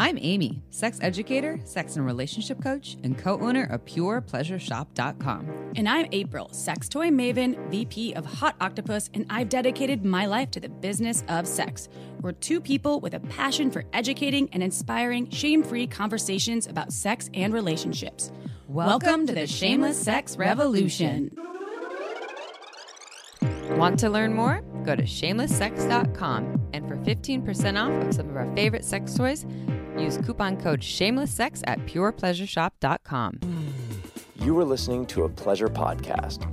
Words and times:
I'm 0.00 0.16
Amy, 0.22 0.62
sex 0.70 0.98
educator, 1.02 1.60
sex 1.64 1.96
and 1.96 2.06
relationship 2.06 2.62
coach, 2.62 2.96
and 3.04 3.18
co 3.18 3.38
owner 3.38 3.64
of 3.64 3.84
PurePleasureShop.com. 3.84 5.72
And 5.76 5.86
I'm 5.86 6.06
April, 6.10 6.48
sex 6.54 6.88
toy 6.88 7.08
maven, 7.08 7.70
VP 7.70 8.14
of 8.14 8.24
Hot 8.24 8.56
Octopus, 8.62 9.10
and 9.12 9.26
I've 9.28 9.50
dedicated 9.50 10.02
my 10.02 10.24
life 10.24 10.50
to 10.52 10.60
the 10.60 10.70
business 10.70 11.22
of 11.28 11.46
sex. 11.46 11.90
We're 12.22 12.32
two 12.32 12.62
people 12.62 13.00
with 13.00 13.12
a 13.12 13.20
passion 13.20 13.70
for 13.70 13.84
educating 13.92 14.48
and 14.54 14.62
inspiring 14.62 15.28
shame 15.28 15.62
free 15.62 15.86
conversations 15.86 16.66
about 16.66 16.94
sex 16.94 17.28
and 17.34 17.52
relationships. 17.52 18.32
Welcome, 18.68 19.26
to 19.26 19.34
the 19.34 19.46
Shameless 19.46 20.00
Sex 20.00 20.38
Revolution. 20.38 21.30
Want 23.72 23.98
to 23.98 24.08
learn 24.08 24.32
more? 24.32 24.62
Go 24.82 24.96
to 24.96 25.02
shamelesssex.com. 25.02 26.68
And 26.72 26.88
for 26.88 26.96
15% 26.96 27.78
off 27.78 28.06
of 28.06 28.14
some 28.14 28.30
of 28.30 28.36
our 28.36 28.50
favorite 28.56 28.84
sex 28.84 29.14
toys, 29.14 29.44
use 29.98 30.18
coupon 30.18 30.56
code 30.56 30.80
shamelesssex 30.80 31.62
at 31.66 31.78
purepleasureshop.com. 31.80 33.40
You 34.36 34.58
are 34.58 34.64
listening 34.64 35.06
to 35.06 35.24
a 35.24 35.28
pleasure 35.28 35.68
podcast. 35.68 36.46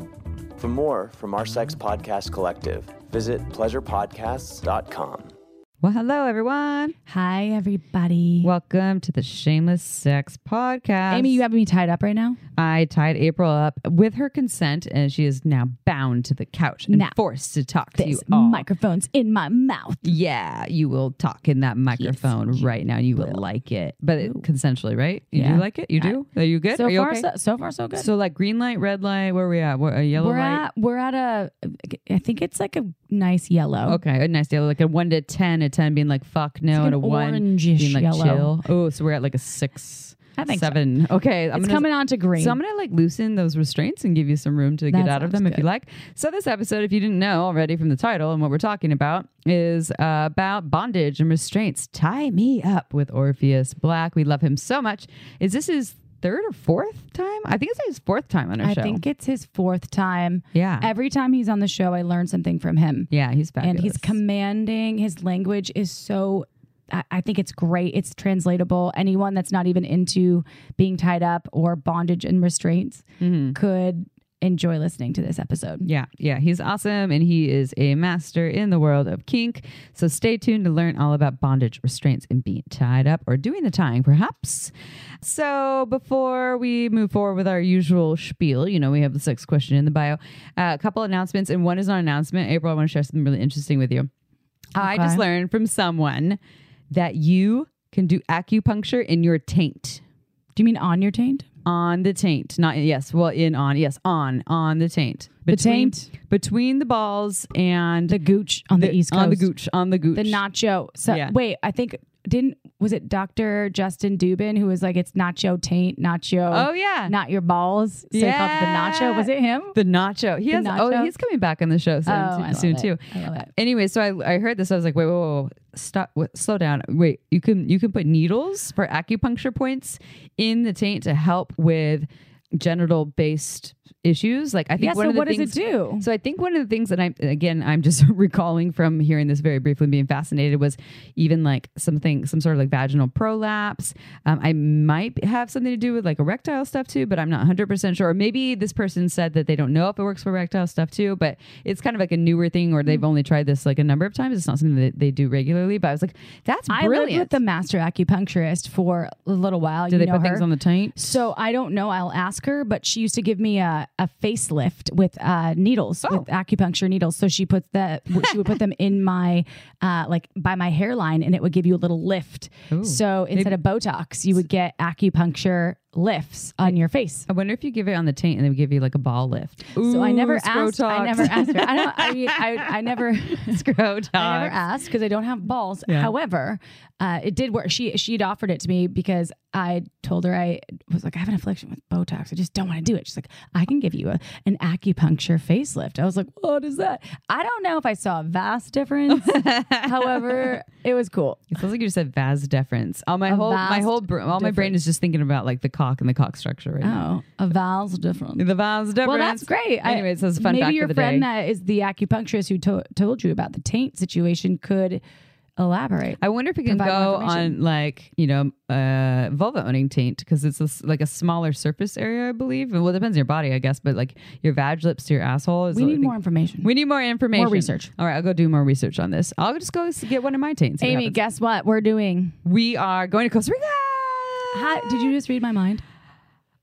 For 0.60 0.68
more 0.68 1.12
from 1.16 1.34
our 1.34 1.46
sex 1.46 1.76
podcast 1.76 2.32
collective, 2.32 2.84
visit 3.12 3.42
pleasurepodcasts.com. 3.50 5.37
Well, 5.80 5.92
hello, 5.92 6.26
everyone. 6.26 6.96
Hi, 7.06 7.50
everybody. 7.50 8.42
Welcome 8.44 9.00
to 9.02 9.12
the 9.12 9.22
Shameless 9.22 9.84
Sex 9.84 10.36
Podcast. 10.50 11.14
Amy, 11.14 11.30
you 11.30 11.44
have 11.44 11.52
me 11.54 11.66
tied 11.66 11.88
up 11.88 12.02
right 12.02 12.16
now? 12.16 12.36
I 12.58 12.86
tied 12.86 13.16
April 13.16 13.52
up 13.52 13.76
with 13.88 14.16
her 14.16 14.28
consent, 14.28 14.88
and 14.90 15.14
she 15.14 15.26
is 15.26 15.46
now 15.46 15.70
bound 15.86 16.26
to 16.26 16.34
the 16.34 16.48
couch 16.48 16.88
and 16.88 16.98
Now, 16.98 17.12
forced 17.16 17.54
to 17.54 17.64
talk 17.64 17.94
to 17.94 18.08
you 18.10 18.16
This 18.16 18.24
all. 18.32 18.42
microphone's 18.50 19.08
in 19.14 19.32
my 19.32 19.50
mouth. 19.50 19.96
Yeah, 20.02 20.66
you 20.68 20.90
will 20.90 21.12
talk 21.12 21.48
in 21.48 21.60
that 21.60 21.78
microphone 21.78 22.54
you 22.54 22.66
right 22.66 22.84
now. 22.84 22.98
You 22.98 23.16
will 23.16 23.34
like 23.36 23.72
it, 23.72 23.96
but 24.02 24.18
it, 24.18 24.34
consensually, 24.42 24.98
right? 24.98 25.22
You 25.32 25.44
Yeah. 25.44 25.54
do 25.54 25.60
like 25.60 25.78
it? 25.78 25.92
You 25.92 26.00
do? 26.00 26.26
Are 26.36 26.44
you 26.44 26.60
good? 26.60 26.78
So 26.78 26.86
Are 26.86 26.90
you 26.90 27.02
far, 27.02 27.12
okay? 27.12 27.22
so, 27.22 27.32
so 27.36 27.56
far, 27.60 27.70
so 27.72 27.88
good. 27.88 28.00
So 28.00 28.16
like 28.16 28.34
green 28.34 28.58
light, 28.58 28.80
red 28.80 29.04
light. 29.04 29.34
Where 29.34 29.46
are 29.46 29.50
we 29.50 29.60
at? 29.60 29.78
What, 29.78 29.94
a 29.96 30.04
yellow 30.04 30.30
we're 30.30 30.40
light. 30.40 30.64
at 30.66 30.74
we're 30.76 30.98
at 30.98 31.14
a 31.14 31.52
I 32.10 32.18
think 32.18 32.42
it's 32.42 32.60
like 32.60 32.76
a 32.76 32.84
nice 33.12 33.52
yellow. 33.52 33.92
Okay, 33.94 34.26
a 34.26 34.28
nice 34.28 34.52
yellow, 34.52 34.66
like 34.66 34.82
a 34.82 34.88
one 34.88 35.12
to 35.12 35.22
ten. 35.22 35.67
A 35.68 35.70
ten 35.70 35.94
being 35.94 36.08
like 36.08 36.24
fuck 36.26 36.62
no, 36.62 36.78
like 36.78 36.86
and 36.86 36.96
a 36.96 37.00
one 37.00 37.56
being 37.58 37.94
like 37.94 38.04
yellow. 38.04 38.24
chill. 38.24 38.62
Oh, 38.70 38.90
so 38.90 39.06
we're 39.06 39.12
at 39.12 39.22
like 39.22 39.36
a 39.36 39.40
six, 39.40 40.16
I 40.38 40.46
think 40.46 40.60
so. 40.60 40.68
seven. 40.68 41.08
Okay, 41.12 41.52
I'm 41.52 41.60
it's 41.60 41.68
gonna, 41.68 41.78
coming 41.78 41.92
on 41.92 42.08
to 42.08 42.18
green. 42.18 42.44
So 42.44 42.52
I'm 42.52 42.60
gonna 42.60 42.76
like 42.76 42.92
loosen 42.92 43.36
those 43.36 43.58
restraints 43.58 44.06
and 44.06 44.16
give 44.16 44.30
you 44.30 44.36
some 44.36 44.58
room 44.58 44.78
to 44.78 44.86
That 44.86 44.92
get 44.92 45.10
out 45.10 45.24
of 45.24 45.32
them 45.32 45.46
if 45.46 45.58
you 45.58 45.64
like. 45.64 45.88
So 46.16 46.32
this 46.32 46.48
episode, 46.48 46.84
if 46.84 46.92
you 46.92 47.00
didn't 47.00 47.20
know 47.20 47.44
already 47.44 47.76
from 47.76 47.90
the 47.90 47.96
title 47.98 48.32
and 48.32 48.42
what 48.42 48.50
we're 48.50 48.58
talking 48.58 48.92
about, 48.92 49.28
is 49.46 49.92
uh, 49.92 50.24
about 50.26 50.72
bondage 50.72 51.20
and 51.20 51.30
restraints. 51.30 51.88
Tie 51.88 52.30
me 52.30 52.64
up 52.64 52.94
with 52.94 53.12
Orpheus 53.12 53.74
Black. 53.74 54.16
We 54.16 54.24
love 54.24 54.42
him 54.42 54.58
so 54.58 54.82
much. 54.82 55.08
Is 55.40 55.54
this 55.54 55.68
his 55.68 55.96
third 56.22 56.42
or 56.48 56.52
fourth 56.54 57.14
time? 57.14 57.40
I 57.46 57.58
think 57.58 57.72
it's 57.72 57.82
his 57.88 58.00
fourth 58.00 58.28
time 58.28 58.52
on 58.52 58.60
our 58.62 58.68
I 58.68 58.74
show. 58.74 58.82
think 58.84 59.06
it's 59.08 59.26
his 59.26 59.46
fourth 59.46 59.90
time. 59.92 60.44
yeah, 60.54 60.80
Every 60.84 61.10
time 61.10 61.34
he's 61.34 61.50
on 61.50 61.60
the 61.60 61.68
show, 61.68 61.94
I 61.94 62.02
learn 62.02 62.28
something 62.28 62.60
from 62.60 62.78
him. 62.78 63.08
yeah, 63.12 63.32
he's 63.32 63.52
fabulous. 63.52 63.76
And 63.76 63.84
he's 63.84 63.98
commanding. 63.98 64.98
His 64.98 65.24
language 65.24 65.72
is 65.76 65.92
so. 65.92 66.46
I 66.92 67.04
I 67.12 67.22
think 67.22 67.38
it's 67.40 67.52
great. 67.52 67.94
It's 67.96 68.14
translatable. 68.16 68.94
Anyone 68.96 69.34
that's 69.34 69.52
not 69.52 69.68
even 69.68 69.84
into 69.84 70.44
being 70.78 70.96
tied 70.98 71.24
up 71.24 71.48
or 71.52 71.76
bondage 71.76 72.24
and 72.26 72.42
restraints 72.42 73.04
Mhm. 73.22 73.56
could 73.56 74.06
enjoy 74.42 74.78
listening 74.78 75.14
to 75.14 75.22
this 75.22 75.40
episode. 75.40 75.80
Yeah, 75.84 76.06
yeah, 76.18 76.40
he's 76.40 76.60
awesome 76.60 77.12
and 77.12 77.24
he 77.24 77.50
is 77.50 77.74
a 77.78 77.96
master 77.96 78.48
in 78.48 78.70
the 78.70 78.80
world 78.80 79.08
of 79.08 79.26
kink. 79.26 79.66
So 79.94 80.08
stay 80.08 80.38
tuned 80.38 80.66
to 80.66 80.72
learn 80.72 80.98
all 80.98 81.14
about 81.14 81.40
bondage, 81.40 81.80
restraints, 81.84 82.28
and 82.30 82.44
being 82.44 82.64
tied 82.70 83.08
up 83.08 83.22
or 83.28 83.38
doing 83.38 83.64
the 83.64 83.72
tying, 83.72 84.04
perhaps. 84.04 84.72
So 85.22 85.88
before 85.90 86.58
we 86.58 86.90
move 86.90 87.12
forward 87.12 87.36
with 87.36 87.48
our 87.48 87.60
usual 87.60 88.16
spiel, 88.16 88.68
you 88.68 88.80
know, 88.80 88.92
we 88.92 89.02
have 89.02 89.14
the 89.14 89.20
sex 89.20 89.46
question 89.46 89.76
in 89.76 89.86
the 89.86 89.92
bio, 89.92 90.14
uh, 90.58 90.76
a 90.76 90.78
couple 90.78 91.04
announcements, 91.04 91.50
and 91.50 91.64
one 91.64 91.80
is 91.80 91.88
an 91.88 91.96
announcement. 91.96 92.52
April, 92.52 92.72
I 92.72 92.76
want 92.76 92.90
to 92.90 92.92
share 92.92 93.04
something 93.04 93.24
really 93.24 93.42
interesting 93.42 93.80
with 93.80 93.92
you. 93.92 94.10
I 94.76 94.98
just 94.98 95.18
learned 95.18 95.50
from 95.50 95.66
someone 95.66 96.38
that 96.92 97.16
you 97.16 97.68
can 97.92 98.06
do 98.06 98.20
acupuncture 98.30 99.04
in 99.04 99.24
your 99.24 99.40
taint 99.40 100.02
Do 100.56 100.62
you 100.62 100.66
mean 100.66 100.78
on 100.78 101.02
your 101.02 101.12
taint? 101.12 101.46
On 101.68 102.04
the 102.04 102.14
taint 102.14 102.58
not 102.58 102.78
yes 102.78 103.14
well 103.14 103.28
in 103.44 103.54
on 103.56 103.76
yes 103.78 104.00
on 104.06 104.42
on 104.48 104.80
the 104.80 104.88
taint 104.90 105.28
The 105.46 105.56
taint? 105.56 106.10
between 106.30 106.80
the 106.80 106.86
balls 106.86 107.46
and 107.56 108.10
The 108.10 108.20
gooch 108.20 108.64
on 108.70 108.80
the, 108.80 108.90
East 108.98 109.12
Coast. 109.12 109.24
on 109.24 109.30
the 109.30 109.36
gooch 109.46 109.70
on 109.74 109.90
the 109.90 109.98
gooch 110.06 110.16
The 110.16 110.24
nacho. 110.40 110.90
So 110.96 111.14
Yeah. 111.16 111.30
wait, 111.32 111.56
I 111.64 111.72
think 111.72 111.96
didn't 112.28 112.58
was 112.80 112.94
it 112.94 113.08
Dr. 113.10 113.70
Justin 113.70 114.18
Dubin 114.18 114.58
who 114.58 114.66
was 114.68 114.82
like 114.84 114.96
it's 114.96 115.14
nacho 115.14 115.62
taint, 115.62 116.00
nacho, 116.00 116.68
oh 116.70 116.74
yeah 116.74 117.08
not 117.10 117.30
your 117.30 117.42
balls. 117.42 118.02
So 118.02 118.08
it 118.12 118.22
the 118.22 118.28
nacho. 118.28 119.16
Was 119.16 119.28
it 119.30 119.40
him? 119.40 119.62
the 119.76 119.84
nacho 119.84 120.40
he 120.40 120.52
The 120.52 120.58
has 120.58 120.66
oh, 120.66 120.70
nacho? 120.70 121.00
oh 121.00 121.04
he's 121.04 121.18
coming 121.18 121.40
back 121.40 121.62
on 121.62 121.70
the 121.70 121.80
show 121.80 122.02
soon, 122.02 122.14
Oh, 122.14 122.52
soon 122.54 122.76
it. 122.76 122.82
too 122.82 122.98
I 123.16 123.20
love 123.28 123.36
it. 123.38 123.52
anyway 123.58 123.88
so 123.88 124.02
I, 124.02 124.36
I 124.36 124.40
heard 124.40 124.58
this 124.58 124.72
i 124.72 124.76
was 124.76 124.84
like 124.86 124.96
wait 124.96 125.06
wait, 125.06 125.14
wait, 125.14 125.44
wait. 125.44 125.54
stop 125.76 126.12
wait, 126.16 126.38
slow 126.38 126.58
down 126.58 126.82
wait 126.90 127.22
you 127.32 127.40
can 127.42 127.68
you 127.70 127.80
can 127.80 127.92
put 127.92 128.06
needles 128.06 128.72
for 128.74 128.88
acupuncture 128.88 129.54
points 129.56 130.00
in 130.38 130.64
the 130.64 130.74
taint 130.74 131.04
to 131.04 131.14
help 131.14 131.54
with 131.58 132.06
genital 132.58 133.06
based 133.06 133.74
issues 134.04 134.54
like 134.54 134.68
i 134.70 134.74
think 134.78 134.84
Yeah, 134.84 134.94
one 134.94 135.06
so 135.06 135.10
of 135.10 135.14
the 135.16 135.20
what 135.20 135.28
does 135.28 135.40
it 135.40 135.52
do? 135.52 135.98
So 136.02 136.12
I 136.12 136.18
think 136.18 136.40
one 136.40 136.56
of 136.56 136.62
the 136.62 136.68
things 136.74 136.90
that 136.90 137.00
I'm 137.00 137.16
again 137.20 137.62
I'm 137.64 137.82
just 137.82 138.04
recalling 138.10 138.72
from 138.72 139.00
hearing 139.00 139.28
this 139.28 139.40
very 139.42 139.60
briefly 139.60 139.86
and 139.86 139.92
being 139.92 140.08
fascinated 140.08 140.60
was 140.60 140.78
even 141.16 141.44
like 141.44 141.70
something 141.78 142.26
some 142.26 142.40
sort 142.40 142.54
of 142.56 142.60
like 142.60 142.70
vaginal 142.70 143.08
prolapse. 143.08 143.94
Um, 144.26 144.40
I 144.42 144.54
might 144.54 145.22
have 145.24 145.50
something 145.50 145.72
to 145.74 145.78
do 145.78 145.94
with 145.94 146.06
like 146.06 146.20
erectile 146.20 146.64
stuff 146.64 146.88
too, 146.88 147.06
but 147.06 147.20
I'm 147.20 147.30
not 147.30 147.40
100 147.40 147.68
percent 147.68 147.98
sure. 147.98 148.10
Or 148.10 148.14
maybe 148.14 148.56
this 148.56 148.72
person 148.72 149.10
said 149.10 149.34
that 149.34 149.48
they 149.48 149.56
don't 149.56 149.74
know 149.74 149.90
if 149.90 150.00
it 150.00 150.04
works 150.04 150.24
for 150.24 150.30
erectile 150.30 150.68
stuff 150.68 150.90
too, 150.92 151.16
but 151.18 151.38
it's 151.66 151.82
kind 151.82 151.96
of 151.96 152.00
like 152.00 152.12
a 152.12 152.18
newer 152.18 152.50
thing 152.50 152.74
or 152.74 152.84
they've 152.84 153.04
only 153.04 153.24
tried 153.24 153.46
this 153.48 153.66
like 153.66 153.80
a 153.80 153.84
number 153.84 154.06
of 154.06 154.14
times. 154.14 154.38
It's 154.38 154.48
not 154.48 154.60
something 154.60 154.76
that 154.78 154.98
they 155.00 155.12
do 155.12 155.28
regularly. 155.28 155.78
But 155.80 155.90
I 155.90 155.92
was 155.92 156.02
like, 156.02 156.16
that's 156.46 156.70
I 156.70 156.82
lived 156.84 156.88
brilliant. 156.88 157.20
with 157.24 157.30
the 157.32 157.40
master 157.40 157.80
acupuncturist 157.80 158.70
for 158.70 159.10
a 159.26 159.32
little 159.32 159.60
while. 159.60 159.90
do 159.90 159.96
You 159.96 160.00
they 160.00 160.06
know 160.06 160.14
put 160.14 160.22
her? 160.22 160.28
things 160.30 160.42
on 160.42 160.50
the 160.50 160.58
taint? 160.58 160.98
So 161.00 161.34
I 161.38 161.52
don't 161.52 161.74
know. 161.74 161.90
I'll 161.90 162.14
ask 162.14 162.46
her, 162.46 162.64
but 162.64 162.86
she 162.86 163.02
used 163.02 163.16
to 163.16 163.22
give 163.22 163.40
me 163.40 163.60
a, 163.60 163.88
a 164.00 164.08
facelift 164.22 164.94
with 164.94 165.18
uh, 165.22 165.54
needles, 165.58 166.06
Oh. 166.08 166.20
with 166.20 166.28
acupuncture 166.28 166.88
needles. 166.88 167.16
So 167.16 167.28
she 167.28 167.46
puts 167.46 167.68
the 167.74 168.02
she 168.32 168.38
would 168.38 168.46
put 168.46 168.60
them 168.60 168.74
in 168.78 169.04
my 169.04 169.44
uh, 169.82 170.06
like 170.08 170.30
by 170.36 170.56
my 170.56 170.70
hairline, 170.70 171.24
and 171.24 171.34
it 171.34 171.42
would 171.42 171.52
give 171.52 171.66
you 171.66 171.76
a 171.76 171.78
little 171.78 172.06
lift. 172.06 172.50
Ooh. 172.72 172.84
so 172.84 173.26
instead 173.26 173.54
of 173.54 173.62
Botox, 173.62 174.24
you 174.26 174.36
would 174.36 174.50
get 174.50 174.78
acupuncture 174.78 175.76
lifts 175.98 176.54
on 176.60 176.78
your 176.78 176.88
face. 176.88 177.26
I 177.28 177.34
wonder 177.34 177.54
if 177.54 177.64
you 177.64 177.72
give 177.72 177.88
it 177.88 177.94
on 177.94 178.06
the 178.06 178.14
taint 178.14 178.38
and 178.38 178.46
they 178.46 178.50
would 178.50 178.58
give 178.58 178.72
you 178.72 178.80
like 178.80 178.96
a 178.96 179.00
ball 179.00 179.28
lift. 179.28 179.64
so 179.74 180.02
I 180.02 180.12
never 180.12 180.40
asked. 180.46 180.80
I 180.80 181.04
never 181.06 181.24
asked 181.24 181.52
her. 181.54 181.62
I 181.62 181.76
don't. 181.76 181.94
I 181.98 182.28
I, 182.38 182.78
I 182.78 182.82
never. 182.82 183.14
Scrotox. 183.48 184.10
I 184.14 184.40
never 184.40 184.54
asked 184.54 184.86
because 184.86 185.02
I 185.02 185.08
don't 185.08 185.24
have 185.24 185.46
balls. 185.48 185.84
Yeah. 185.88 186.02
However, 186.02 186.60
uh, 187.00 187.20
it 187.24 187.36
did 187.36 187.54
work. 187.54 187.70
She 187.72 187.96
she'd 187.98 188.22
offered 188.22 188.52
it 188.52 188.60
to 188.62 188.68
me 188.70 188.88
because 188.88 189.32
I 189.54 189.84
told 190.04 190.24
her 190.26 190.36
I 190.36 190.60
was 190.94 191.04
like 191.04 191.16
I 191.16 191.20
have 191.20 191.28
an 191.30 191.36
affliction 191.36 191.70
with 191.70 191.80
Botox. 191.90 192.32
I 192.32 192.36
just 192.36 192.54
don't 192.54 192.68
want 192.68 192.78
to 192.78 192.84
do 192.84 192.96
it. 192.96 193.08
She's 193.08 193.18
like 193.18 193.30
I 193.56 193.66
can 193.66 193.80
give 193.80 193.94
you 193.94 194.10
a, 194.10 194.20
an 194.46 194.58
acupuncture 194.60 195.40
facelift. 195.42 196.00
I 196.00 196.06
was 196.06 196.16
like, 196.18 196.28
what 196.36 196.64
is 196.64 196.78
that? 196.78 197.04
I 197.30 197.42
don't 197.44 197.64
know 197.64 197.78
if 197.78 197.86
I 197.86 197.94
saw 197.94 198.20
a 198.20 198.24
vast 198.24 198.72
difference. 198.74 199.24
However, 199.72 200.64
it 200.84 200.94
was 200.94 201.10
cool. 201.10 201.40
It 201.50 201.60
sounds 201.60 201.72
like 201.72 201.82
you 201.82 201.88
just 201.88 201.96
said 201.96 202.14
vas 202.14 202.48
deferens. 202.48 203.02
All 203.08 203.18
my 203.18 203.30
A 203.30 203.36
whole 203.36 203.54
my 203.54 203.82
whole 203.82 204.02
br- 204.02 204.20
all 204.22 204.40
my 204.40 204.52
brain 204.52 204.76
is 204.76 204.86
just 204.86 205.00
thinking 205.02 205.22
about 205.22 205.46
like 205.46 205.62
the 205.62 205.70
cock 205.88 206.02
and 206.02 206.10
the 206.10 206.14
cock 206.14 206.36
structure 206.38 206.72
right 206.72 206.84
now. 206.84 207.24
Oh, 207.40 207.46
a 207.46 207.48
vast 207.48 208.02
different. 208.02 208.38
The 208.46 208.56
vas 208.56 208.90
different. 208.90 209.10
Well, 209.10 209.18
that's 209.20 209.44
great. 209.44 209.80
I- 209.80 209.94
Anyway, 209.94 210.16
so 210.16 210.28
it's 210.28 210.38
a 210.38 210.42
fun 210.42 210.54
maybe 210.54 210.64
fact 210.64 210.74
your 210.76 210.88
friend 210.90 211.22
day. 211.22 211.28
that 211.28 211.50
is 211.50 211.64
the 211.64 211.80
acupuncturist 211.80 212.50
who 212.50 212.58
to- 212.60 212.84
told 212.96 213.24
you 213.24 213.32
about 213.32 213.54
the 213.54 213.62
taint 213.62 213.98
situation 213.98 214.58
could 214.58 215.02
elaborate. 215.60 216.20
I 216.22 216.30
wonder 216.30 216.52
if 216.52 216.58
we 216.58 216.64
can 216.64 216.78
go 216.78 217.16
on 217.16 217.62
like 217.62 218.12
you 218.16 218.28
know 218.28 218.52
uh, 218.70 219.30
vulva 219.32 219.66
owning 219.66 219.90
taint 219.90 220.20
because 220.20 220.46
it's 220.46 220.62
a 220.62 220.68
like 220.86 221.02
a 221.02 221.08
smaller 221.08 221.52
surface 221.52 221.98
area, 221.98 222.30
I 222.30 222.32
believe. 222.32 222.72
Well, 222.74 222.88
it 222.90 222.94
depends 222.94 223.16
on 223.16 223.18
your 223.18 223.26
body, 223.26 223.52
I 223.54 223.58
guess, 223.60 223.80
but 223.80 223.96
like 223.96 224.14
your 224.44 224.54
vag 224.54 224.84
lips 224.84 225.06
to 225.06 225.16
your 225.16 225.24
asshole 225.24 225.68
is. 225.68 225.76
we 225.76 225.86
need 225.86 226.02
more 226.02 226.16
information. 226.16 226.62
We 226.64 226.76
need 226.76 226.86
more 226.86 227.02
information. 227.02 227.46
More 227.46 227.52
research. 227.52 227.92
All 227.98 228.06
right, 228.06 228.16
I'll 228.16 228.22
go 228.22 228.34
do 228.34 228.48
more 228.50 228.64
research 228.64 229.00
on 229.00 229.10
this. 229.10 229.34
I'll 229.38 229.58
just 229.58 229.74
go 229.74 229.90
get 230.08 230.22
one 230.22 230.36
of 230.36 230.42
my 230.42 230.54
taints. 230.54 230.84
Amy, 230.84 231.10
guess 231.10 231.42
what 231.42 231.66
we're 231.66 231.82
doing? 231.82 232.34
we 232.44 232.76
are 232.78 233.08
going 233.08 233.28
to 233.28 233.34
Costa 233.34 233.52
Rica. 233.52 233.66
Hi, 234.60 234.82
did 234.90 235.02
you 235.02 235.12
just 235.12 235.30
read 235.30 235.42
my 235.42 235.52
mind? 235.52 235.84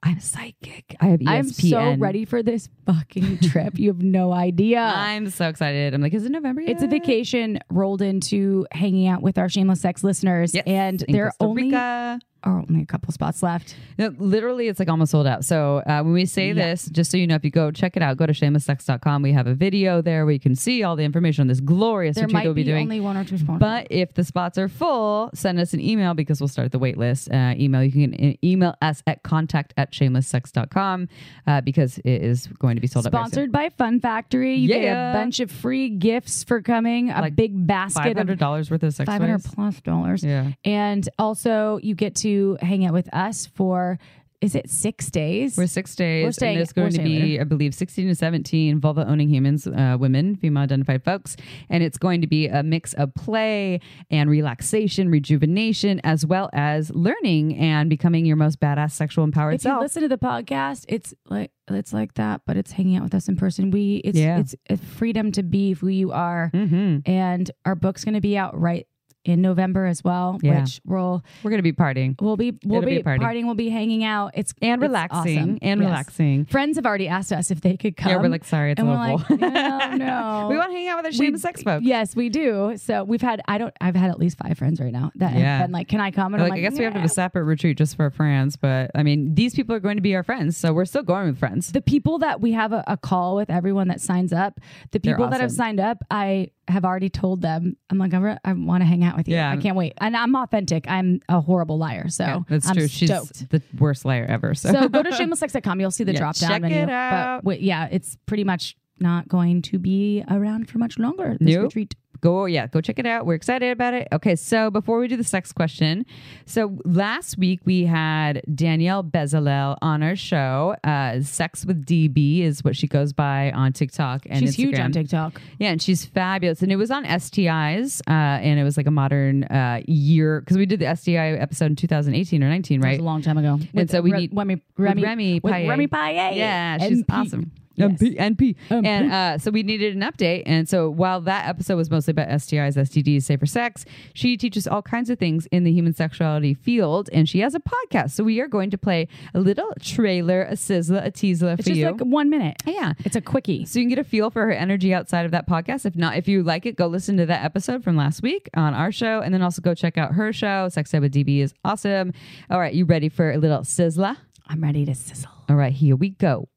I'm 0.02 0.20
psychic. 0.20 0.96
I 1.00 1.06
have 1.06 1.20
ESPN. 1.20 1.28
I'm 1.28 1.48
so 1.48 1.94
ready 1.96 2.24
for 2.24 2.42
this 2.42 2.68
fucking 2.86 3.38
trip. 3.38 3.78
You 3.78 3.88
have 3.88 4.02
no 4.02 4.32
idea. 4.32 4.80
I'm 4.80 5.30
so 5.30 5.48
excited. 5.48 5.94
I'm 5.94 6.02
like, 6.02 6.12
is 6.12 6.26
it 6.26 6.32
November? 6.32 6.60
it's 6.60 6.82
a 6.82 6.86
vacation 6.88 7.58
rolled 7.70 8.02
into 8.02 8.66
hanging 8.72 9.06
out 9.06 9.22
with 9.22 9.38
our 9.38 9.48
shameless 9.48 9.80
sex 9.80 10.04
listeners, 10.04 10.54
Yes, 10.54 10.64
and 10.66 11.02
in 11.02 11.12
there 11.12 11.26
are 11.26 11.30
Costa 11.30 11.44
only. 11.44 12.20
Are 12.44 12.58
only 12.68 12.82
a 12.82 12.86
couple 12.86 13.12
spots 13.12 13.42
left. 13.42 13.74
No, 13.98 14.14
literally, 14.18 14.68
it's 14.68 14.78
like 14.78 14.88
almost 14.88 15.10
sold 15.12 15.26
out. 15.26 15.44
So 15.44 15.78
uh, 15.86 16.02
when 16.02 16.12
we 16.12 16.26
say 16.26 16.48
Yeah. 16.48 16.54
this, 16.54 16.86
just 16.90 17.10
so 17.10 17.16
you 17.16 17.26
know, 17.26 17.34
if 17.34 17.44
you 17.44 17.50
go 17.50 17.70
check 17.70 17.96
it 17.96 18.02
out, 18.02 18.16
go 18.16 18.26
to 18.26 18.32
shamelesssex.com. 18.32 19.22
We 19.22 19.32
have 19.32 19.46
a 19.46 19.54
video 19.54 20.02
there 20.02 20.24
where 20.24 20.32
you 20.32 20.40
can 20.40 20.54
see 20.54 20.82
all 20.82 20.94
the 20.96 21.04
information 21.04 21.42
on 21.42 21.46
this 21.48 21.60
glorious 21.60 22.16
There 22.16 22.24
retreat 22.24 22.34
might 22.34 22.44
we'll 22.44 22.54
be 22.54 22.62
be 22.62 22.70
doing. 22.70 22.82
only 22.84 23.00
one 23.00 23.16
or 23.16 23.24
two 23.24 23.38
spots. 23.38 23.58
But 23.60 23.86
if 23.90 24.14
the 24.14 24.24
spots 24.24 24.58
are 24.58 24.68
full, 24.68 25.30
send 25.34 25.58
us 25.58 25.72
an 25.74 25.80
email 25.80 26.14
because 26.14 26.40
we'll 26.40 26.48
start 26.48 26.70
the 26.72 26.78
wait 26.78 26.98
list. 26.98 27.30
Uh, 27.30 27.54
email 27.56 27.82
you 27.82 27.92
can 27.92 28.14
e- 28.20 28.38
email 28.44 28.74
us 28.82 29.02
at 29.06 29.22
contact 29.22 29.72
at 29.76 29.92
shamelesssex.com 29.92 31.08
uh, 31.46 31.60
because 31.60 31.98
it 31.98 32.22
is 32.22 32.46
going 32.58 32.74
to 32.76 32.80
be 32.80 32.86
sold 32.86 33.06
out. 33.06 33.12
Sponsored 33.12 33.52
by 33.52 33.68
Fun 33.70 34.00
Factory. 34.00 34.54
You 34.56 34.68
get 34.68 34.82
Yeah. 34.82 35.10
a 35.12 35.14
bunch 35.14 35.40
of 35.40 35.50
free 35.50 35.88
gifts 35.88 36.44
for 36.44 36.60
coming, 36.62 37.10
a 37.10 37.20
Like 37.20 37.36
big 37.36 37.66
basket 37.66 38.02
Five 38.02 38.10
of 38.12 38.16
hundred 38.18 38.38
dollars 38.38 38.70
worth 38.70 38.82
of 38.82 38.92
sex 38.94 39.06
five 39.06 39.20
hundred 39.20 39.42
toys. 39.42 39.54
plus 39.54 39.80
dollars. 39.80 40.24
Yeah. 40.24 40.52
And 40.64 41.08
also 41.18 41.78
you 41.82 41.94
get 41.94 42.14
to 42.16 42.33
hang 42.60 42.84
out 42.86 42.92
with 42.92 43.08
us 43.14 43.46
for 43.46 43.98
is 44.40 44.54
it 44.54 44.68
six 44.68 45.10
days? 45.10 45.56
We're 45.56 45.66
six 45.66 45.96
days. 45.96 46.24
We're 46.26 46.32
staying- 46.32 46.50
and 46.56 46.58
there's 46.58 46.72
going 46.74 46.92
to 46.92 47.02
be, 47.02 47.40
I 47.40 47.44
believe, 47.44 47.72
16 47.74 48.08
to 48.08 48.14
17 48.14 48.78
vulva 48.78 49.06
owning 49.08 49.30
humans, 49.30 49.66
uh, 49.66 49.96
women, 49.98 50.36
female 50.36 50.64
identified 50.64 51.02
folks. 51.02 51.34
And 51.70 51.82
it's 51.82 51.96
going 51.96 52.20
to 52.20 52.26
be 52.26 52.48
a 52.48 52.62
mix 52.62 52.92
of 52.92 53.14
play 53.14 53.80
and 54.10 54.28
relaxation, 54.28 55.08
rejuvenation, 55.08 55.98
as 56.04 56.26
well 56.26 56.50
as 56.52 56.90
learning 56.94 57.56
and 57.56 57.88
becoming 57.88 58.26
your 58.26 58.36
most 58.36 58.60
badass 58.60 58.90
sexual 58.90 59.24
empowered 59.24 59.54
if 59.54 59.64
you 59.64 59.70
self. 59.70 59.80
listen 59.80 60.02
to 60.02 60.08
the 60.08 60.18
podcast, 60.18 60.84
it's 60.88 61.14
like 61.30 61.50
it's 61.70 61.94
like 61.94 62.12
that, 62.14 62.42
but 62.46 62.58
it's 62.58 62.72
hanging 62.72 62.96
out 62.98 63.04
with 63.04 63.14
us 63.14 63.26
in 63.28 63.36
person. 63.36 63.70
We 63.70 64.02
it's 64.04 64.18
Yeah. 64.18 64.40
it's 64.40 64.54
a 64.68 64.76
freedom 64.76 65.32
to 65.32 65.42
be 65.42 65.72
who 65.72 65.88
you 65.88 66.12
are. 66.12 66.50
hmm 66.52 66.98
And 67.06 67.50
our 67.64 67.74
book's 67.76 68.04
gonna 68.04 68.20
be 68.20 68.36
out 68.36 68.60
right 68.60 68.86
in 69.24 69.40
November 69.42 69.86
as 69.86 70.04
well, 70.04 70.38
Yeah. 70.42 70.60
which 70.60 70.80
we'll 70.84 71.24
We're 71.42 71.50
going 71.50 71.58
to 71.58 71.62
be 71.62 71.72
partying 71.72 72.20
we'll 72.20 72.36
be 72.36 72.58
we'll 72.64 72.78
It'll 72.82 72.88
be 72.90 72.96
be, 72.98 73.02
party. 73.02 73.24
partying, 73.24 73.44
we'll 73.46 73.54
be 73.54 73.68
hanging 73.70 74.04
out. 74.04 74.32
It's 74.34 74.52
and 74.62 74.82
it's 74.82 74.88
relaxing 74.88 75.38
awesome. 75.38 75.58
and 75.62 75.80
Yes. 75.80 75.88
relaxing. 75.88 76.44
Friends 76.46 76.76
have 76.76 76.86
already 76.86 77.08
asked 77.08 77.32
us 77.32 77.50
if 77.50 77.60
they 77.60 77.76
could 77.76 77.96
come. 77.96 78.10
yeah, 78.10 78.16
we're 78.20 78.28
like, 78.28 78.44
sorry, 78.44 78.72
it's 78.72 78.80
and 78.80 78.88
a 78.88 78.92
we're 78.92 78.98
little 79.14 79.18
like, 79.30 79.98
no, 79.98 80.06
no. 80.06 80.46
we 80.50 80.56
want 80.56 80.70
to 80.70 80.76
hang 80.76 80.88
out 80.88 81.02
with 81.02 81.06
our 81.14 81.18
We- 81.18 81.36
sex 81.38 81.62
folks. 81.62 81.84
Yes, 81.84 82.14
we 82.14 82.28
do. 82.28 82.74
So 82.76 83.04
we've 83.04 83.22
had 83.22 83.40
I 83.48 83.58
don't 83.58 83.74
I've 83.80 83.96
had 83.96 84.10
at 84.10 84.18
least 84.18 84.38
five 84.38 84.56
friends 84.58 84.80
right 84.80 84.92
now 84.92 85.10
that 85.16 85.32
Yeah. 85.34 85.58
have 85.58 85.66
been 85.66 85.72
like, 85.72 85.88
"Can 85.88 86.00
I 86.00 86.10
come?" 86.10 86.34
And 86.34 86.42
Like, 86.42 86.52
I'm 86.52 86.52
I 86.52 86.60
like, 86.62 86.70
guess 86.70 86.78
we 86.78 86.84
have 86.84 86.92
to 86.94 87.00
have 87.00 87.06
a 87.10 87.12
separate 87.12 87.44
retreat 87.44 87.76
just 87.78 87.96
for 87.96 88.10
friends, 88.10 88.56
but 88.56 88.90
I 88.94 89.02
mean, 89.02 89.34
these 89.34 89.54
people 89.54 89.74
are 89.74 89.80
going 89.80 89.96
to 89.96 90.02
be 90.02 90.14
our 90.14 90.22
friends, 90.22 90.56
so 90.56 90.72
we're 90.72 90.84
still 90.84 91.02
going 91.02 91.26
with 91.28 91.38
friends. 91.38 91.72
the 91.72 91.80
people 91.80 92.18
that 92.18 92.40
we 92.40 92.52
have 92.52 92.72
a, 92.72 92.84
a 92.86 92.96
call 92.96 93.36
with 93.36 93.50
everyone 93.50 93.88
that 93.88 94.00
signs 94.00 94.32
up 94.32 94.60
the 94.92 95.00
people 95.00 95.28
that 95.28 95.40
have 95.40 95.50
signed 95.52 95.80
up 95.80 95.98
i 96.10 96.48
have 96.68 96.84
already 96.84 97.08
told 97.10 97.42
them 97.42 97.76
i'm 97.90 97.98
like 97.98 98.14
i, 98.14 98.18
re- 98.18 98.38
I 98.44 98.52
want 98.52 98.80
to 98.82 98.86
hang 98.86 99.04
out 99.04 99.16
with 99.16 99.28
you 99.28 99.34
Yeah. 99.34 99.50
i 99.50 99.56
can't 99.56 99.76
wait 99.76 99.92
and 99.98 100.16
i'm 100.16 100.34
authentic 100.34 100.88
i'm 100.88 101.20
a 101.28 101.40
horrible 101.40 101.78
liar 101.78 102.08
so 102.08 102.24
Yeah, 102.24 102.38
that's 102.48 102.68
I'm 102.68 102.74
true. 102.76 102.88
She's 102.88 103.08
the 103.08 103.62
worst 103.78 104.04
liar 104.04 104.24
ever. 104.28 104.54
So, 104.54 104.72
so 104.72 104.88
go 104.88 105.02
to 105.02 105.10
shamelesssex.com 105.10 105.80
you'll 105.80 105.90
see 105.90 106.04
the 106.04 106.12
Yeah, 106.12 106.18
drop 106.20 106.36
down 106.36 106.62
menu 106.62 106.78
it 106.78 106.90
out. 106.90 107.38
but 107.38 107.44
wait, 107.44 107.60
yeah 107.60 107.88
it's 107.90 108.16
pretty 108.26 108.44
much 108.44 108.76
not 109.00 109.28
going 109.28 109.60
to 109.62 109.78
be 109.78 110.24
around 110.30 110.68
for 110.68 110.78
much 110.78 110.98
longer 110.98 111.36
this 111.40 111.54
Nope. 111.54 111.64
retreat 111.64 111.94
go 112.24 112.46
yeah 112.46 112.66
go 112.66 112.80
check 112.80 112.98
it 112.98 113.04
out 113.06 113.26
we're 113.26 113.34
excited 113.34 113.70
about 113.70 113.92
it 113.92 114.08
okay 114.10 114.34
so 114.34 114.70
before 114.70 114.98
we 114.98 115.06
do 115.06 115.16
the 115.16 115.22
sex 115.22 115.52
question 115.52 116.06
so 116.46 116.78
last 116.86 117.36
week 117.36 117.60
we 117.66 117.84
had 117.84 118.40
danielle 118.54 119.04
bezalel 119.04 119.76
on 119.82 120.02
our 120.02 120.16
show 120.16 120.74
uh 120.84 121.20
sex 121.20 121.66
with 121.66 121.84
db 121.84 122.40
is 122.40 122.64
what 122.64 122.74
she 122.74 122.86
goes 122.86 123.12
by 123.12 123.52
on 123.52 123.72
tiktok 123.74 124.22
and 124.30 124.40
she's 124.40 124.56
Instagram. 124.56 124.56
huge 124.56 124.78
on 124.80 124.92
tiktok 124.92 125.40
yeah 125.58 125.68
and 125.70 125.82
she's 125.82 126.06
fabulous 126.06 126.62
and 126.62 126.72
it 126.72 126.76
was 126.76 126.90
on 126.90 127.04
stis 127.04 128.00
uh 128.08 128.10
and 128.10 128.58
it 128.58 128.64
was 128.64 128.78
like 128.78 128.86
a 128.86 128.90
modern 128.90 129.44
uh 129.44 129.80
year 129.86 130.40
because 130.40 130.56
we 130.56 130.64
did 130.64 130.80
the 130.80 130.94
sti 130.96 131.12
episode 131.32 131.66
in 131.66 131.76
2018 131.76 132.42
or 132.42 132.48
19 132.48 132.80
That 132.80 132.86
was 132.86 132.92
right 132.92 133.00
a 133.00 133.04
long 133.04 133.20
time 133.22 133.36
ago 133.36 133.58
And 133.74 133.90
so 133.90 134.00
we 134.00 134.12
Re- 134.12 134.18
need- 134.20 134.30
Remy, 134.34 134.54
with 134.54 134.62
Remy, 134.78 135.02
Remy 135.02 135.40
with 135.42 135.52
Remy 135.52 135.86
Paillet. 135.88 136.36
Yeah, 136.36 136.78
she's 136.78 137.02
NP. 137.02 137.06
awesome. 137.10 137.52
Yes. 137.76 137.90
NP, 138.00 138.16
NP. 138.16 138.56
NP. 138.70 138.86
And 138.86 139.12
uh, 139.12 139.38
so 139.38 139.50
we 139.50 139.62
needed 139.62 139.96
an 139.96 140.02
update. 140.02 140.42
And 140.46 140.68
so 140.68 140.88
while 140.90 141.20
that 141.22 141.48
episode 141.48 141.76
was 141.76 141.90
mostly 141.90 142.12
about 142.12 142.28
STIs, 142.28 142.76
STDs, 142.76 143.22
safer 143.24 143.46
sex, 143.46 143.84
she 144.14 144.36
teaches 144.36 144.66
all 144.66 144.82
kinds 144.82 145.10
of 145.10 145.18
things 145.18 145.46
in 145.46 145.64
the 145.64 145.72
human 145.72 145.92
sexuality 145.94 146.54
field. 146.54 147.10
And 147.12 147.28
she 147.28 147.40
has 147.40 147.54
a 147.54 147.60
podcast. 147.60 148.10
So 148.12 148.22
we 148.24 148.40
are 148.40 148.48
going 148.48 148.70
to 148.70 148.78
play 148.78 149.08
a 149.34 149.40
little 149.40 149.72
trailer, 149.80 150.42
a 150.42 150.52
sizzler, 150.52 151.04
a 151.04 151.10
teaser 151.10 151.48
It's 151.50 151.62
for 151.62 151.68
just 151.70 151.78
you. 151.78 151.86
like 151.86 152.00
one 152.00 152.30
minute. 152.30 152.62
yeah. 152.66 152.92
It's 153.04 153.16
a 153.16 153.20
quickie. 153.20 153.64
So 153.64 153.78
you 153.78 153.84
can 153.84 153.88
get 153.90 153.98
a 153.98 154.04
feel 154.04 154.30
for 154.30 154.42
her 154.46 154.52
energy 154.52 154.94
outside 154.94 155.24
of 155.24 155.32
that 155.32 155.48
podcast. 155.48 155.84
If 155.86 155.96
not, 155.96 156.16
if 156.16 156.28
you 156.28 156.42
like 156.42 156.66
it, 156.66 156.76
go 156.76 156.86
listen 156.86 157.16
to 157.16 157.26
that 157.26 157.44
episode 157.44 157.82
from 157.82 157.96
last 157.96 158.22
week 158.22 158.48
on 158.54 158.74
our 158.74 158.92
show, 158.92 159.20
and 159.20 159.34
then 159.34 159.42
also 159.42 159.60
go 159.60 159.74
check 159.74 159.98
out 159.98 160.12
her 160.14 160.32
show. 160.32 160.68
Sex 160.68 160.92
Ed 160.94 161.00
with 161.00 161.12
DB 161.12 161.40
is 161.40 161.52
awesome. 161.64 162.12
All 162.50 162.60
right, 162.60 162.72
you 162.74 162.84
ready 162.84 163.08
for 163.08 163.32
a 163.32 163.38
little 163.38 163.60
sizzler? 163.60 164.16
I'm 164.46 164.60
ready 164.62 164.84
to 164.86 164.94
sizzle. 164.94 165.30
All 165.48 165.56
right, 165.56 165.72
here 165.72 165.96
we 165.96 166.10
go. 166.10 166.48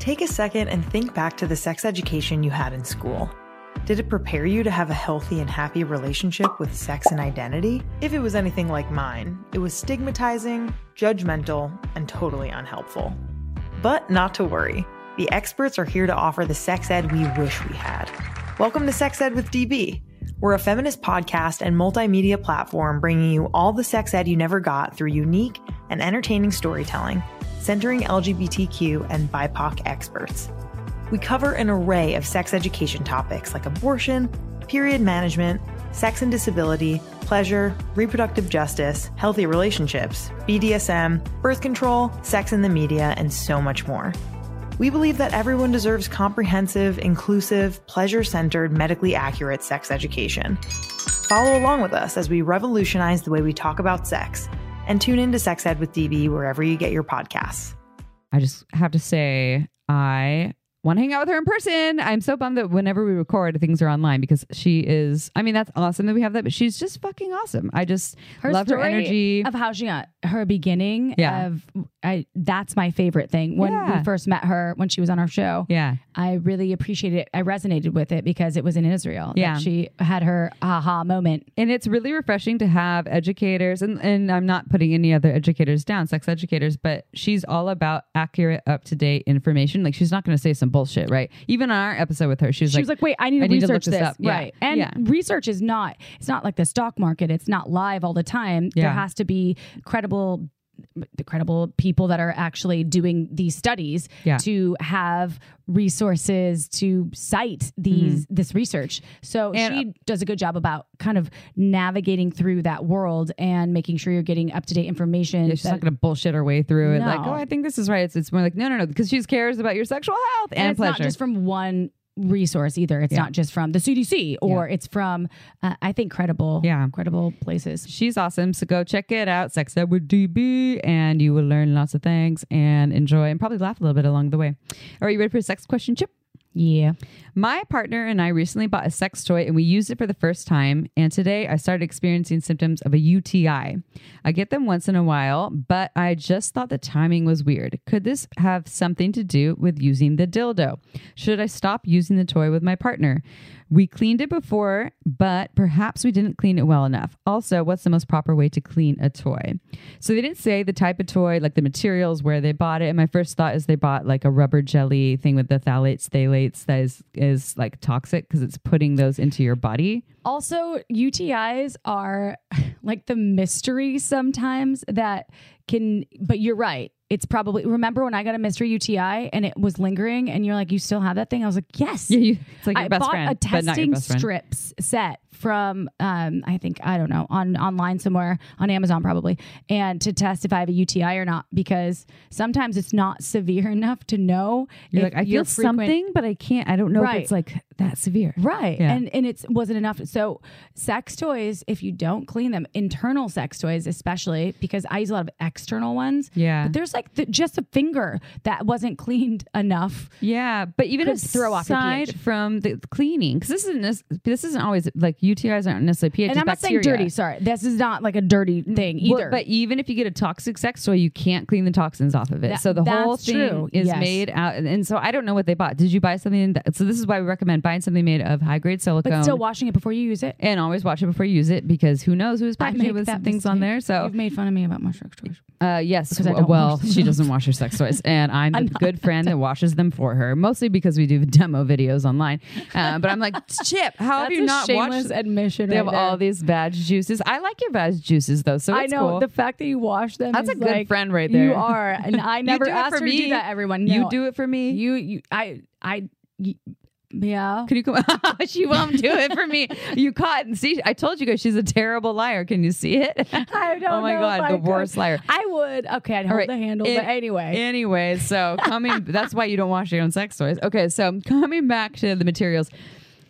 Take 0.00 0.22
a 0.22 0.26
second 0.26 0.68
and 0.68 0.82
think 0.82 1.12
back 1.12 1.36
to 1.36 1.46
the 1.46 1.54
sex 1.54 1.84
education 1.84 2.42
you 2.42 2.50
had 2.50 2.72
in 2.72 2.84
school. 2.84 3.30
Did 3.84 4.00
it 4.00 4.08
prepare 4.08 4.46
you 4.46 4.62
to 4.62 4.70
have 4.70 4.88
a 4.88 4.94
healthy 4.94 5.40
and 5.40 5.50
happy 5.50 5.84
relationship 5.84 6.58
with 6.58 6.74
sex 6.74 7.08
and 7.08 7.20
identity? 7.20 7.82
If 8.00 8.14
it 8.14 8.20
was 8.20 8.34
anything 8.34 8.68
like 8.68 8.90
mine, 8.90 9.44
it 9.52 9.58
was 9.58 9.74
stigmatizing, 9.74 10.72
judgmental, 10.96 11.70
and 11.94 12.08
totally 12.08 12.48
unhelpful. 12.48 13.14
But 13.82 14.08
not 14.08 14.32
to 14.36 14.44
worry. 14.44 14.86
The 15.18 15.30
experts 15.32 15.78
are 15.78 15.84
here 15.84 16.06
to 16.06 16.14
offer 16.14 16.46
the 16.46 16.54
sex 16.54 16.90
ed 16.90 17.12
we 17.12 17.28
wish 17.38 17.62
we 17.68 17.76
had. 17.76 18.10
Welcome 18.58 18.86
to 18.86 18.92
Sex 18.94 19.20
Ed 19.20 19.34
with 19.34 19.50
DB. 19.50 20.00
We're 20.38 20.54
a 20.54 20.58
feminist 20.58 21.02
podcast 21.02 21.60
and 21.60 21.76
multimedia 21.76 22.42
platform 22.42 23.00
bringing 23.00 23.32
you 23.32 23.50
all 23.52 23.74
the 23.74 23.84
sex 23.84 24.14
ed 24.14 24.28
you 24.28 24.36
never 24.38 24.60
got 24.60 24.96
through 24.96 25.10
unique 25.10 25.60
and 25.90 26.00
entertaining 26.00 26.52
storytelling, 26.52 27.22
centering 27.60 28.00
LGBTQ 28.00 29.06
and 29.10 29.30
BIPOC 29.30 29.82
experts. 29.84 30.48
We 31.10 31.18
cover 31.18 31.52
an 31.52 31.68
array 31.68 32.14
of 32.14 32.24
sex 32.24 32.54
education 32.54 33.04
topics 33.04 33.52
like 33.52 33.66
abortion, 33.66 34.28
period 34.66 35.00
management, 35.00 35.60
sex 35.92 36.22
and 36.22 36.30
disability, 36.30 37.00
pleasure, 37.22 37.74
reproductive 37.94 38.48
justice, 38.48 39.10
healthy 39.16 39.46
relationships, 39.46 40.30
BDSM, 40.48 41.22
birth 41.42 41.60
control, 41.60 42.10
sex 42.22 42.52
in 42.52 42.62
the 42.62 42.68
media, 42.68 43.14
and 43.16 43.32
so 43.32 43.60
much 43.60 43.86
more. 43.86 44.12
We 44.78 44.88
believe 44.88 45.18
that 45.18 45.34
everyone 45.34 45.72
deserves 45.72 46.08
comprehensive, 46.08 46.98
inclusive, 47.00 47.84
pleasure 47.86 48.24
centered, 48.24 48.72
medically 48.72 49.14
accurate 49.14 49.62
sex 49.62 49.90
education. 49.90 50.56
Follow 51.28 51.58
along 51.58 51.82
with 51.82 51.92
us 51.92 52.16
as 52.16 52.30
we 52.30 52.40
revolutionize 52.40 53.22
the 53.22 53.30
way 53.30 53.42
we 53.42 53.52
talk 53.52 53.78
about 53.78 54.08
sex 54.08 54.48
and 54.90 55.00
tune 55.00 55.20
into 55.20 55.38
Sex 55.38 55.64
Ed 55.64 55.78
with 55.78 55.92
DB 55.92 56.28
wherever 56.28 56.64
you 56.64 56.76
get 56.76 56.90
your 56.90 57.04
podcasts. 57.04 57.76
I 58.32 58.40
just 58.40 58.64
have 58.72 58.90
to 58.90 58.98
say, 58.98 59.68
I 59.88 60.54
want 60.82 60.96
to 60.96 61.00
hang 61.02 61.12
out 61.12 61.20
with 61.20 61.28
her 61.28 61.36
in 61.38 61.44
person. 61.44 62.00
I'm 62.00 62.20
so 62.20 62.36
bummed 62.36 62.56
that 62.58 62.70
whenever 62.70 63.04
we 63.04 63.12
record, 63.12 63.60
things 63.60 63.82
are 63.82 63.88
online 63.88 64.20
because 64.20 64.46
she 64.52 64.80
is. 64.80 65.30
I 65.36 65.42
mean, 65.42 65.54
that's 65.54 65.70
awesome 65.76 66.06
that 66.06 66.14
we 66.14 66.22
have 66.22 66.32
that, 66.32 66.44
but 66.44 66.52
she's 66.52 66.78
just 66.78 67.00
fucking 67.02 67.32
awesome. 67.32 67.70
I 67.74 67.84
just 67.84 68.16
her 68.40 68.52
love 68.52 68.68
her 68.68 68.80
energy. 68.80 69.44
of 69.44 69.52
how 69.54 69.72
she 69.72 69.84
got 69.86 70.08
her 70.22 70.44
beginning 70.44 71.14
Yeah. 71.18 71.46
of 71.48 71.66
I 72.02 72.26
that's 72.34 72.76
my 72.76 72.90
favorite 72.90 73.30
thing 73.30 73.56
when 73.58 73.72
Yeah. 73.72 73.98
we 73.98 74.04
first 74.04 74.26
met 74.26 74.44
her 74.44 74.72
when 74.76 74.88
she 74.88 75.00
was 75.00 75.10
on 75.10 75.18
our 75.18 75.28
show 75.28 75.66
yeah, 75.68 75.96
I 76.14 76.34
really 76.34 76.72
appreciated 76.72 77.18
it 77.20 77.28
I 77.34 77.42
resonated 77.42 77.92
with 77.92 78.10
it 78.12 78.24
because 78.24 78.56
it 78.56 78.64
was 78.64 78.76
in 78.76 78.84
Israel 78.84 79.28
that 79.34 79.38
Yeah. 79.40 79.58
she 79.58 79.88
had 79.98 80.22
her 80.22 80.50
aha 80.62 81.04
moment 81.04 81.50
and 81.58 81.70
it's 81.70 81.86
really 81.86 82.12
refreshing 82.12 82.58
to 82.58 82.66
have 82.66 83.06
educators, 83.06 83.82
and 83.82 84.00
and 84.02 84.30
I'm 84.32 84.46
not 84.46 84.68
putting 84.70 84.94
any 84.94 85.12
other 85.12 85.30
educators 85.32 85.84
down, 85.84 86.06
sex 86.06 86.26
educators, 86.28 86.76
but 86.76 87.06
she's 87.14 87.44
all 87.44 87.68
about 87.68 88.04
accurate, 88.14 88.62
up 88.66 88.84
to 88.84 88.96
date 88.96 89.24
information. 89.26 89.82
Like 89.82 89.94
she's 89.94 90.10
not 90.10 90.24
going 90.24 90.36
to 90.36 90.40
say 90.40 90.54
some 90.54 90.69
bullshit, 90.70 91.10
right? 91.10 91.30
Even 91.48 91.70
on 91.70 91.76
our 91.78 91.92
episode 91.96 92.28
with 92.28 92.40
her, 92.40 92.52
she 92.52 92.64
was 92.64 92.72
she 92.72 92.76
like, 92.78 92.82
was 92.82 92.88
like 92.88 93.02
wait 93.02 93.16
I 93.18 93.30
need 93.30 93.40
to 93.40 93.44
I 93.44 93.48
need 93.48 93.60
to 93.60 93.66
look 93.66 93.74
research 93.76 93.84
this 93.86 93.98
this, 94.00 94.08
up. 94.08 94.16
Yeah. 94.18 94.30
right 94.32 94.54
and 94.60 94.78
Yeah. 94.78 94.90
research 94.96 95.48
is 95.48 95.60
not 95.60 95.96
it's 96.18 96.28
not 96.28 96.44
like 96.44 96.56
the 96.56 96.64
stock 96.64 96.98
market 96.98 97.30
it's 97.30 97.48
not 97.48 97.70
live 97.70 98.04
all 98.04 98.14
the 98.14 98.22
time 98.22 98.70
there 98.74 98.90
has 98.90 99.14
to 99.14 99.24
be 99.24 99.56
credible 99.84 100.48
the 101.16 101.24
credible 101.24 101.72
people 101.76 102.08
that 102.08 102.20
are 102.20 102.34
actually 102.36 102.84
doing 102.84 103.28
these 103.32 103.54
studies 103.56 104.08
Yeah. 104.24 104.38
to 104.38 104.76
have 104.80 105.38
resources 105.66 106.68
to 106.68 107.10
cite 107.14 107.72
these 107.78 108.26
this 108.28 108.54
research. 108.54 109.00
So 109.22 109.50
Mm-hmm. 109.52 109.56
And, 109.56 109.74
uh, 109.74 109.78
she 109.80 109.94
does 110.06 110.22
a 110.22 110.24
good 110.24 110.38
job 110.38 110.56
about 110.56 110.86
kind 110.98 111.16
of 111.18 111.30
navigating 111.56 112.30
through 112.30 112.62
that 112.62 112.84
world 112.84 113.32
and 113.38 113.72
making 113.72 113.96
sure 113.96 114.12
you're 114.12 114.22
getting 114.22 114.52
up 114.52 114.66
to 114.66 114.74
date 114.74 114.86
information. 114.86 115.44
Yeah, 115.46 115.50
she's 115.54 115.62
that- 115.64 115.70
not 115.72 115.80
going 115.80 115.92
to 115.92 115.98
bullshit 115.98 116.34
her 116.34 116.44
way 116.44 116.62
through 116.62 116.94
it. 116.96 117.00
Like, 117.00 117.20
oh, 117.26 117.32
I 117.32 117.44
think 117.44 117.64
this 117.64 117.78
is 117.78 117.88
right. 117.88 118.04
It's, 118.04 118.16
it's 118.16 118.32
more 118.32 118.42
like, 118.42 118.54
no, 118.54 118.68
no, 118.68 118.76
no, 118.78 118.86
because 118.86 119.08
she 119.08 119.22
cares 119.24 119.58
about 119.58 119.74
your 119.76 119.84
sexual 119.84 120.16
health 120.36 120.52
and, 120.52 120.60
and 120.60 120.70
it's 120.70 120.78
pleasure. 120.78 120.92
not 120.92 121.00
just 121.00 121.18
from 121.18 121.44
one 121.44 121.90
resource 122.28 122.76
either. 122.78 123.00
It's 123.00 123.12
Yeah. 123.12 123.20
not 123.22 123.32
just 123.32 123.52
from 123.52 123.72
the 123.72 123.78
CDC 123.80 124.36
or 124.42 124.68
it's 124.68 124.86
from 124.86 125.28
uh, 125.62 125.74
I 125.82 125.92
think 125.92 126.12
credible 126.12 126.60
Yeah. 126.64 126.86
credible 126.92 127.32
places. 127.40 127.86
She's 127.88 128.16
awesome. 128.16 128.52
So 128.52 128.66
go 128.66 128.84
check 128.84 129.10
it 129.12 129.28
out, 129.28 129.52
Sex 129.52 129.76
Ed 129.76 129.90
with 129.90 130.06
DB, 130.08 130.80
and 130.84 131.20
you 131.22 131.32
will 131.34 131.44
learn 131.44 131.74
lots 131.74 131.94
of 131.94 132.02
things 132.02 132.44
and 132.50 132.92
enjoy 132.92 133.30
and 133.30 133.38
probably 133.40 133.58
laugh 133.58 133.80
a 133.80 133.82
little 133.82 133.94
bit 133.94 134.04
along 134.04 134.30
the 134.30 134.38
way. 134.38 134.56
Are 135.00 135.10
you 135.10 135.18
ready 135.18 135.30
for 135.30 135.38
a 135.38 135.42
sex 135.42 135.66
question, 135.66 135.94
Chip? 135.96 136.10
Yeah. 136.52 136.94
My 137.36 137.62
partner 137.68 138.04
and 138.04 138.20
I 138.20 138.28
recently 138.28 138.66
bought 138.66 138.86
a 138.86 138.90
sex 138.90 139.22
toy 139.22 139.42
and 139.42 139.54
we 139.54 139.62
used 139.62 139.88
it 139.90 139.98
for 139.98 140.06
the 140.06 140.14
first 140.14 140.48
time. 140.48 140.88
And 140.96 141.12
today 141.12 141.46
I 141.46 141.54
started 141.54 141.84
experiencing 141.84 142.40
symptoms 142.40 142.82
of 142.82 142.92
a 142.92 142.98
UTI. 142.98 143.76
I 144.24 144.32
get 144.32 144.50
them 144.50 144.66
once 144.66 144.88
in 144.88 144.96
a 144.96 145.04
while, 145.04 145.50
but 145.50 145.92
I 145.94 146.16
just 146.16 146.52
thought 146.52 146.68
the 146.68 146.78
timing 146.78 147.24
was 147.24 147.44
weird. 147.44 147.78
Could 147.86 148.02
this 148.02 148.26
have 148.38 148.66
something 148.66 149.12
to 149.12 149.22
do 149.22 149.54
with 149.60 149.80
using 149.80 150.16
the 150.16 150.26
dildo? 150.26 150.80
Should 151.14 151.40
I 151.40 151.46
stop 151.46 151.86
using 151.86 152.16
the 152.16 152.24
toy 152.24 152.50
with 152.50 152.64
my 152.64 152.74
partner? 152.74 153.22
We 153.70 153.86
cleaned 153.86 154.20
it 154.20 154.28
before, 154.28 154.90
but 155.06 155.54
perhaps 155.54 156.04
we 156.04 156.10
didn't 156.10 156.36
clean 156.38 156.58
it 156.58 156.66
well 156.66 156.84
enough. 156.84 157.16
Also, 157.24 157.62
what's 157.62 157.84
the 157.84 157.90
most 157.90 158.08
proper 158.08 158.34
way 158.34 158.48
to 158.48 158.60
clean 158.60 158.96
a 159.00 159.08
toy? 159.08 159.54
So 160.00 160.12
they 160.12 160.20
didn't 160.20 160.38
say 160.38 160.64
the 160.64 160.72
type 160.72 160.98
of 160.98 161.06
toy, 161.06 161.38
like 161.40 161.54
the 161.54 161.62
materials, 161.62 162.22
where 162.22 162.40
they 162.40 162.50
bought 162.50 162.82
it. 162.82 162.86
And 162.86 162.96
my 162.96 163.06
first 163.06 163.36
thought 163.36 163.54
is 163.54 163.66
they 163.66 163.76
bought 163.76 164.06
like 164.06 164.24
a 164.24 164.30
rubber 164.30 164.60
jelly 164.60 165.16
thing 165.16 165.36
with 165.36 165.48
the 165.48 165.60
phthalates, 165.60 166.08
phthalates 166.08 166.64
that 166.66 166.80
is 166.80 167.04
is 167.14 167.56
like 167.56 167.80
toxic 167.80 168.28
because 168.28 168.42
it's 168.42 168.58
putting 168.58 168.96
those 168.96 169.18
into 169.18 169.42
your 169.44 169.56
body. 169.56 170.04
Also, 170.24 170.80
UTIs 170.92 171.76
are 171.84 172.36
like 172.82 173.06
the 173.06 173.16
mystery 173.16 173.98
sometimes 173.98 174.84
that 174.88 175.30
can, 175.68 176.04
but 176.20 176.40
you're 176.40 176.56
right. 176.56 176.92
It's 177.10 177.24
probably, 177.26 177.66
remember 177.66 178.04
when 178.04 178.14
I 178.14 178.22
got 178.22 178.36
a 178.36 178.38
mystery 178.38 178.68
UTI 178.68 179.30
and 179.32 179.44
it 179.44 179.56
was 179.58 179.80
lingering 179.80 180.30
and 180.30 180.46
you're 180.46 180.54
like, 180.54 180.70
you 180.70 180.78
still 180.78 181.00
have 181.00 181.16
that 181.16 181.28
thing? 181.28 181.42
I 181.42 181.46
was 181.46 181.56
like, 181.56 181.64
yes. 181.74 182.08
Yeah, 182.08 182.18
you, 182.18 182.38
it's 182.58 182.66
like 182.68 182.76
your 182.76 182.84
I 182.84 182.88
best 182.88 183.00
bought 183.00 183.10
friend, 183.10 183.30
a 183.30 183.48
but 183.50 183.64
not 183.64 183.76
your 183.76 183.94
testing 183.94 184.18
strips 184.18 184.72
set 184.78 185.20
from 185.40 185.88
um 186.00 186.44
I 186.46 186.58
think 186.58 186.78
I 186.84 186.98
don't 186.98 187.10
know 187.10 187.26
on 187.30 187.56
online 187.56 187.98
somewhere 187.98 188.38
on 188.58 188.70
Amazon 188.70 189.02
probably 189.02 189.38
and 189.68 190.00
to 190.02 190.12
test 190.12 190.44
if 190.44 190.52
I 190.52 190.60
have 190.60 190.68
a 190.68 190.72
UTI 190.72 191.16
or 191.16 191.24
not 191.24 191.46
because 191.52 192.06
sometimes 192.30 192.76
it's 192.76 192.92
not 192.92 193.22
severe 193.36 193.70
enough 193.70 194.04
to 194.08 194.18
know 194.18 194.68
You're 194.90 195.04
like, 195.04 195.16
I 195.16 195.24
feel 195.24 195.44
frequent- 195.44 195.78
something, 195.78 196.10
but 196.14 196.24
I 196.24 196.34
can't. 196.34 196.68
I 196.68 196.76
don't 196.76 196.92
know 196.92 197.02
if 197.04 197.14
it's 197.14 197.30
like 197.32 197.54
that 197.78 197.96
severe. 197.96 198.34
Right. 198.36 198.78
Yeah. 198.78 198.92
And 198.92 199.08
and 199.14 199.24
it's 199.26 199.44
wasn't 199.48 199.78
enough. 199.78 200.00
So 200.04 200.40
sex 200.74 201.16
toys, 201.16 201.64
if 201.66 201.82
you 201.82 201.92
don't 201.92 202.26
clean 202.26 202.50
them, 202.50 202.66
internal 202.74 203.28
sex 203.28 203.58
toys 203.58 203.86
especially, 203.86 204.54
because 204.60 204.84
I 204.90 204.98
use 204.98 205.10
a 205.10 205.14
lot 205.14 205.22
of 205.22 205.30
external 205.40 205.94
ones. 205.94 206.30
Yeah. 206.34 206.64
But 206.64 206.74
there's 206.74 206.92
like 206.92 207.14
the, 207.14 207.26
just 207.26 207.56
a 207.58 207.62
finger 207.72 208.20
that 208.42 208.66
wasn't 208.66 208.98
cleaned 208.98 209.44
enough. 209.54 210.10
Yeah, 210.20 210.66
but 210.66 210.86
even 210.86 211.06
Could 211.06 211.20
throw 211.20 211.54
off 211.54 211.64
aside 211.64 212.18
from 212.20 212.60
the 212.60 212.78
cleaning, 212.90 213.38
because 213.38 213.48
this 213.48 213.64
isn't 213.64 214.22
this 214.24 214.44
isn't 214.44 214.60
always 214.60 214.88
like 214.94 215.16
UTIs 215.34 215.66
aren't 215.70 215.82
necessarily 215.84 216.10
pH. 216.10 216.30
and 216.30 216.38
I'm 216.38 216.46
not 216.46 216.60
bacteria. 216.60 216.82
saying 216.82 216.96
dirty, 216.96 217.08
sorry. 217.08 217.38
This 217.40 217.64
is 217.64 217.74
not 217.78 218.02
like 218.02 218.16
a 218.16 218.20
dirty 218.20 218.62
thing 218.62 218.98
either. 218.98 219.16
Well, 219.22 219.30
but 219.30 219.46
even 219.46 219.78
if 219.78 219.88
you 219.88 219.94
get 219.94 220.06
a 220.06 220.10
toxic 220.10 220.58
sex 220.58 220.84
toy, 220.84 220.92
you 220.92 221.10
can't 221.10 221.46
clean 221.48 221.64
the 221.64 221.70
toxins 221.70 222.14
off 222.14 222.30
of 222.30 222.42
it. 222.44 222.48
That- 222.48 222.60
so 222.60 222.72
the 222.72 222.84
whole 222.84 223.16
thing 223.16 223.34
true. 223.48 223.68
is 223.72 223.86
Yes. 223.86 224.00
made 224.00 224.30
out. 224.30 224.54
And, 224.54 224.86
so 224.86 224.96
I 224.96 225.10
don't 225.10 225.24
know 225.24 225.34
what 225.34 225.46
they 225.46 225.54
bought. 225.54 225.76
Did 225.76 225.92
you 225.92 226.00
buy 226.00 226.16
something? 226.16 226.52
That, 226.54 226.74
so 226.74 226.84
this 226.84 226.98
is 226.98 227.06
why 227.06 227.20
we 227.20 227.26
recommend 227.26 227.62
buying 227.62 227.80
something 227.80 228.04
made 228.04 228.20
of 228.22 228.40
high 228.40 228.58
grade 228.58 228.80
silicone. 228.82 229.12
but 229.12 229.22
still 229.22 229.38
washing 229.38 229.68
it 229.68 229.72
before 229.74 229.92
you 229.92 230.02
use 230.02 230.22
it. 230.22 230.36
and 230.40 230.58
always 230.60 230.84
wash 230.84 231.02
it 231.02 231.06
before 231.06 231.26
you 231.26 231.34
use 231.34 231.50
it 231.50 231.66
because 231.68 232.02
who 232.02 232.14
knows 232.16 232.40
who's 232.40 232.56
packaging 232.56 232.86
it 232.86 232.94
with 232.94 233.06
some 233.06 233.22
things 233.22 233.46
on 233.46 233.60
there. 233.60 233.80
So 233.80 234.04
You've 234.04 234.14
made 234.14 234.32
fun 234.32 234.46
of 234.48 234.54
me 234.54 234.64
about 234.64 234.82
my 234.82 234.92
sex 234.92 235.16
toys. 235.16 235.40
Uh, 235.60 235.76
yes. 235.84 236.08
Because 236.10 236.26
I 236.26 236.30
w- 236.30 236.48
well, 236.48 236.78
she 236.80 237.02
doesn't 237.02 237.28
wash 237.28 237.44
her 237.46 237.52
sex 237.52 237.76
toys, 237.76 238.00
and 238.04 238.32
I'm 238.40 238.52
the 238.52 238.74
good 238.80 239.00
friend 239.00 239.26
that 239.28 239.36
washes 239.38 239.74
them 239.74 239.90
for 239.90 240.14
her. 240.14 240.34
Mostly 240.34 240.68
because 240.68 240.96
we 240.96 241.06
do 241.06 241.24
demo 241.26 241.64
videos 241.64 242.04
online. 242.04 242.40
Uh, 242.74 242.98
but 242.98 243.10
I'm 243.10 243.18
like, 243.18 243.34
Chip, 243.64 243.94
how 243.98 244.22
have 244.22 244.32
you 244.32 244.42
a 244.42 244.46
not 244.46 244.68
watched? 244.72 245.10
Admission. 245.20 245.70
They 245.70 245.76
have 245.76 245.86
right 245.86 245.94
all 245.94 246.16
these 246.16 246.42
vag 246.42 246.72
juices. 246.72 247.22
I 247.24 247.38
like 247.38 247.60
your 247.60 247.70
vag 247.70 248.00
juices 248.02 248.42
though, 248.42 248.58
so 248.58 248.72
I 248.74 248.86
know 248.86 249.08
cool. 249.10 249.20
the 249.20 249.28
fact 249.28 249.58
that 249.58 249.66
you 249.66 249.78
wash 249.78 250.16
them. 250.16 250.32
That's 250.32 250.48
a 250.48 250.54
good 250.54 250.66
like- 250.66 250.88
friend 250.88 251.12
right 251.12 251.30
there. 251.30 251.44
You 251.44 251.54
are, 251.54 251.90
and 251.90 252.20
I 252.20 252.38
You 252.40 252.44
never 252.44 252.66
it 252.66 252.70
asked 252.70 252.96
for 252.96 253.00
her 253.04 253.06
to 253.06 253.16
do 253.16 253.28
that. 253.30 253.46
Everyone, 253.50 253.86
You 253.86 254.08
do 254.10 254.26
it 254.26 254.34
for 254.36 254.46
me. 254.46 254.70
You, 254.70 254.94
you, 254.94 255.22
I, 255.30 255.62
I, 255.82 256.08
y- 256.38 256.54
yeah. 257.12 257.64
Can 257.66 257.76
you 257.76 257.82
come? 257.82 257.96
she 258.46 258.66
won't 258.66 258.96
do 259.02 259.10
it 259.10 259.32
for 259.34 259.44
me. 259.46 259.68
You 259.96 260.12
caught 260.12 260.46
and 260.46 260.56
see. 260.56 260.80
I 260.84 260.92
told 260.92 261.18
you 261.20 261.26
guys 261.26 261.40
she's 261.40 261.56
a 261.56 261.62
terrible 261.62 262.14
liar. 262.14 262.44
Can 262.44 262.62
you 262.62 262.70
see 262.70 262.98
it? 262.98 263.26
I 263.32 263.78
don't 263.80 263.92
oh 263.92 264.00
my 264.00 264.14
god, 264.14 264.44
the 264.44 264.56
could. 264.58 264.62
worst 264.62 264.96
liar. 264.96 265.18
I 265.28 265.44
would. 265.46 265.86
Okay, 265.86 266.14
I'd 266.14 266.26
hold 266.26 266.38
right. 266.38 266.46
the 266.48 266.56
handle, 266.56 266.86
In- 266.86 266.96
but 266.96 267.06
anyway. 267.06 267.56
Anyway, 267.56 268.18
so 268.18 268.56
coming, 268.62 269.02
that's 269.04 269.34
why 269.34 269.46
you 269.46 269.56
don't 269.56 269.70
wash 269.70 269.90
your 269.90 270.02
own 270.02 270.12
sex 270.12 270.36
toys. 270.36 270.58
Okay, 270.62 270.88
so 270.88 271.20
coming 271.26 271.66
back 271.66 271.96
to 271.96 272.14
the 272.14 272.24
materials. 272.24 272.70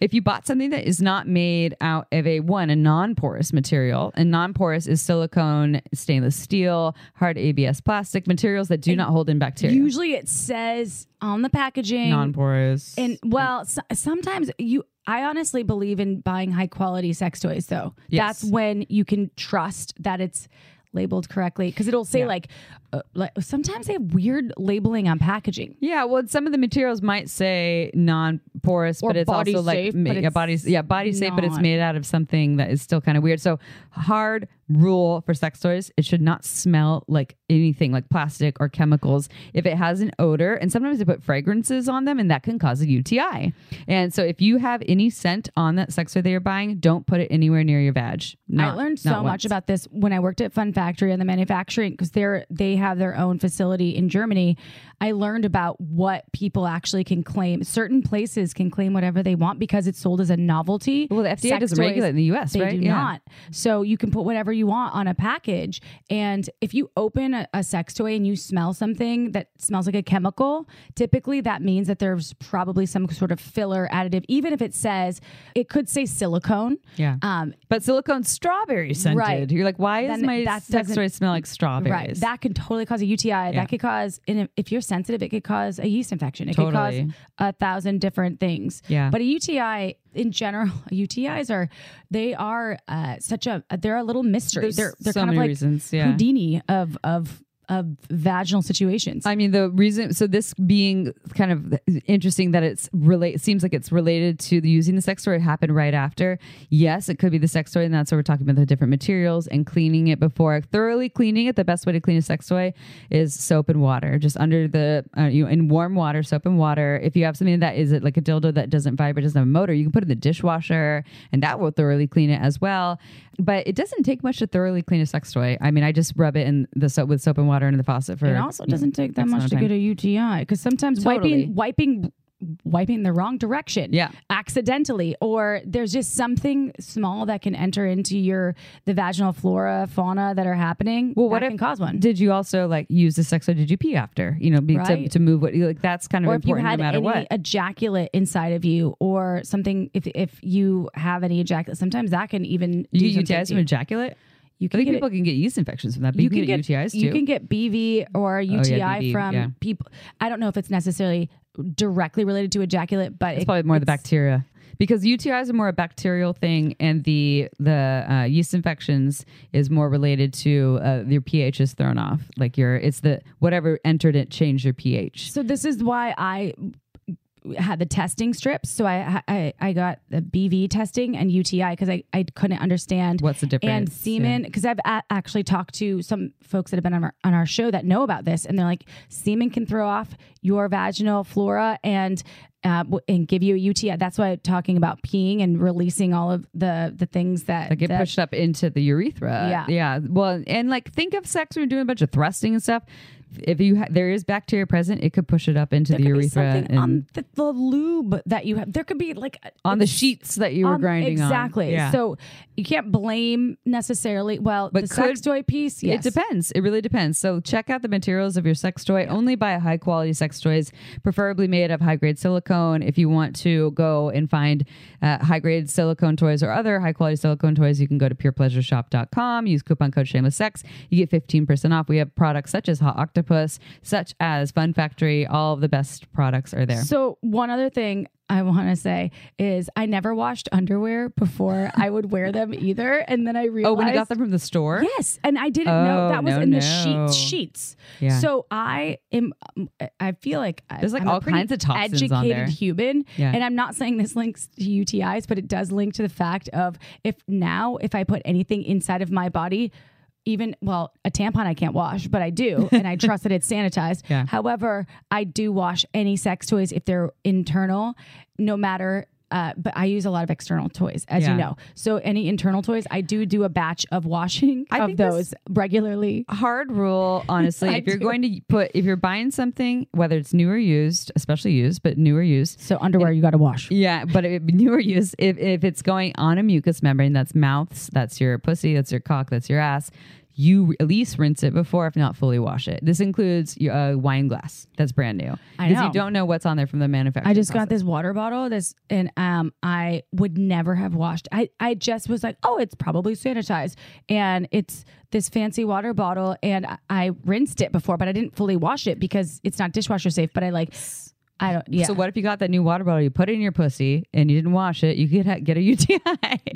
If 0.00 0.14
you 0.14 0.23
bought 0.23 0.47
something 0.47 0.71
that 0.71 0.87
is 0.87 1.02
not 1.02 1.28
made 1.28 1.76
out 1.80 2.07
of 2.11 2.26
a 2.26 2.40
one, 2.40 2.71
a 2.71 2.76
non-porous 2.76 3.52
material, 3.52 4.12
and 4.14 4.30
non-porous 4.30 4.87
is 4.87 5.02
silicone, 5.02 5.83
stainless 5.92 6.37
steel, 6.37 6.97
hard 7.14 7.37
ABS 7.37 7.83
plastic 7.83 8.26
materials 8.26 8.69
that 8.69 8.80
do 8.80 8.97
not 8.97 9.11
hold 9.11 9.28
in 9.28 9.38
bacteria. 9.38 9.76
Usually, 9.76 10.14
it 10.14 10.28
says 10.28 11.07
on 11.21 11.42
the 11.42 11.50
packaging. 11.50 12.11
non-porous. 12.11 12.97
and 12.97 13.19
well, 13.25 13.64
so, 13.64 13.83
sometimes 13.92 14.50
you. 14.59 14.85
I 15.07 15.25
honestly 15.25 15.62
believe 15.62 15.99
in 15.99 16.21
buying 16.21 16.52
high 16.52 16.66
quality 16.66 17.12
sex 17.12 17.40
toys, 17.40 17.66
though. 17.66 17.95
Yes. 18.09 18.42
That's 18.42 18.52
when 18.52 18.87
you 18.88 19.04
can 19.04 19.30
trust 19.37 19.95
that 20.02 20.21
it's 20.21 20.47
labeled 20.92 21.28
correctly 21.28 21.68
because 21.70 21.87
it'll 21.88 22.04
say 22.04 22.20
Yeah. 22.20 22.26
like, 22.26 22.49
uh, 22.92 23.02
like 23.14 23.30
sometimes 23.40 23.87
they 23.87 23.92
have 23.94 24.12
weird 24.14 24.52
labeling 24.56 25.09
on 25.09 25.18
packaging. 25.18 25.76
Yeah, 25.80 26.04
well, 26.04 26.26
some 26.26 26.47
of 26.47 26.52
the 26.52 26.59
materials 26.59 27.00
might 27.02 27.30
say 27.30 27.90
non-porous, 27.94 29.02
Or 29.02 29.11
but 29.11 29.16
it's 29.16 29.28
also 29.30 29.61
like 29.62 29.94
ma- 29.94 30.11
but 30.12 30.16
yeah, 30.20 30.26
it's 30.28 30.35
body 30.35 30.59
yeah, 30.64 30.82
body 30.82 31.12
safe, 31.12 31.32
but 31.35 31.44
it's 31.44 31.59
made 31.59 31.80
out 31.80 31.97
of 31.97 32.04
something 32.04 32.56
that 32.56 32.70
is 32.70 32.82
still 32.82 33.00
kind 33.00 33.16
of 33.16 33.23
weird. 33.23 33.40
So, 33.40 33.59
hard 33.90 34.49
rule 34.70 35.20
for 35.22 35.34
sex 35.34 35.60
toys: 35.60 35.90
it 35.96 36.04
should 36.04 36.22
not 36.22 36.44
smell 36.44 37.04
like 37.08 37.36
anything, 37.48 37.92
like 37.92 38.08
plastic 38.08 38.60
or 38.60 38.68
chemicals. 38.68 39.28
If 39.52 39.66
it 39.66 39.76
has 39.76 40.00
an 40.00 40.12
odor, 40.18 40.54
and 40.54 40.70
sometimes 40.70 40.98
they 40.98 41.04
put 41.04 41.22
fragrances 41.22 41.88
on 41.88 42.04
them, 42.04 42.18
and 42.18 42.30
that 42.30 42.42
can 42.42 42.58
cause 42.58 42.80
a 42.80 42.88
UTI. 42.88 43.52
And 43.88 44.12
so, 44.14 44.22
if 44.22 44.40
you 44.40 44.58
have 44.58 44.82
any 44.86 45.10
scent 45.10 45.48
on 45.56 45.76
that 45.76 45.92
sex 45.92 46.12
toy 46.14 46.22
that 46.22 46.30
you're 46.30 46.40
buying, 46.40 46.76
don't 46.78 47.06
put 47.06 47.20
it 47.20 47.28
anywhere 47.30 47.64
near 47.64 47.80
your 47.80 47.92
vag. 47.92 48.10
I 48.58 48.72
learned 48.72 48.98
so 48.98 49.22
much 49.22 49.44
about 49.44 49.66
this 49.66 49.86
when 49.90 50.12
I 50.12 50.18
worked 50.20 50.40
at 50.40 50.52
Fun 50.52 50.72
Factory 50.72 51.12
and 51.12 51.20
the 51.20 51.24
manufacturing 51.24 51.92
because 51.92 52.10
they're 52.10 52.44
they 52.50 52.76
have 52.76 52.98
their 52.98 53.16
own 53.16 53.38
facility 53.38 53.90
in 53.96 54.08
Germany. 54.08 54.56
I 55.00 55.12
learned 55.12 55.44
about 55.44 55.80
what 55.80 56.24
people 56.32 56.66
actually 56.66 57.04
can 57.04 57.22
claim. 57.22 57.62
Certain 57.64 58.02
places 58.02 58.52
can 58.52 58.70
claim 58.70 58.92
whatever 58.92 59.22
they 59.22 59.34
want 59.34 59.58
because 59.58 59.86
it's 59.86 59.98
sold 59.98 60.20
as 60.20 60.28
a 60.30 60.36
novelty. 60.36 61.06
Well, 61.10 61.22
the 61.22 61.30
FDA 61.30 61.48
Sex 61.50 61.60
doesn't 61.60 61.78
toys, 61.78 61.86
regulate 61.86 62.08
in 62.10 62.16
the 62.16 62.24
US, 62.34 62.52
They 62.52 62.60
right? 62.60 62.78
do 62.78 62.84
Yeah. 62.84 62.94
not. 62.94 63.22
So 63.50 63.82
you 63.82 63.96
can 63.96 64.10
put 64.10 64.24
whatever 64.24 64.52
you 64.52 64.59
want 64.66 64.94
on 64.94 65.06
a 65.06 65.14
package. 65.14 65.80
And 66.08 66.48
if 66.60 66.74
you 66.74 66.90
open 66.96 67.34
a, 67.34 67.48
a 67.54 67.62
sex 67.62 67.94
toy 67.94 68.14
and 68.16 68.26
you 68.26 68.36
smell 68.36 68.72
something 68.74 69.32
that 69.32 69.48
smells 69.58 69.86
like 69.86 69.94
a 69.94 70.02
chemical, 70.02 70.68
typically 70.94 71.40
that 71.42 71.62
means 71.62 71.86
that 71.88 71.98
there's 71.98 72.32
probably 72.34 72.86
some 72.86 73.08
sort 73.08 73.30
of 73.32 73.38
filler 73.40 73.88
additive. 73.92 74.24
Even 74.28 74.52
if 74.52 74.62
it 74.62 74.74
says 74.74 75.20
it 75.54 75.68
could 75.68 75.88
say 75.88 76.06
silicone. 76.06 76.78
Yeah. 76.96 77.16
Um, 77.22 77.54
But 77.68 77.82
silicone 77.82 78.24
strawberry 78.24 78.94
scented. 78.94 79.18
Right. 79.18 79.50
You're 79.50 79.64
like, 79.64 79.78
why 79.78 80.06
Then 80.06 80.24
my 80.26 80.44
that 80.44 80.62
sex 80.62 80.94
toy 80.94 81.08
smell 81.08 81.32
like 81.32 81.46
strawberries? 81.46 81.90
Right. 81.92 82.16
That 82.20 82.40
can 82.40 82.54
totally 82.54 82.86
cause 82.86 83.02
a 83.02 83.06
UTI. 83.06 83.28
Yeah. 83.28 83.52
That 83.52 83.68
could 83.68 83.80
cause, 83.80 84.20
and 84.26 84.48
if- 84.56 84.70
you're 84.70 84.80
sensitive, 84.80 85.20
it 85.20 85.30
could 85.30 85.42
cause 85.42 85.80
a 85.80 85.88
yeast 85.88 86.12
infection. 86.12 86.48
It 86.48 86.54
could 86.54 86.70
Totally. 86.72 87.06
cause 87.06 87.14
a 87.38 87.52
thousand 87.52 88.00
different 88.00 88.38
things. 88.38 88.82
Yeah. 88.86 89.10
But 89.10 89.20
a 89.20 89.24
UTI 89.24 89.96
in 90.14 90.32
general, 90.32 90.68
UTIs 90.90 91.50
are, 91.50 91.68
they 92.10 92.34
are 92.34 92.78
uh, 92.88 93.16
such 93.20 93.46
a, 93.46 93.62
they're 93.78 93.96
a 93.96 94.04
little 94.04 94.22
mystery. 94.22 94.62
There's 94.62 94.76
they're 94.76 94.94
they're 95.00 95.12
so 95.12 95.20
kind 95.20 95.30
of 95.30 95.36
like 95.36 95.48
reasons, 95.48 95.92
yeah. 95.92 96.10
Houdini 96.10 96.62
of, 96.68 96.96
of, 97.04 97.42
of 97.70 97.86
vaginal 98.10 98.62
situations. 98.62 99.24
I 99.24 99.36
mean, 99.36 99.52
the 99.52 99.70
reason, 99.70 100.12
so 100.12 100.26
this 100.26 100.52
being 100.54 101.14
kind 101.34 101.52
of 101.52 101.78
interesting 102.04 102.50
that 102.50 102.64
it's 102.64 102.90
relate, 102.92 103.40
seems 103.40 103.62
like 103.62 103.72
it's 103.72 103.92
related 103.92 104.40
to 104.40 104.60
the 104.60 104.68
using 104.68 104.96
the 104.96 105.00
sex 105.00 105.22
toy 105.22 105.38
happened 105.38 105.74
right 105.74 105.94
after. 105.94 106.38
Yes, 106.68 107.08
it 107.08 107.20
could 107.20 107.30
be 107.30 107.38
the 107.38 107.48
sex 107.48 107.70
toy, 107.70 107.84
and 107.84 107.94
that's 107.94 108.10
why 108.10 108.16
we're 108.16 108.24
talking 108.24 108.42
about 108.42 108.56
the 108.56 108.66
different 108.66 108.90
materials 108.90 109.46
and 109.46 109.64
cleaning 109.64 110.08
it 110.08 110.18
before. 110.18 110.60
Thoroughly 110.60 111.08
cleaning 111.08 111.46
it, 111.46 111.54
the 111.54 111.64
best 111.64 111.86
way 111.86 111.92
to 111.92 112.00
clean 112.00 112.16
a 112.16 112.22
sex 112.22 112.48
toy 112.48 112.74
is 113.08 113.34
soap 113.34 113.68
and 113.68 113.80
water, 113.80 114.18
just 114.18 114.36
under 114.36 114.66
the, 114.66 115.04
uh, 115.16 115.22
you 115.22 115.44
know, 115.44 115.50
in 115.50 115.68
warm 115.68 115.94
water, 115.94 116.24
soap 116.24 116.46
and 116.46 116.58
water. 116.58 117.00
If 117.02 117.16
you 117.16 117.24
have 117.24 117.36
something 117.36 117.60
that 117.60 117.76
is 117.76 117.92
it 117.92 118.02
like 118.02 118.16
a 118.16 118.22
dildo 118.22 118.52
that 118.54 118.68
doesn't 118.68 118.96
vibrate, 118.96 119.22
doesn't 119.22 119.38
have 119.38 119.46
a 119.46 119.50
motor, 119.50 119.72
you 119.72 119.84
can 119.84 119.92
put 119.92 120.02
it 120.02 120.06
in 120.06 120.08
the 120.08 120.16
dishwasher, 120.16 121.04
and 121.32 121.40
that 121.44 121.60
will 121.60 121.70
thoroughly 121.70 122.08
clean 122.08 122.30
it 122.30 122.40
as 122.42 122.60
well. 122.60 122.98
But 123.38 123.66
it 123.66 123.76
doesn't 123.76 124.02
take 124.02 124.22
much 124.24 124.38
to 124.38 124.48
thoroughly 124.48 124.82
clean 124.82 125.00
a 125.00 125.06
sex 125.06 125.32
toy. 125.32 125.56
I 125.60 125.70
mean, 125.70 125.84
I 125.84 125.92
just 125.92 126.12
rub 126.16 126.36
it 126.36 126.46
in 126.46 126.66
the 126.74 126.88
soap 126.88 127.08
with 127.08 127.22
soap 127.22 127.38
and 127.38 127.48
water 127.48 127.59
in 127.68 127.76
the 127.76 127.84
faucet 127.84 128.18
for. 128.18 128.26
it 128.26 128.36
also 128.36 128.64
doesn't 128.66 128.92
take 128.92 129.14
that 129.14 129.22
X 129.22 129.30
much 129.30 129.50
to 129.50 129.56
get 129.56 129.70
a 129.70 129.76
UTI 129.78 130.40
because 130.40 130.60
sometimes 130.60 131.02
Totally. 131.04 131.46
wiping, 131.54 131.54
wiping, 131.54 132.12
wiping 132.64 133.02
the 133.02 133.12
wrong 133.12 133.36
direction, 133.36 133.92
Yeah. 133.92 134.10
accidentally, 134.30 135.14
or 135.20 135.60
there's 135.66 135.92
just 135.92 136.14
something 136.14 136.72
small 136.80 137.26
that 137.26 137.42
can 137.42 137.54
enter 137.54 137.86
into 137.86 138.18
your 138.18 138.54
the 138.86 138.94
vaginal 138.94 139.32
flora, 139.34 139.86
fauna 139.90 140.32
that 140.34 140.46
are 140.46 140.54
happening. 140.54 141.12
Well, 141.16 141.28
what 141.28 141.42
if 141.42 141.50
can 141.50 141.58
cause 141.58 141.78
one? 141.80 141.98
Did 141.98 142.18
you 142.18 142.32
also 142.32 142.66
like 142.66 142.86
use 142.88 143.16
the 143.16 143.24
sex 143.24 143.44
toy? 143.44 143.52
Did 143.52 143.70
you 143.70 143.76
pee 143.76 143.94
after? 143.94 144.38
You 144.40 144.52
know, 144.52 144.62
be, 144.62 144.74
to, 144.74 144.80
Right. 144.80 145.10
to 145.10 145.18
move 145.18 145.42
what 145.42 145.54
like 145.54 145.82
that's 145.82 146.08
kind 146.08 146.24
of 146.24 146.30
or 146.30 146.34
if 146.36 146.46
you 146.46 146.54
important 146.54 146.68
had 146.68 146.78
no 146.78 146.84
matter 146.86 146.96
any 146.96 147.04
what. 147.04 147.26
ejaculate 147.30 148.08
inside 148.14 148.54
of 148.54 148.64
you, 148.64 148.96
or 149.00 149.42
something, 149.44 149.90
if 149.92 150.06
if 150.14 150.38
you 150.42 150.88
have 150.94 151.22
any 151.22 151.40
ejaculate, 151.40 151.76
sometimes 151.76 152.10
that 152.12 152.30
can 152.30 152.46
even 152.46 152.86
You 152.90 153.00
do 153.00 153.06
get 153.06 153.14
something 153.14 153.36
UTIs 153.36 153.40
to 153.42 153.46
from 153.48 153.56
you. 153.58 153.62
ejaculate? 153.62 154.14
You 154.60 154.66
I 154.66 154.68
can 154.68 154.78
think 154.78 154.86
get 154.88 154.92
people 154.94 155.08
it, 155.08 155.12
can 155.12 155.22
get 155.22 155.32
yeast 155.32 155.58
infections 155.58 155.94
from 155.94 156.02
that, 156.04 156.14
but 156.14 156.22
you, 156.22 156.28
can 156.28 156.44
get, 156.44 156.60
UTIs 156.60 156.92
too. 156.92 156.98
you 156.98 157.10
can 157.10 157.24
get 157.24 157.48
BV 157.48 158.06
or 158.14 158.40
UTI 158.40 158.78
BV, 158.78 159.12
from 159.12 159.34
yeah. 159.34 159.48
people. 159.58 159.86
I 160.20 160.28
don't 160.28 160.38
know 160.38 160.48
if 160.48 160.56
it's 160.58 160.70
necessarily 160.70 161.30
directly 161.74 162.24
related 162.24 162.52
to 162.52 162.60
ejaculate, 162.60 163.18
but 163.18 163.34
it's 163.34 163.42
it- 163.42 163.46
probably 163.46 163.62
more 163.62 163.78
the 163.78 163.86
bacteria 163.86 164.44
because 164.80 165.02
UTIs 165.02 165.50
are 165.50 165.52
more 165.52 165.68
a 165.68 165.72
bacterial 165.72 166.32
thing, 166.32 166.76
and 166.78 167.04
the 167.04 167.48
the 167.58 168.06
uh, 168.08 168.24
yeast 168.24 168.52
infections 168.54 169.24
is 169.52 169.70
more 169.70 169.88
related 169.88 170.32
to 170.34 170.78
uh, 170.82 171.04
your 171.06 171.20
pH 171.22 171.60
is 171.60 171.72
thrown 171.74 171.98
off. 171.98 172.20
Like 172.36 172.58
your 172.58 172.76
it's 172.76 173.00
the 173.00 173.20
whatever 173.38 173.78
entered 173.84 174.14
it 174.14 174.30
changed 174.30 174.64
your 174.64 174.74
pH. 174.74 175.32
So 175.32 175.42
this 175.42 175.64
is 175.64 175.82
why 175.82 176.14
I 176.18 176.52
had 177.59 177.78
the 177.78 177.87
testing 177.87 178.35
strips. 178.35 178.70
So 178.70 178.87
I 178.87 179.23
I, 179.28 179.52
I 179.61 179.73
got 179.73 180.00
the 180.11 180.20
BV 180.20 180.68
testing 180.70 181.16
and 181.16 181.30
UTI 181.30 181.70
because 181.70 181.88
I, 181.88 182.04
I 182.12 182.25
couldn't 182.35 182.59
understand 182.61 183.20
What's 183.20 183.40
the 183.40 183.47
difference? 183.47 183.70
and 183.73 183.92
semen 183.92 184.42
because 184.42 184.64
I've 184.64 184.78
a- 184.85 185.02
actually 185.11 185.44
talked 185.44 185.75
to 185.76 186.02
some 186.02 186.32
folks 186.42 186.70
that 186.70 186.76
have 186.76 186.85
been 186.85 186.94
on 186.94 187.04
our, 187.04 187.14
on 187.25 187.35
our 187.35 187.47
show 187.47 187.70
that 187.70 187.85
know 187.85 188.02
about 188.02 188.25
this, 188.25 188.44
and 188.44 188.59
they're 188.59 188.66
like, 188.66 188.85
semen 189.09 189.50
can 189.50 189.66
throw 189.66 189.88
off 189.88 190.11
your 190.42 190.68
vaginal 190.68 191.25
flora 191.25 191.78
and 191.82 192.23
uh, 192.62 192.85
and 193.09 193.26
give 193.26 193.42
you 193.42 193.54
a 193.54 193.59
UTI. 193.59 193.97
That's 193.97 194.18
why 194.18 194.32
I'm 194.32 194.38
talking 194.40 194.76
about 194.76 195.00
peeing 195.02 195.42
and 195.42 195.59
releasing 195.62 196.12
all 196.12 196.30
of 196.30 196.47
the 196.52 196.92
the 196.94 197.06
things 197.06 197.44
that 197.44 197.70
that 197.70 197.76
get 197.76 197.88
that- 197.88 198.00
pushed 198.00 198.18
up 198.18 198.35
into 198.35 198.68
the 198.68 198.82
urethra. 198.82 199.49
Yeah. 199.49 199.64
yeah. 199.68 199.99
Well, 200.06 200.42
and 200.47 200.68
like 200.68 200.92
think 200.92 201.14
of 201.14 201.26
sex 201.26 201.56
when 201.56 201.62
you're 201.62 201.68
doing 201.68 201.82
a 201.82 201.87
bunch 201.87 202.02
of 202.02 202.11
thrusting 202.11 202.52
and 202.52 202.62
stuff. 202.62 202.82
If 203.38 203.60
you 203.60 203.76
ha- 203.78 203.87
there 203.90 204.10
is 204.10 204.25
bacteria 204.25 204.66
present, 204.66 205.02
it 205.04 205.12
could 205.12 205.28
push 205.28 205.49
it 205.49 205.56
up 205.56 205.72
into 205.72 205.92
There 205.92 206.00
the 206.00 206.08
urethra 206.08 206.42
and 206.68 206.78
on 206.78 207.06
the, 207.14 207.25
the 207.34 207.44
lube 207.44 208.20
that 208.26 208.46
you 208.46 208.56
have. 208.56 208.72
There 208.72 208.84
could 208.84 208.99
be 208.99 209.14
like 209.14 209.38
uh, 209.44 209.50
on 209.64 209.78
the 209.78 209.87
sheets 209.87 210.34
that 210.37 210.54
you 210.54 210.66
were 210.66 210.78
grinding 210.78 211.20
on. 211.20 211.26
exactly. 211.26 211.72
Yeah. 211.72 211.92
So 211.92 212.18
you 212.60 212.64
can't 212.66 212.92
blame 212.92 213.56
necessarily. 213.64 214.38
Well, 214.38 214.68
But 214.70 214.82
the 214.82 214.94
sex 214.94 215.22
toy 215.22 215.42
piece, 215.42 215.82
yes. 215.82 216.04
It 216.04 216.12
depends. 216.12 216.50
It 216.52 216.60
really 216.60 216.82
depends. 216.82 217.18
So 217.18 217.40
check 217.40 217.70
out 217.70 217.80
the 217.80 217.88
materials 217.88 218.36
of 218.36 218.44
your 218.44 218.54
sex 218.54 218.84
toy. 218.84 219.06
Only 219.06 219.34
buy 219.34 219.56
high 219.56 219.78
quality 219.78 220.12
sex 220.12 220.40
toys, 220.40 220.70
preferably 221.02 221.48
made 221.48 221.70
of 221.70 221.80
high 221.80 221.96
grade 221.96 222.18
silicone. 222.18 222.82
If 222.82 222.98
you 222.98 223.08
want 223.08 223.34
to 223.36 223.70
go 223.70 224.10
and 224.10 224.28
find 224.28 224.66
uh, 225.00 225.24
high 225.24 225.38
grade 225.38 225.70
silicone 225.70 226.16
toys 226.16 226.42
or 226.42 226.50
other 226.50 226.80
high 226.80 226.92
quality 226.92 227.16
silicone 227.16 227.54
toys, 227.54 227.80
you 227.80 227.88
can 227.88 227.96
go 227.96 228.10
to 228.10 228.14
purepleasureshop.com. 228.14 229.46
Use 229.46 229.62
coupon 229.62 229.90
code 229.90 230.06
Shameless 230.06 230.36
Sex. 230.36 230.62
You 230.90 231.06
get 231.06 231.26
15% 231.28 231.72
off. 231.72 231.88
We 231.88 231.96
have 231.96 232.14
products 232.14 232.50
such 232.50 232.68
as 232.68 232.80
Hot 232.80 232.98
Octopus, 232.98 233.58
such 233.82 234.14
as 234.20 234.50
Fun 234.50 234.74
Factory. 234.74 235.26
All 235.26 235.54
of 235.54 235.62
the 235.62 235.68
best 235.68 236.12
products 236.12 236.52
are 236.52 236.66
there. 236.66 236.82
So 236.82 237.16
one 237.22 237.48
other 237.48 237.70
thing 237.70 238.06
I 238.30 238.42
want 238.42 238.68
to 238.70 238.76
say 238.76 239.10
is 239.38 239.68
I 239.76 239.87
never 239.87 240.14
washed 240.14 240.49
underwear 240.52 241.08
before 241.10 241.70
I 241.76 241.90
would 241.90 242.10
wear 242.10 242.30
them 242.38 242.54
either, 242.54 242.99
and 243.06 243.26
then 243.26 243.37
I 243.37 243.44
realized 243.46 243.66
Oh, 243.72 243.75
when 243.75 243.88
you 243.88 243.92
got 243.94 244.08
them 244.08 244.18
from 244.18 244.30
the 244.30 244.38
store? 244.38 244.82
Yes, 244.82 245.18
and 245.25 245.38
I 245.38 245.50
didn't 245.50 245.66
know 245.84 246.06
Oh, 246.06 246.08
that 246.10 246.25
was 246.25 246.34
no, 246.37 246.40
in 246.40 246.50
the 246.50 246.60
sheets. 246.60 247.14
Sheets. 247.14 247.76
Yeah. 248.00 248.18
So 248.20 248.46
I 248.50 248.99
am. 249.12 249.34
um, 249.56 249.68
I 249.99 250.12
feel 250.12 250.38
like 250.40 250.62
There's, 250.80 250.92
like, 250.92 251.02
I'm 251.02 251.08
all 251.08 251.20
pretty 251.20 251.38
kinds 251.38 251.52
of 251.52 251.58
toxins 251.58 252.02
educated 252.02 252.12
on 252.12 252.28
there. 252.28 252.46
human, 252.46 253.04
Yeah. 253.16 253.32
and 253.34 253.42
I'm 253.44 253.54
not 253.56 253.75
saying 253.75 253.96
this 253.99 254.14
links 254.16 254.49
to 254.58 254.64
UTIs, 254.64 255.26
but 255.26 255.37
it 255.38 255.49
does 255.49 255.72
link 255.72 255.94
to 255.94 256.02
the 256.02 256.08
fact 256.08 256.49
of 256.50 256.78
if 257.04 257.16
now 257.26 257.76
if 257.76 257.94
I 257.94 258.04
put 258.04 258.22
anything 258.25 258.62
inside 258.62 259.02
of 259.02 259.10
my 259.10 259.28
body. 259.28 259.72
Even 260.26 260.54
well, 260.60 260.92
a 261.04 261.10
tampon 261.10 261.46
I 261.46 261.54
can't 261.54 261.74
wash, 261.74 262.06
but 262.06 262.20
I 262.22 262.30
do, 262.30 262.68
and 262.72 262.86
I 262.86 262.96
trust 262.96 263.22
that 263.22 263.32
it's 263.32 263.48
sanitized. 263.48 264.02
Yeah. 264.10 264.26
However, 264.26 264.86
I 265.10 265.24
do 265.24 265.52
wash 265.52 265.84
any 265.94 266.16
sex 266.16 266.46
toys 266.46 266.72
if 266.72 266.84
they're 266.84 267.10
internal, 267.24 267.94
no 268.38 268.56
matter. 268.56 269.06
Uh, 269.30 269.52
but 269.56 269.72
I 269.76 269.84
use 269.84 270.06
a 270.06 270.10
lot 270.10 270.25
of 270.25 270.30
external 270.30 270.68
toys, 270.68 271.04
as 271.08 271.22
Yeah. 271.22 271.32
you 271.32 271.37
know. 271.38 271.56
So 271.75 271.96
any 271.99 272.28
internal 272.28 272.62
toys, 272.62 272.87
I 272.90 273.00
do 273.00 273.25
do 273.26 273.44
a 273.44 273.49
batch 273.49 273.87
of 273.92 274.04
washing 274.04 274.66
I 274.70 274.80
of 274.84 274.96
those 274.96 275.34
regularly. 275.49 276.25
hard 276.28 276.72
rule 276.72 277.25
honestly 277.28 277.68
if 277.76 277.87
you're 277.87 277.96
do. 277.99 278.04
going 278.04 278.22
to 278.22 278.40
put 278.49 278.70
if 278.75 278.84
you're 278.84 278.96
buying 278.96 279.30
something 279.30 279.87
whether 279.92 280.16
it's 280.16 280.32
new 280.34 280.50
or 280.50 280.56
used 280.56 281.12
especially 281.16 281.52
used 281.52 281.82
but 281.82 281.96
new 281.99 282.16
or 282.16 282.22
used 282.22 282.60
So 282.60 282.78
underwear 282.80 283.12
you 283.12 283.22
got 283.22 283.30
to 283.30 283.38
wash. 283.38 283.70
yeah 283.70 284.04
but 284.04 284.25
if 284.25 284.42
new 284.60 284.72
or 284.72 284.80
used 284.80 285.14
if, 285.18 285.37
if 285.38 285.64
it's 285.64 285.82
going 285.82 286.12
on 286.16 286.38
a 286.38 286.42
mucous 286.42 286.82
membrane 286.82 287.12
that's 287.12 287.34
mouths 287.34 287.90
that's 287.92 288.20
your 288.20 288.38
pussy 288.38 288.75
that's 288.75 288.90
your 288.90 289.00
cock 289.00 289.30
that's 289.30 289.49
your 289.50 289.60
ass 289.60 289.90
you 290.40 290.75
at 290.80 290.88
least 290.88 291.18
rinse 291.18 291.42
it 291.42 291.52
before 291.52 291.87
if 291.87 291.97
not 291.97 292.16
fully 292.16 292.38
wash 292.38 292.68
it 292.68 292.80
this 292.82 293.00
includes 293.00 293.56
a 293.61 293.68
uh, 293.68 293.97
wine 293.97 294.28
glass 294.28 294.66
that's 294.76 294.92
brand 294.92 295.18
new 295.18 295.37
I 295.59 295.68
because 295.68 295.80
know. 295.80 295.87
you 295.88 295.92
don't 295.92 296.12
know 296.12 296.25
what's 296.25 296.47
on 296.47 296.56
there 296.56 296.66
from 296.66 296.78
the 296.78 296.88
manufacturer 296.88 297.30
I 297.30 297.35
just 297.35 297.52
got 297.52 297.68
this 297.68 297.82
water 297.82 298.12
bottle. 298.12 298.49
This 298.49 298.75
and 298.88 299.11
um, 299.16 299.52
I 299.62 300.02
would 300.12 300.38
never 300.38 300.75
have 300.75 300.94
washed. 300.94 301.28
I 301.32 301.50
I 301.59 301.75
just 301.75 302.09
was 302.09 302.23
like, 302.23 302.37
oh, 302.42 302.59
it's 302.59 302.75
probably 302.75 303.14
sanitized, 303.14 303.76
and 304.09 304.49
it's 304.50 304.85
this 305.11 305.28
fancy 305.28 305.64
water 305.64 305.92
bottle, 305.92 306.37
and 306.42 306.66
I, 306.66 306.78
I 306.88 307.11
rinsed 307.25 307.61
it 307.61 307.73
before, 307.73 307.97
but 307.97 308.09
I 308.09 308.12
didn't 308.12 308.37
fully 308.37 308.56
wash 308.56 308.87
it 308.87 308.99
because 308.99 309.41
it's 309.45 309.58
not 309.58 309.73
dishwasher 309.73 310.10
safe. 310.10 310.30
But 310.32 310.45
I 310.45 310.50
like, 310.50 310.75
I 311.40 311.52
don't. 311.54 311.64
Yeah. 311.68 311.86
so 311.86 311.94
what 311.94 312.08
if 312.08 312.16
you 312.16 312.22
got 312.22 312.38
that 312.40 312.50
new 312.50 312.62
water 312.62 312.84
bottle 312.84 313.00
you 313.00 313.10
put 313.10 313.28
it 313.28 313.32
in 313.32 313.40
your 313.40 313.52
pussy 313.52 314.06
and 314.12 314.30
you 314.30 314.36
didn't 314.36 314.52
wash 314.52 314.84
it 314.84 314.96
you 314.96 315.08
could 315.08 315.26
ha- 315.26 315.38
get 315.42 315.56
a 315.56 315.60
uti 315.72 315.98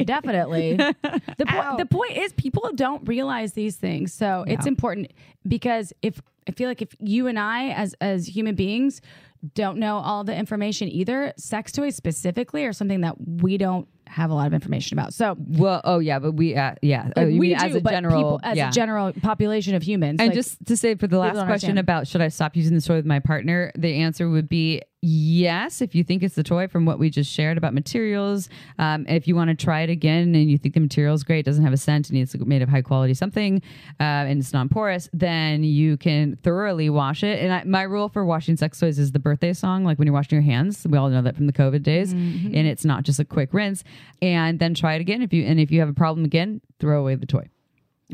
Definitely. 0.04 0.76
the 1.38 1.46
point 1.46 1.78
the 1.78 1.86
point 1.86 2.16
is 2.16 2.32
people 2.34 2.70
don't 2.74 3.06
realize 3.08 3.52
these 3.54 3.76
things. 3.76 4.12
So 4.12 4.44
it's 4.46 4.66
important 4.66 5.12
because 5.46 5.92
if 6.02 6.20
I 6.46 6.52
feel 6.52 6.68
like 6.68 6.82
if 6.82 6.94
you 7.00 7.26
and 7.26 7.38
I 7.38 7.70
as 7.70 7.94
as 8.00 8.26
human 8.26 8.54
beings 8.54 9.00
don't 9.54 9.78
know 9.78 9.98
all 9.98 10.24
the 10.24 10.34
information 10.34 10.88
either, 10.88 11.32
sex 11.36 11.72
toys 11.72 11.96
specifically 11.96 12.64
are 12.64 12.72
something 12.72 13.00
that 13.02 13.16
we 13.18 13.56
don't 13.58 13.88
have 14.06 14.30
a 14.30 14.34
lot 14.34 14.46
of 14.46 14.54
information 14.54 14.98
about. 14.98 15.14
So 15.14 15.36
well 15.38 15.80
oh 15.84 15.98
yeah 15.98 16.18
but 16.18 16.32
we 16.32 16.54
uh, 16.54 16.74
yeah 16.82 17.10
oh, 17.16 17.22
like, 17.22 17.32
you 17.32 17.38
we 17.38 17.48
mean 17.48 17.58
do, 17.58 17.64
as 17.64 17.74
a 17.74 17.80
general 17.80 18.16
people, 18.16 18.40
as 18.42 18.56
yeah. 18.56 18.68
a 18.68 18.72
general 18.72 19.12
population 19.22 19.74
of 19.74 19.82
humans. 19.82 20.20
And 20.20 20.28
like, 20.28 20.34
just 20.34 20.64
to 20.66 20.76
say 20.76 20.94
for 20.94 21.06
the 21.06 21.18
last 21.18 21.34
question 21.34 21.48
understand. 21.48 21.78
about 21.78 22.06
should 22.08 22.20
I 22.20 22.28
stop 22.28 22.56
using 22.56 22.74
this 22.74 22.86
toy 22.86 22.96
with 22.96 23.06
my 23.06 23.20
partner, 23.20 23.72
the 23.76 23.94
answer 23.94 24.28
would 24.28 24.48
be 24.48 24.82
yes. 25.06 25.82
If 25.82 25.94
you 25.94 26.02
think 26.02 26.22
it's 26.22 26.34
the 26.34 26.42
toy 26.42 26.66
from 26.66 26.86
what 26.86 26.98
we 26.98 27.10
just 27.10 27.30
shared 27.30 27.58
about 27.58 27.74
materials, 27.74 28.48
um, 28.78 29.04
if 29.06 29.28
you 29.28 29.36
want 29.36 29.50
to 29.50 29.54
try 29.54 29.82
it 29.82 29.90
again 29.90 30.34
and 30.34 30.50
you 30.50 30.56
think 30.56 30.72
the 30.74 30.80
material 30.80 31.14
is 31.14 31.22
great, 31.22 31.44
doesn't 31.44 31.62
have 31.62 31.74
a 31.74 31.76
scent, 31.76 32.08
and 32.08 32.18
it's 32.18 32.34
made 32.34 32.62
of 32.62 32.70
high 32.70 32.80
quality 32.80 33.12
something, 33.12 33.60
uh, 34.00 34.02
and 34.02 34.40
it's 34.40 34.54
non 34.54 34.68
porous, 34.70 35.10
then 35.12 35.62
you 35.62 35.98
can 35.98 36.36
thoroughly 36.36 36.88
wash 36.88 37.22
it. 37.22 37.38
And 37.40 37.52
I, 37.52 37.64
my 37.64 37.82
rule 37.82 38.08
for 38.08 38.24
washing 38.24 38.56
sex 38.56 38.80
toys 38.80 38.98
is 38.98 39.12
the 39.12 39.18
birthday 39.18 39.52
song, 39.52 39.84
like 39.84 39.98
when 39.98 40.06
you're 40.06 40.14
washing 40.14 40.36
your 40.36 40.42
hands. 40.42 40.86
We 40.88 40.96
all 40.96 41.10
know 41.10 41.20
that 41.20 41.36
from 41.36 41.46
the 41.46 41.52
COVID 41.52 41.82
days, 41.82 42.14
Mm-hmm. 42.14 42.54
and 42.54 42.66
it's 42.66 42.84
not 42.84 43.02
just 43.02 43.18
a 43.18 43.24
quick 43.24 43.52
rinse. 43.52 43.82
And 44.22 44.59
then 44.59 44.74
try 44.74 44.94
it 44.94 45.00
again. 45.00 45.22
If 45.22 45.33
you 45.33 45.44
and 45.44 45.61
if 45.61 45.70
you 45.70 45.80
have 45.80 45.88
a 45.88 45.94
problem 45.94 46.24
again, 46.24 46.61
throw 46.78 47.00
away 47.00 47.14
the 47.14 47.26
toy. 47.26 47.48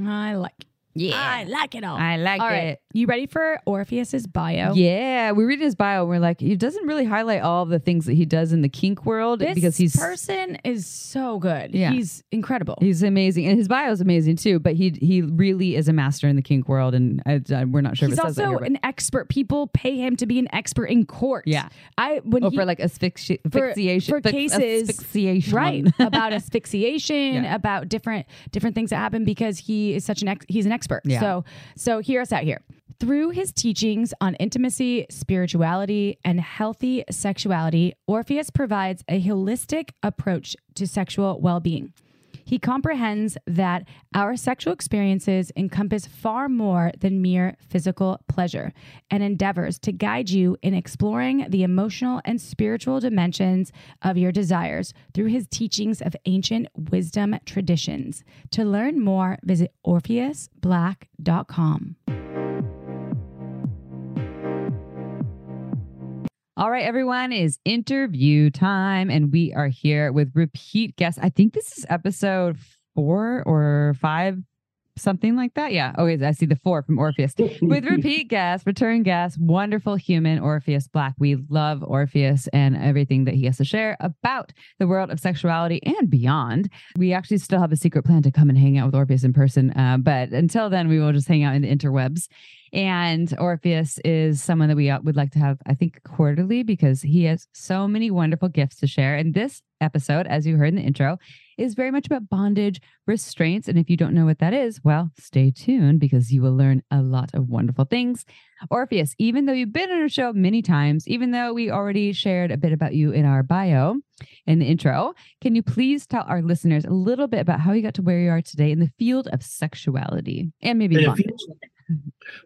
I 0.05 0.35
like 0.35 0.66
Yeah. 0.94 1.14
I 1.16 1.44
like 1.44 1.74
it 1.76 1.85
all. 1.85 1.96
I 1.96 2.16
like 2.16 2.40
All 2.40 2.48
right. 2.48 2.64
it. 2.68 2.83
You 2.92 3.07
ready 3.07 3.26
for 3.26 3.61
Orpheus's 3.64 4.26
bio? 4.26 4.74
Yeah, 4.74 5.31
we 5.31 5.44
read 5.44 5.61
his 5.61 5.76
bio 5.76 6.00
and 6.00 6.09
we're 6.09 6.18
like, 6.18 6.40
he 6.40 6.57
doesn't 6.57 6.85
really 6.87 7.05
highlight 7.05 7.42
all 7.42 7.64
the 7.64 7.79
things 7.79 8.07
that 8.07 8.14
he 8.14 8.24
does 8.26 8.53
in 8.53 8.62
the 8.62 8.68
kink 8.68 9.07
world 9.07 9.38
This 9.38 9.55
because 9.55 9.76
he's 9.76 9.94
person 9.94 10.57
is 10.64 10.87
so 10.88 11.38
good. 11.38 11.72
Yeah. 11.72 11.92
He's 11.92 12.24
incredible. 12.33 12.76
he's 12.81 13.05
amazing 13.05 13.46
and 13.46 13.57
his 13.57 13.68
bio 13.68 13.92
is 13.92 14.00
amazing 14.00 14.37
too. 14.37 14.59
But 14.59 14.74
he 14.74 14.90
he 15.00 15.22
really 15.22 15.76
is 15.76 15.87
a 15.88 15.92
master 15.92 16.26
in 16.26 16.35
the 16.35 16.42
kink 16.42 16.68
world, 16.68 16.94
and 16.96 17.22
I, 17.24 17.40
I- 17.55 17.64
we're 17.66 17.81
not 17.83 17.96
sure 17.96 18.09
He's 18.09 18.18
if 18.18 18.24
it 18.24 18.26
also 18.26 18.48
here, 18.48 18.64
an 18.64 18.79
expert. 18.83 19.29
People 19.29 19.68
pay 19.68 19.96
him 19.96 20.16
to 20.16 20.26
be 20.26 20.40
an 20.40 20.53
expert 20.53 20.87
in 20.87 21.07
court. 21.07 21.44
Yeah. 21.46 21.68
I 21.96 22.20
when 22.24 22.42
oh, 22.42 22.50
he, 22.50 22.57
for 22.57 22.64
like 22.64 22.79
asphyxi- 22.81 23.38
for- 23.53 23.68
asphyxiation 23.68 24.12
for 24.12 24.20
fix- 24.20 24.33
cases 24.33 24.88
asphyxiation, 24.90 25.55
right 25.55 25.85
about 26.00 26.33
asphyxiation, 26.33 27.44
Yeah. 27.44 27.55
about 27.55 27.88
different 27.88 28.26
different 28.50 28.74
things 28.74 28.90
that 28.90 28.96
happen 28.96 29.24
because 29.24 29.59
he 29.59 29.94
is 29.94 30.05
such 30.05 30.22
an 30.22 30.29
ex- 30.29 30.46
he's 30.48 30.66
an 30.66 30.72
expert. 30.72 30.80
Yeah. 31.05 31.21
So 31.21 31.45
so 31.77 31.99
hear 32.01 32.21
us 32.21 32.33
out 32.33 32.45
here. 32.45 32.61
Through 32.99 33.31
his 33.31 33.51
teachings 33.51 34.12
on 34.21 34.35
intimacy, 34.35 35.07
spirituality, 35.09 36.19
and 36.23 36.38
healthy 36.38 37.03
sexuality, 37.11 37.95
Orpheus 38.07 38.51
provides 38.51 39.03
a 39.09 39.23
holistic 39.23 39.90
approach 40.03 40.55
to 40.75 40.87
sexual 40.87 41.40
well-being. 41.40 41.95
He 42.51 42.59
comprehends 42.59 43.39
that 43.47 43.87
our 44.13 44.37
sexual 44.37 44.73
experiences 44.73 45.53
encompass 45.55 46.07
far 46.07 46.49
more 46.49 46.91
than 46.99 47.23
mere 47.23 47.57
physical 47.69 48.19
pleasure 48.27 48.73
and 49.09 49.23
endeavors 49.23 49.79
to 49.79 49.93
guide 49.93 50.31
you 50.31 50.57
in 50.61 50.75
exploring 50.75 51.47
the 51.49 51.63
emotional 51.63 52.21
and 52.25 52.41
spiritual 52.41 52.99
dimensions 52.99 53.71
of 54.03 54.19
your 54.19 54.33
desires 54.33 54.93
through 55.15 55.27
his 55.27 55.47
teachings 55.47 56.03
of 56.03 56.17
ancient 56.27 56.67
wisdom 56.91 57.37
traditions. 57.47 58.25
To 58.51 58.65
learn 58.65 58.99
more, 58.99 59.39
visit 59.45 59.73
orpheusblack.com. 59.87 62.39
All 66.61 66.70
right, 66.70 66.85
everyone, 66.85 67.33
is 67.33 67.59
interview 67.64 68.51
time, 68.51 69.09
and 69.09 69.33
we 69.33 69.55
are 69.55 69.68
here 69.68 70.12
with 70.12 70.31
repeat 70.35 70.94
guests. 70.94 71.18
I 71.23 71.31
think 71.31 71.55
this 71.55 71.79
is 71.79 71.87
episode 71.88 72.59
four 72.94 73.42
or 73.46 73.94
five, 73.99 74.37
something 74.99 75.37
like 75.37 75.55
that. 75.55 75.73
Yeah. 75.73 75.94
Okay. 75.96 76.23
I 76.23 76.33
see 76.33 76.44
the 76.44 76.57
four 76.57 76.83
from 76.83 76.99
Orpheus 76.99 77.33
with 77.62 77.85
repeat 77.90 78.29
guest, 78.29 78.66
return 78.66 79.05
guest, 79.05 79.40
wonderful 79.40 79.94
human 79.94 80.38
Orpheus 80.38 80.87
Black. 80.87 81.14
We 81.18 81.37
love 81.49 81.83
Orpheus 81.83 82.46
and 82.49 82.77
everything 82.77 83.25
that 83.25 83.33
he 83.33 83.46
has 83.46 83.57
to 83.57 83.64
share 83.64 83.96
about 83.99 84.53
the 84.79 84.87
world 84.87 85.09
of 85.09 85.18
sexuality 85.18 85.81
and 85.83 86.11
beyond. 86.11 86.68
We 86.94 87.14
actually 87.14 87.38
still 87.38 87.61
have 87.61 87.73
a 87.73 87.77
secret 87.77 88.05
plan 88.05 88.20
to 88.25 88.31
come 88.31 88.51
and 88.51 88.59
hang 88.59 88.77
out 88.77 88.85
with 88.85 88.94
Orpheus 88.94 89.25
in 89.25 89.33
person. 89.33 89.70
Uh, 89.70 89.96
but 89.96 90.29
until 90.29 90.68
then, 90.68 90.88
we 90.88 91.01
will 91.01 91.12
just 91.12 91.27
hang 91.27 91.42
out 91.42 91.55
in 91.55 91.62
the 91.62 91.75
interwebs. 91.75 92.29
And 92.72 93.35
Orpheus 93.38 93.98
is 94.04 94.42
someone 94.42 94.68
that 94.68 94.76
we 94.76 94.90
uh, 94.90 95.00
would 95.02 95.16
like 95.16 95.33
to 95.33 95.38
have, 95.38 95.59
I 95.66 95.74
think, 95.74 96.02
quarterly 96.04 96.62
because 96.62 97.02
he 97.02 97.24
has 97.24 97.48
so 97.52 97.88
many 97.88 98.11
wonderful 98.11 98.48
gifts 98.48 98.76
to 98.76 98.87
share. 98.87 99.16
And 99.16 99.35
this 99.35 99.62
episode, 99.80 100.26
as 100.26 100.46
you 100.46 100.56
heard 100.56 100.68
in 100.68 100.76
the 100.76 100.83
intro, 100.83 101.18
is 101.59 101.74
very 101.74 101.90
much 101.90 102.06
about 102.06 102.28
bondage 102.28 102.80
restraints. 103.06 103.66
And 103.66 103.78
if 103.78 103.90
you 103.90 103.96
don't 103.96 104.14
know 104.14 104.24
what 104.24 104.38
that 104.38 104.54
is, 104.54 104.80
well, 104.85 105.11
stay 105.18 105.50
tuned 105.50 106.00
because 106.00 106.30
you 106.30 106.42
will 106.42 106.56
learn 106.56 106.83
a 106.90 107.02
lot 107.02 107.30
of 107.35 107.48
wonderful 107.48 107.87
things. 107.87 108.24
Orpheus, 108.70 109.14
even 109.18 109.46
though 109.46 109.52
you've 109.52 109.72
been 109.72 109.90
on 109.90 110.02
our 110.02 110.09
show 110.09 110.33
many 110.33 110.62
times, 110.62 111.09
even 111.09 111.33
though 111.33 111.52
we 111.52 111.70
already 111.70 112.12
shared 112.12 112.50
a 112.50 112.56
bit 112.56 112.72
about 112.72 112.94
you 112.94 113.11
in 113.11 113.24
our 113.24 113.42
bio 113.42 113.96
in 114.46 114.59
the 114.59 114.66
intro, 114.66 115.14
can 115.40 115.54
you 115.54 115.62
please 115.62 116.06
tell 116.06 116.24
our 116.28 116.42
listeners 116.42 116.85
a 116.85 116.90
little 116.90 117.26
bit 117.26 117.40
about 117.40 117.61
how 117.61 117.72
you 117.72 117.83
got 117.83 117.94
to 117.94 118.02
where 118.02 118.20
you 118.20 118.30
are 118.30 118.42
today 118.42 118.70
in 118.70 118.78
the 118.78 118.92
field 118.98 119.28
of 119.33 119.42
sexuality 119.42 120.52
and 120.62 120.78
maybe 120.78 121.04
bondage? 121.04 121.35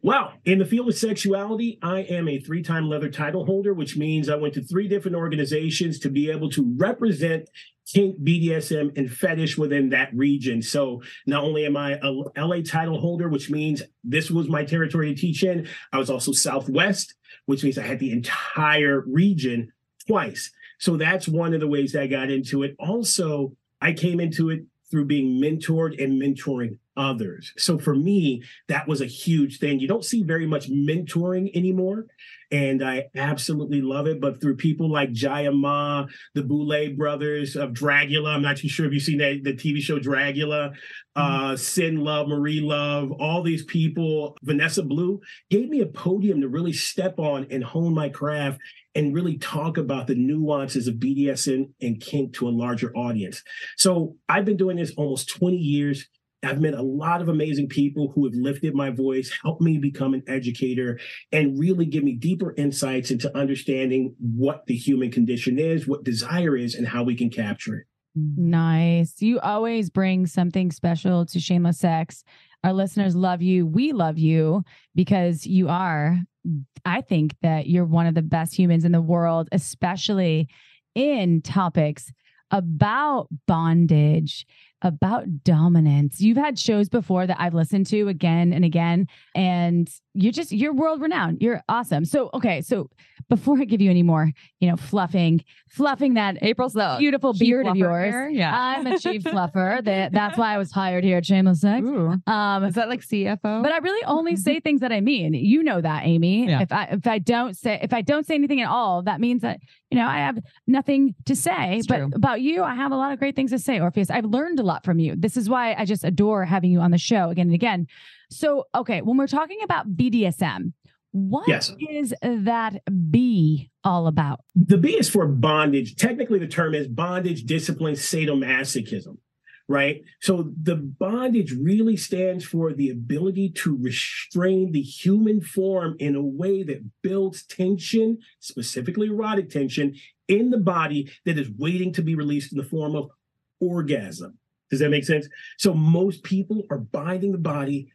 Well, 0.03 0.33
in 0.45 0.59
the 0.59 0.65
field 0.65 0.89
of 0.89 0.95
sexuality, 0.95 1.79
I 1.83 2.01
am 2.01 2.29
a 2.29 2.39
three 2.39 2.63
time 2.63 2.89
leather 2.89 3.11
title 3.11 3.45
holder, 3.45 3.75
which 3.75 3.97
means 3.97 4.29
I 4.29 4.37
went 4.37 4.55
to 4.55 4.63
three 4.63 4.89
different 4.89 5.17
organizations 5.17 5.99
to 6.01 6.11
be 6.11 6.31
able 6.31 6.51
to 6.51 6.75
represent 6.77 7.49
kink, 7.87 8.19
BDSM, 8.21 8.97
and 8.97 9.11
fetish 9.11 9.59
within 9.59 9.91
that 9.91 10.15
region. 10.15 10.63
So 10.63 11.03
not 11.27 11.45
only 11.45 11.67
am 11.67 11.77
I 11.77 11.99
a 12.03 12.11
LA 12.43 12.63
title 12.63 12.99
holder, 12.99 13.29
which 13.29 13.51
means 13.51 13.83
this 14.03 14.31
was 14.31 14.49
my 14.49 14.65
territory 14.65 15.15
to 15.15 15.21
teach 15.21 15.43
in, 15.45 15.69
I 15.93 15.99
was 15.99 16.11
also 16.11 16.33
Southwest, 16.33 17.15
which 17.47 17.63
means 17.63 17.79
I 17.79 17.83
had 17.83 17.99
the 17.99 18.13
entire 18.13 19.03
region 19.07 19.73
twice. 20.07 20.51
So 20.79 20.97
that's 20.97 21.29
one 21.29 21.55
of 21.55 21.61
the 21.61 21.69
ways 21.69 21.95
I 21.95 22.07
got 22.07 22.31
into 22.31 22.63
it. 22.63 22.75
Also, 22.79 23.57
I 23.81 23.93
came 23.93 24.21
into 24.21 24.51
it 24.51 24.65
through 24.91 25.07
being 25.07 25.41
mentored 25.41 26.03
and 26.03 26.21
mentoring 26.21 26.79
others. 26.97 27.53
So 27.57 27.79
for 27.79 27.95
me, 27.95 28.43
that 28.69 28.87
was 28.87 29.01
a 29.01 29.07
huge 29.07 29.59
thing. 29.59 29.81
You 29.81 29.89
don't 29.89 30.05
see 30.05 30.23
very 30.23 30.47
much 30.47 30.71
mentoring 30.71 31.55
anymore. 31.55 32.07
And 32.51 32.85
I 32.85 33.07
absolutely 33.17 33.81
love 33.81 34.07
it. 34.07 34.21
But 34.21 34.41
through 34.41 34.57
people 34.57 34.91
like 34.91 35.13
Jaya 35.13 35.51
Ma, 35.51 36.07
the 36.35 36.43
Boulet 36.43 36.97
brothers 36.97 37.57
of 37.57 37.71
Dragula, 37.71 38.35
I'm 38.35 38.43
not 38.43 38.59
too 38.59 38.69
sure 38.69 38.87
if 38.87 38.93
you've 38.93 39.03
seen 39.03 39.19
that, 39.19 39.41
the 39.43 39.55
TV 39.55 39.81
show 39.81 39.99
Dragula, 39.99 40.71
mm-hmm. 40.71 41.21
uh, 41.21 41.57
Sin 41.57 41.97
Love, 41.97 42.29
Marie 42.29 42.61
Love, 42.61 43.11
all 43.13 43.43
these 43.43 43.65
people, 43.65 44.37
Vanessa 44.43 44.83
Blue, 44.83 45.21
gave 45.51 45.69
me 45.69 45.81
a 45.81 45.87
podium 45.87 46.41
to 46.43 46.49
really 46.49 46.73
step 46.73 47.19
on 47.19 47.47
and 47.51 47.65
hone 47.65 47.95
my 47.95 48.09
craft 48.09 48.61
and 48.95 49.15
really 49.15 49.39
talk 49.39 49.77
about 49.77 50.07
the 50.07 50.15
nuances 50.15 50.87
of 50.87 50.95
BDSM 50.95 51.71
and 51.81 52.01
kink 52.01 52.35
to 52.35 52.49
a 52.49 52.51
larger 52.51 52.93
audience. 52.95 53.43
So 53.77 54.17
I've 54.29 54.45
been 54.45 54.57
doing 54.57 54.77
this 54.77 54.93
almost 54.97 55.29
20 55.31 55.57
years. 55.57 56.09
I've 56.45 56.61
met 56.61 56.75
a 56.75 56.83
lot 56.83 57.21
of 57.21 57.29
amazing 57.29 57.69
people 57.69 58.13
who 58.15 58.25
have 58.25 58.35
lifted 58.35 58.75
my 58.75 58.91
voice, 58.91 59.33
helped 59.43 59.63
me 59.63 59.79
become 59.79 60.15
an 60.15 60.23
educator, 60.27 60.99
and 61.33 61.59
really 61.59 61.87
give 61.87 62.05
me 62.05 62.15
deeper 62.15 62.55
insights 62.57 63.11
into 63.11 63.37
understanding 63.37 64.15
what 64.19 64.67
the 64.67 64.77
human 64.77 65.11
condition 65.11 65.59
is, 65.59 65.87
what 65.87 66.05
desire 66.05 66.57
is, 66.57 66.75
and 66.75 66.87
how 66.87 67.03
we 67.03 67.15
can 67.15 67.31
capture 67.31 67.77
it. 67.77 67.87
Nice. 68.17 69.21
You 69.21 69.41
always 69.41 69.91
bring 69.91 70.27
something 70.27 70.71
special 70.71 71.27
to 71.27 71.41
Shameless 71.41 71.79
Sex. 71.79 72.23
Our 72.63 72.73
listeners 72.73 73.17
love 73.17 73.43
you. 73.43 73.67
We 73.67 73.93
love 73.93 74.19
you 74.19 74.63
because 74.95 75.47
you 75.47 75.69
are, 75.69 76.19
I 76.85 77.01
think 77.01 77.35
that 77.43 77.67
you're 77.67 77.85
one 77.85 78.07
of 78.07 78.15
the 78.15 78.23
best 78.23 78.57
humans 78.57 78.85
in 78.85 78.93
the 78.93 79.03
world, 79.03 79.49
especially 79.53 80.49
in 80.95 81.43
topics 81.43 82.13
about 82.51 83.27
bondage 83.47 84.47
about 84.85 85.43
dominance. 85.43 86.21
You've 86.21 86.37
had 86.37 86.59
shows 86.59 86.89
before 86.89 87.27
that 87.27 87.41
I've 87.41 87.55
listened 87.55 87.87
to 87.87 88.09
again 88.09 88.53
and 88.53 88.65
again, 88.65 89.09
and 89.35 89.89
you're 90.15 90.33
just 90.33 90.53
you're 90.53 90.73
world 90.73 91.01
renowned. 91.01 91.39
You're 91.41 91.63
awesome. 91.69 92.05
So 92.05 92.31
okay, 92.35 92.61
so 92.61 92.89
before 93.29 93.59
I 93.59 93.65
give 93.65 93.81
you 93.81 93.91
any 93.91 94.03
more, 94.03 94.31
you 94.61 94.69
know, 94.69 94.77
fluffing, 94.77 95.45
fluffing 95.69 96.15
that 96.15 96.43
April's 96.43 96.75
the 96.75 96.97
beautiful 96.99 97.33
beard 97.33 97.67
of 97.67 97.77
yours. 97.77 98.13
Here. 98.13 98.29
Yeah, 98.29 98.53
I'm 98.57 98.87
a 98.87 98.99
chief 98.99 99.23
fluffer. 99.25 99.85
That 99.85 100.13
that's 100.13 100.39
why 100.39 100.55
I 100.55 100.59
was 100.59 100.71
hired 100.71 101.05
here 101.05 101.19
at 101.19 101.27
Shameless 101.27 101.61
Sex. 101.61 101.85
Ooh. 101.85 102.15
Um, 102.27 102.65
is 102.65 102.75
that 102.75 102.89
like 102.89 103.01
CFO? 103.01 103.63
But 103.63 103.73
I 103.73 103.79
really 103.79 104.05
only 104.05 104.37
say 104.47 104.61
things 104.61 104.81
that 104.81 104.93
I 104.93 105.01
mean. 105.01 105.35
You 105.35 105.63
know 105.63 105.81
that, 105.81 106.05
Amy. 106.05 106.49
Yeah. 106.49 106.63
If 106.63 106.73
I 106.73 106.85
if 106.85 107.07
I 107.07 107.19
don't 107.19 107.57
say 107.57 107.81
if 107.83 107.93
I 107.93 108.03
don't 108.03 108.27
say 108.27 108.35
anything 108.35 108.61
at 108.61 108.69
all, 108.69 109.03
that 109.03 109.21
means 109.21 109.43
that 109.43 109.59
you 109.91 109.99
know 109.99 110.07
I 110.07 110.19
have 110.19 110.39
nothing 110.67 111.15
to 111.27 111.35
say. 111.35 111.79
It's 111.79 111.87
but 111.87 111.97
true. 111.97 112.11
about 112.15 112.41
you, 112.41 112.63
I 112.63 112.75
have 112.75 112.93
a 112.93 112.97
lot 112.97 113.13
of 113.13 113.19
great 113.19 113.35
things 113.35 113.51
to 113.51 113.59
say, 113.59 113.81
Orpheus. 113.81 114.11
I've 114.11 114.25
learned 114.25 114.61
a 114.61 114.63
lot 114.63 114.85
from 114.85 115.01
you. 115.01 115.15
This 115.17 115.37
is 115.37 115.49
why 115.49 115.75
I 115.75 115.85
just 115.85 116.05
adore 116.05 116.45
having 116.45 116.71
you 116.71 116.81
on 116.81 116.93
the 116.93 116.99
show 116.99 117.31
again 117.31 117.47
and 117.47 117.55
again. 117.55 117.87
So, 118.35 118.67
okay, 118.75 119.01
when 119.01 119.17
we're 119.17 119.27
talking 119.27 119.59
about 119.63 119.97
BDSM, 119.97 120.73
what 121.13 121.47
yes. 121.47 121.73
is 121.79 122.13
that 122.23 122.83
B 123.11 123.71
all 123.85 124.09
about? 124.09 124.41
The 124.57 124.79
B 124.79 124.99
is 124.99 125.09
for 125.09 125.27
bondage. 125.29 125.95
Technically, 125.95 126.41
the 126.41 126.49
term 126.49 126.75
is 126.75 126.89
bondage, 126.89 127.45
discipline, 127.45 127.95
sadomasochism, 127.95 129.19
right? 129.69 130.03
So 130.21 130.51
the 130.61 130.75
bondage 130.75 131.53
really 131.53 131.97
stands 131.97 132.45
for 132.45 132.73
the 132.73 132.91
ability 132.91 133.51
to 133.51 133.79
restrain 133.81 134.73
the 134.73 134.83
human 134.83 135.41
form 135.41 135.95
in 136.01 136.17
a 136.17 136.23
way 136.23 136.65
that 136.65 136.85
builds 137.03 137.45
tension, 137.45 138.19
specifically 138.41 139.07
erotic 139.07 139.51
tension, 139.51 139.95
in 140.27 140.51
the 140.51 140.59
body 140.59 141.13
that 141.27 141.39
is 141.39 141.49
waiting 141.57 141.93
to 141.93 142.03
be 142.03 142.17
released 142.17 142.53
in 142.53 142.59
the 142.59 142.65
form 142.65 142.97
of 142.97 143.11
orgasm. 143.61 144.39
Does 144.71 144.81
that 144.81 144.91
make 144.91 145.05
sense? 145.05 145.29
So 145.59 145.75
most 145.75 146.25
people 146.25 146.65
are 146.71 146.79
binding 146.79 147.31
the 147.31 147.39
body, 147.39 147.93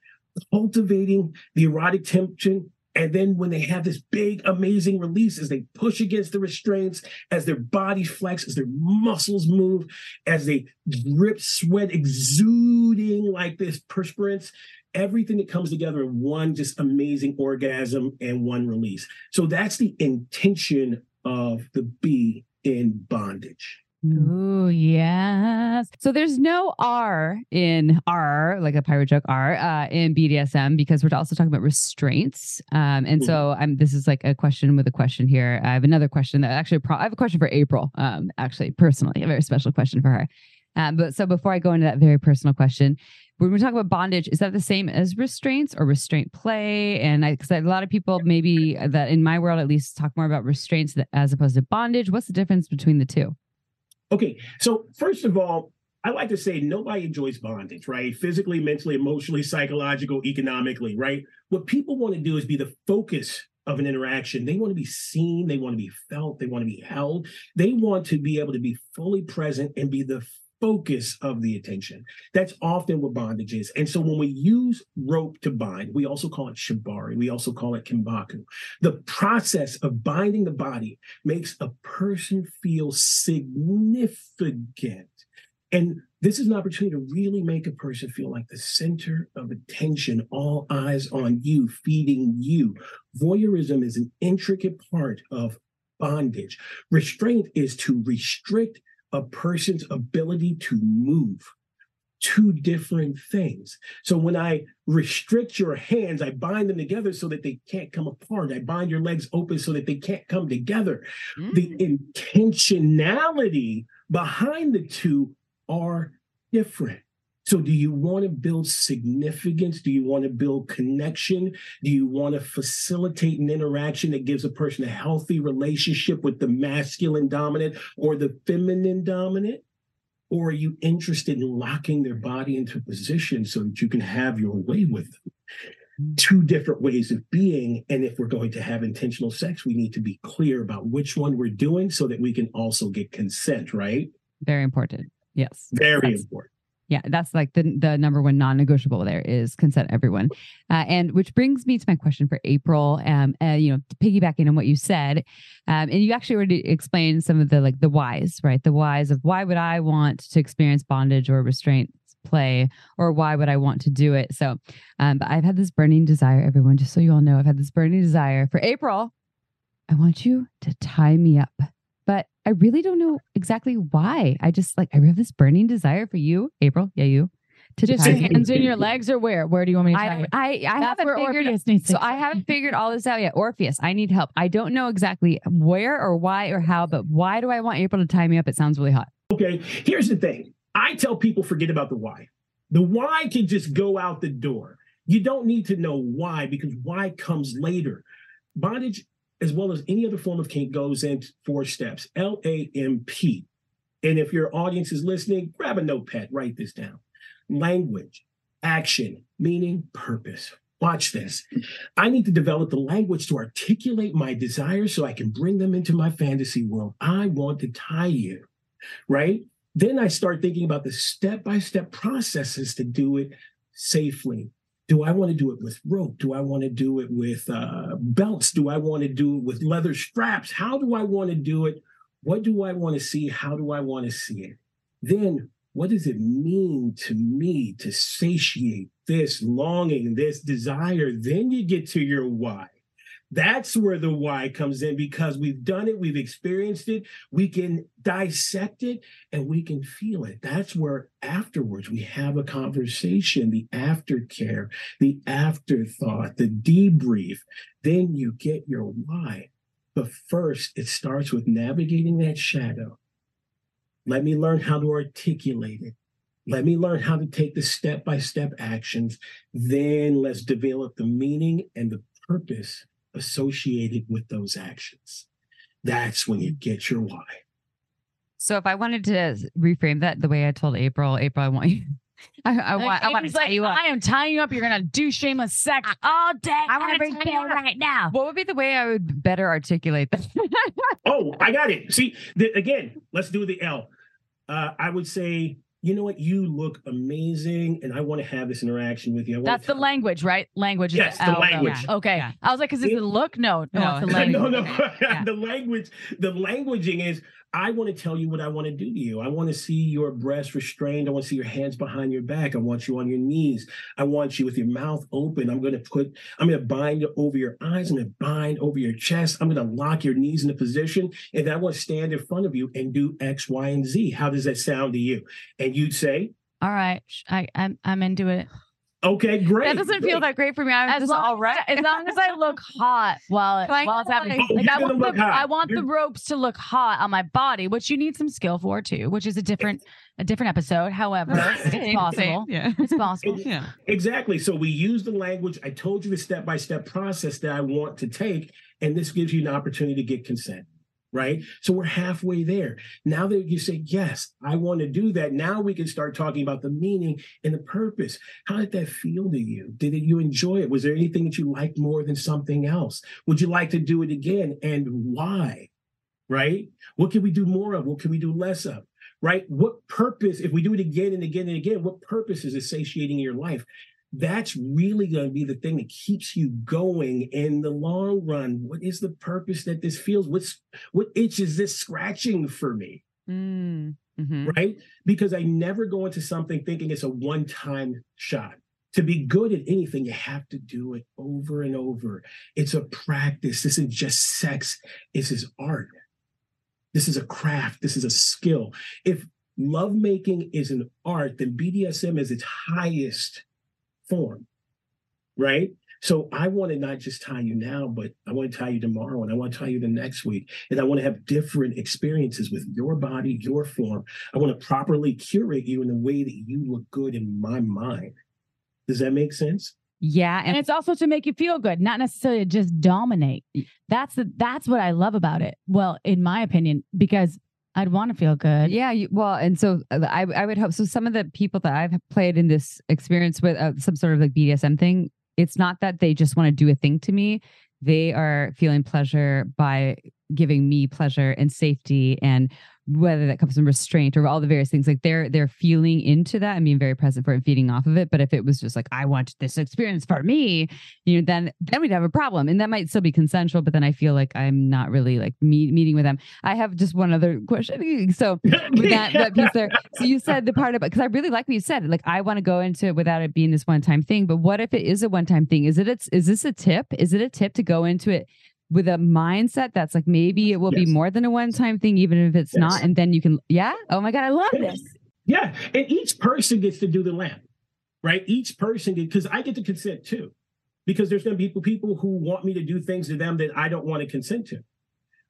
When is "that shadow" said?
262.19-262.97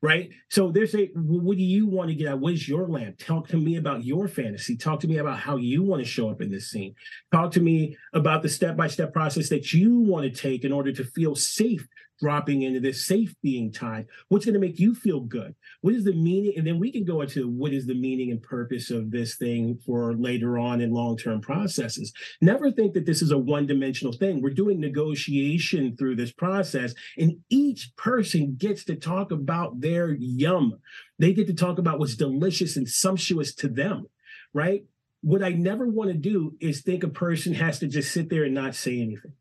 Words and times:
Right. 0.02 0.30
So 0.50 0.72
there's 0.72 0.96
a, 0.96 1.10
well, 1.14 1.42
what 1.42 1.58
do 1.58 1.64
you 1.64 1.86
want 1.86 2.10
to 2.10 2.16
get 2.16 2.30
out? 2.30 2.40
What 2.40 2.54
is 2.54 2.70
your 2.70 2.88
lamp? 2.88 3.18
Talk 3.18 3.50
to 3.50 3.58
me 3.58 3.76
about 3.76 4.06
your 4.06 4.30
fantasy. 4.30 4.78
Talk 4.78 5.02
to 5.02 5.08
me 5.10 5.18
about 5.18 5.40
how 5.40 5.58
you 5.58 5.84
want 5.84 6.02
to 6.02 6.08
show 6.08 6.30
up 6.30 6.40
in 6.40 6.50
this 6.50 6.72
scene. 6.72 6.96
Talk 7.34 7.52
to 7.52 7.60
me 7.60 7.98
about 8.14 8.42
the 8.42 8.48
step 8.48 8.78
by 8.78 8.88
step 8.88 9.12
process 9.12 9.50
that 9.50 9.74
you 9.74 10.00
want 10.00 10.24
to 10.24 10.42
take 10.42 10.64
in 10.64 10.72
order 10.72 10.94
to 10.94 11.04
feel 11.04 11.36
safe 11.36 11.86
dropping 12.20 12.64
into 12.64 12.80
this 12.80 13.06
safe 13.06 13.34
being 13.42 13.72
tied. 13.72 14.08
What's 14.28 14.46
going 14.46 14.54
to 14.54 14.60
make 14.60 14.80
you 14.80 14.94
feel 14.94 15.22
good? 15.22 15.56
What 15.82 15.94
is 15.94 16.04
the 16.04 16.14
meaning? 16.14 16.54
And 16.58 16.66
then 16.66 16.80
we 16.80 16.92
can 16.92 17.06
go 17.06 17.22
into 17.22 17.48
what 17.48 17.74
is 17.74 17.86
the 17.86 17.96
meaning 17.96 18.32
and 18.32 18.42
purpose 18.42 18.92
of 18.92 19.12
this 19.12 19.36
thing 19.36 19.80
for 19.86 20.14
later 20.14 20.58
on 20.58 20.82
in 20.82 20.92
long-term 20.92 21.42
processes. 21.42 22.14
Never 22.42 22.72
think 22.72 22.94
that 22.94 23.06
this 23.06 23.22
is 23.22 23.32
a 23.32 23.38
one-dimensional 23.38 24.14
thing. 24.14 24.42
We're 24.42 24.50
doing 24.52 24.80
negotiation 24.80 25.96
through 25.96 26.16
this 26.16 26.32
process 26.32 26.94
and 27.18 27.38
each 27.50 27.96
person 27.96 28.56
gets 28.58 28.84
to 28.86 28.96
talk 28.96 29.32
about 29.32 29.82
their 29.82 30.14
yum. 30.14 30.80
They 31.18 31.34
get 31.34 31.48
to 31.48 31.54
talk 31.54 31.80
about 31.80 32.00
what's 32.00 32.16
delicious 32.16 32.78
and 32.78 32.88
sumptuous 32.88 33.54
to 33.56 33.68
them 33.68 34.08
right? 34.54 34.84
What 35.22 35.44
i 35.44 35.50
never 35.50 35.88
want 35.88 36.12
to 36.12 36.18
do 36.18 36.56
is 36.60 36.82
think 36.82 37.04
a 37.04 37.10
person 37.10 37.54
has 37.54 37.80
to 37.80 37.88
just 37.88 38.14
sit 38.14 38.30
there 38.30 38.46
and 38.46 38.54
not 38.54 38.76
say 38.76 39.02
anything 39.02 39.34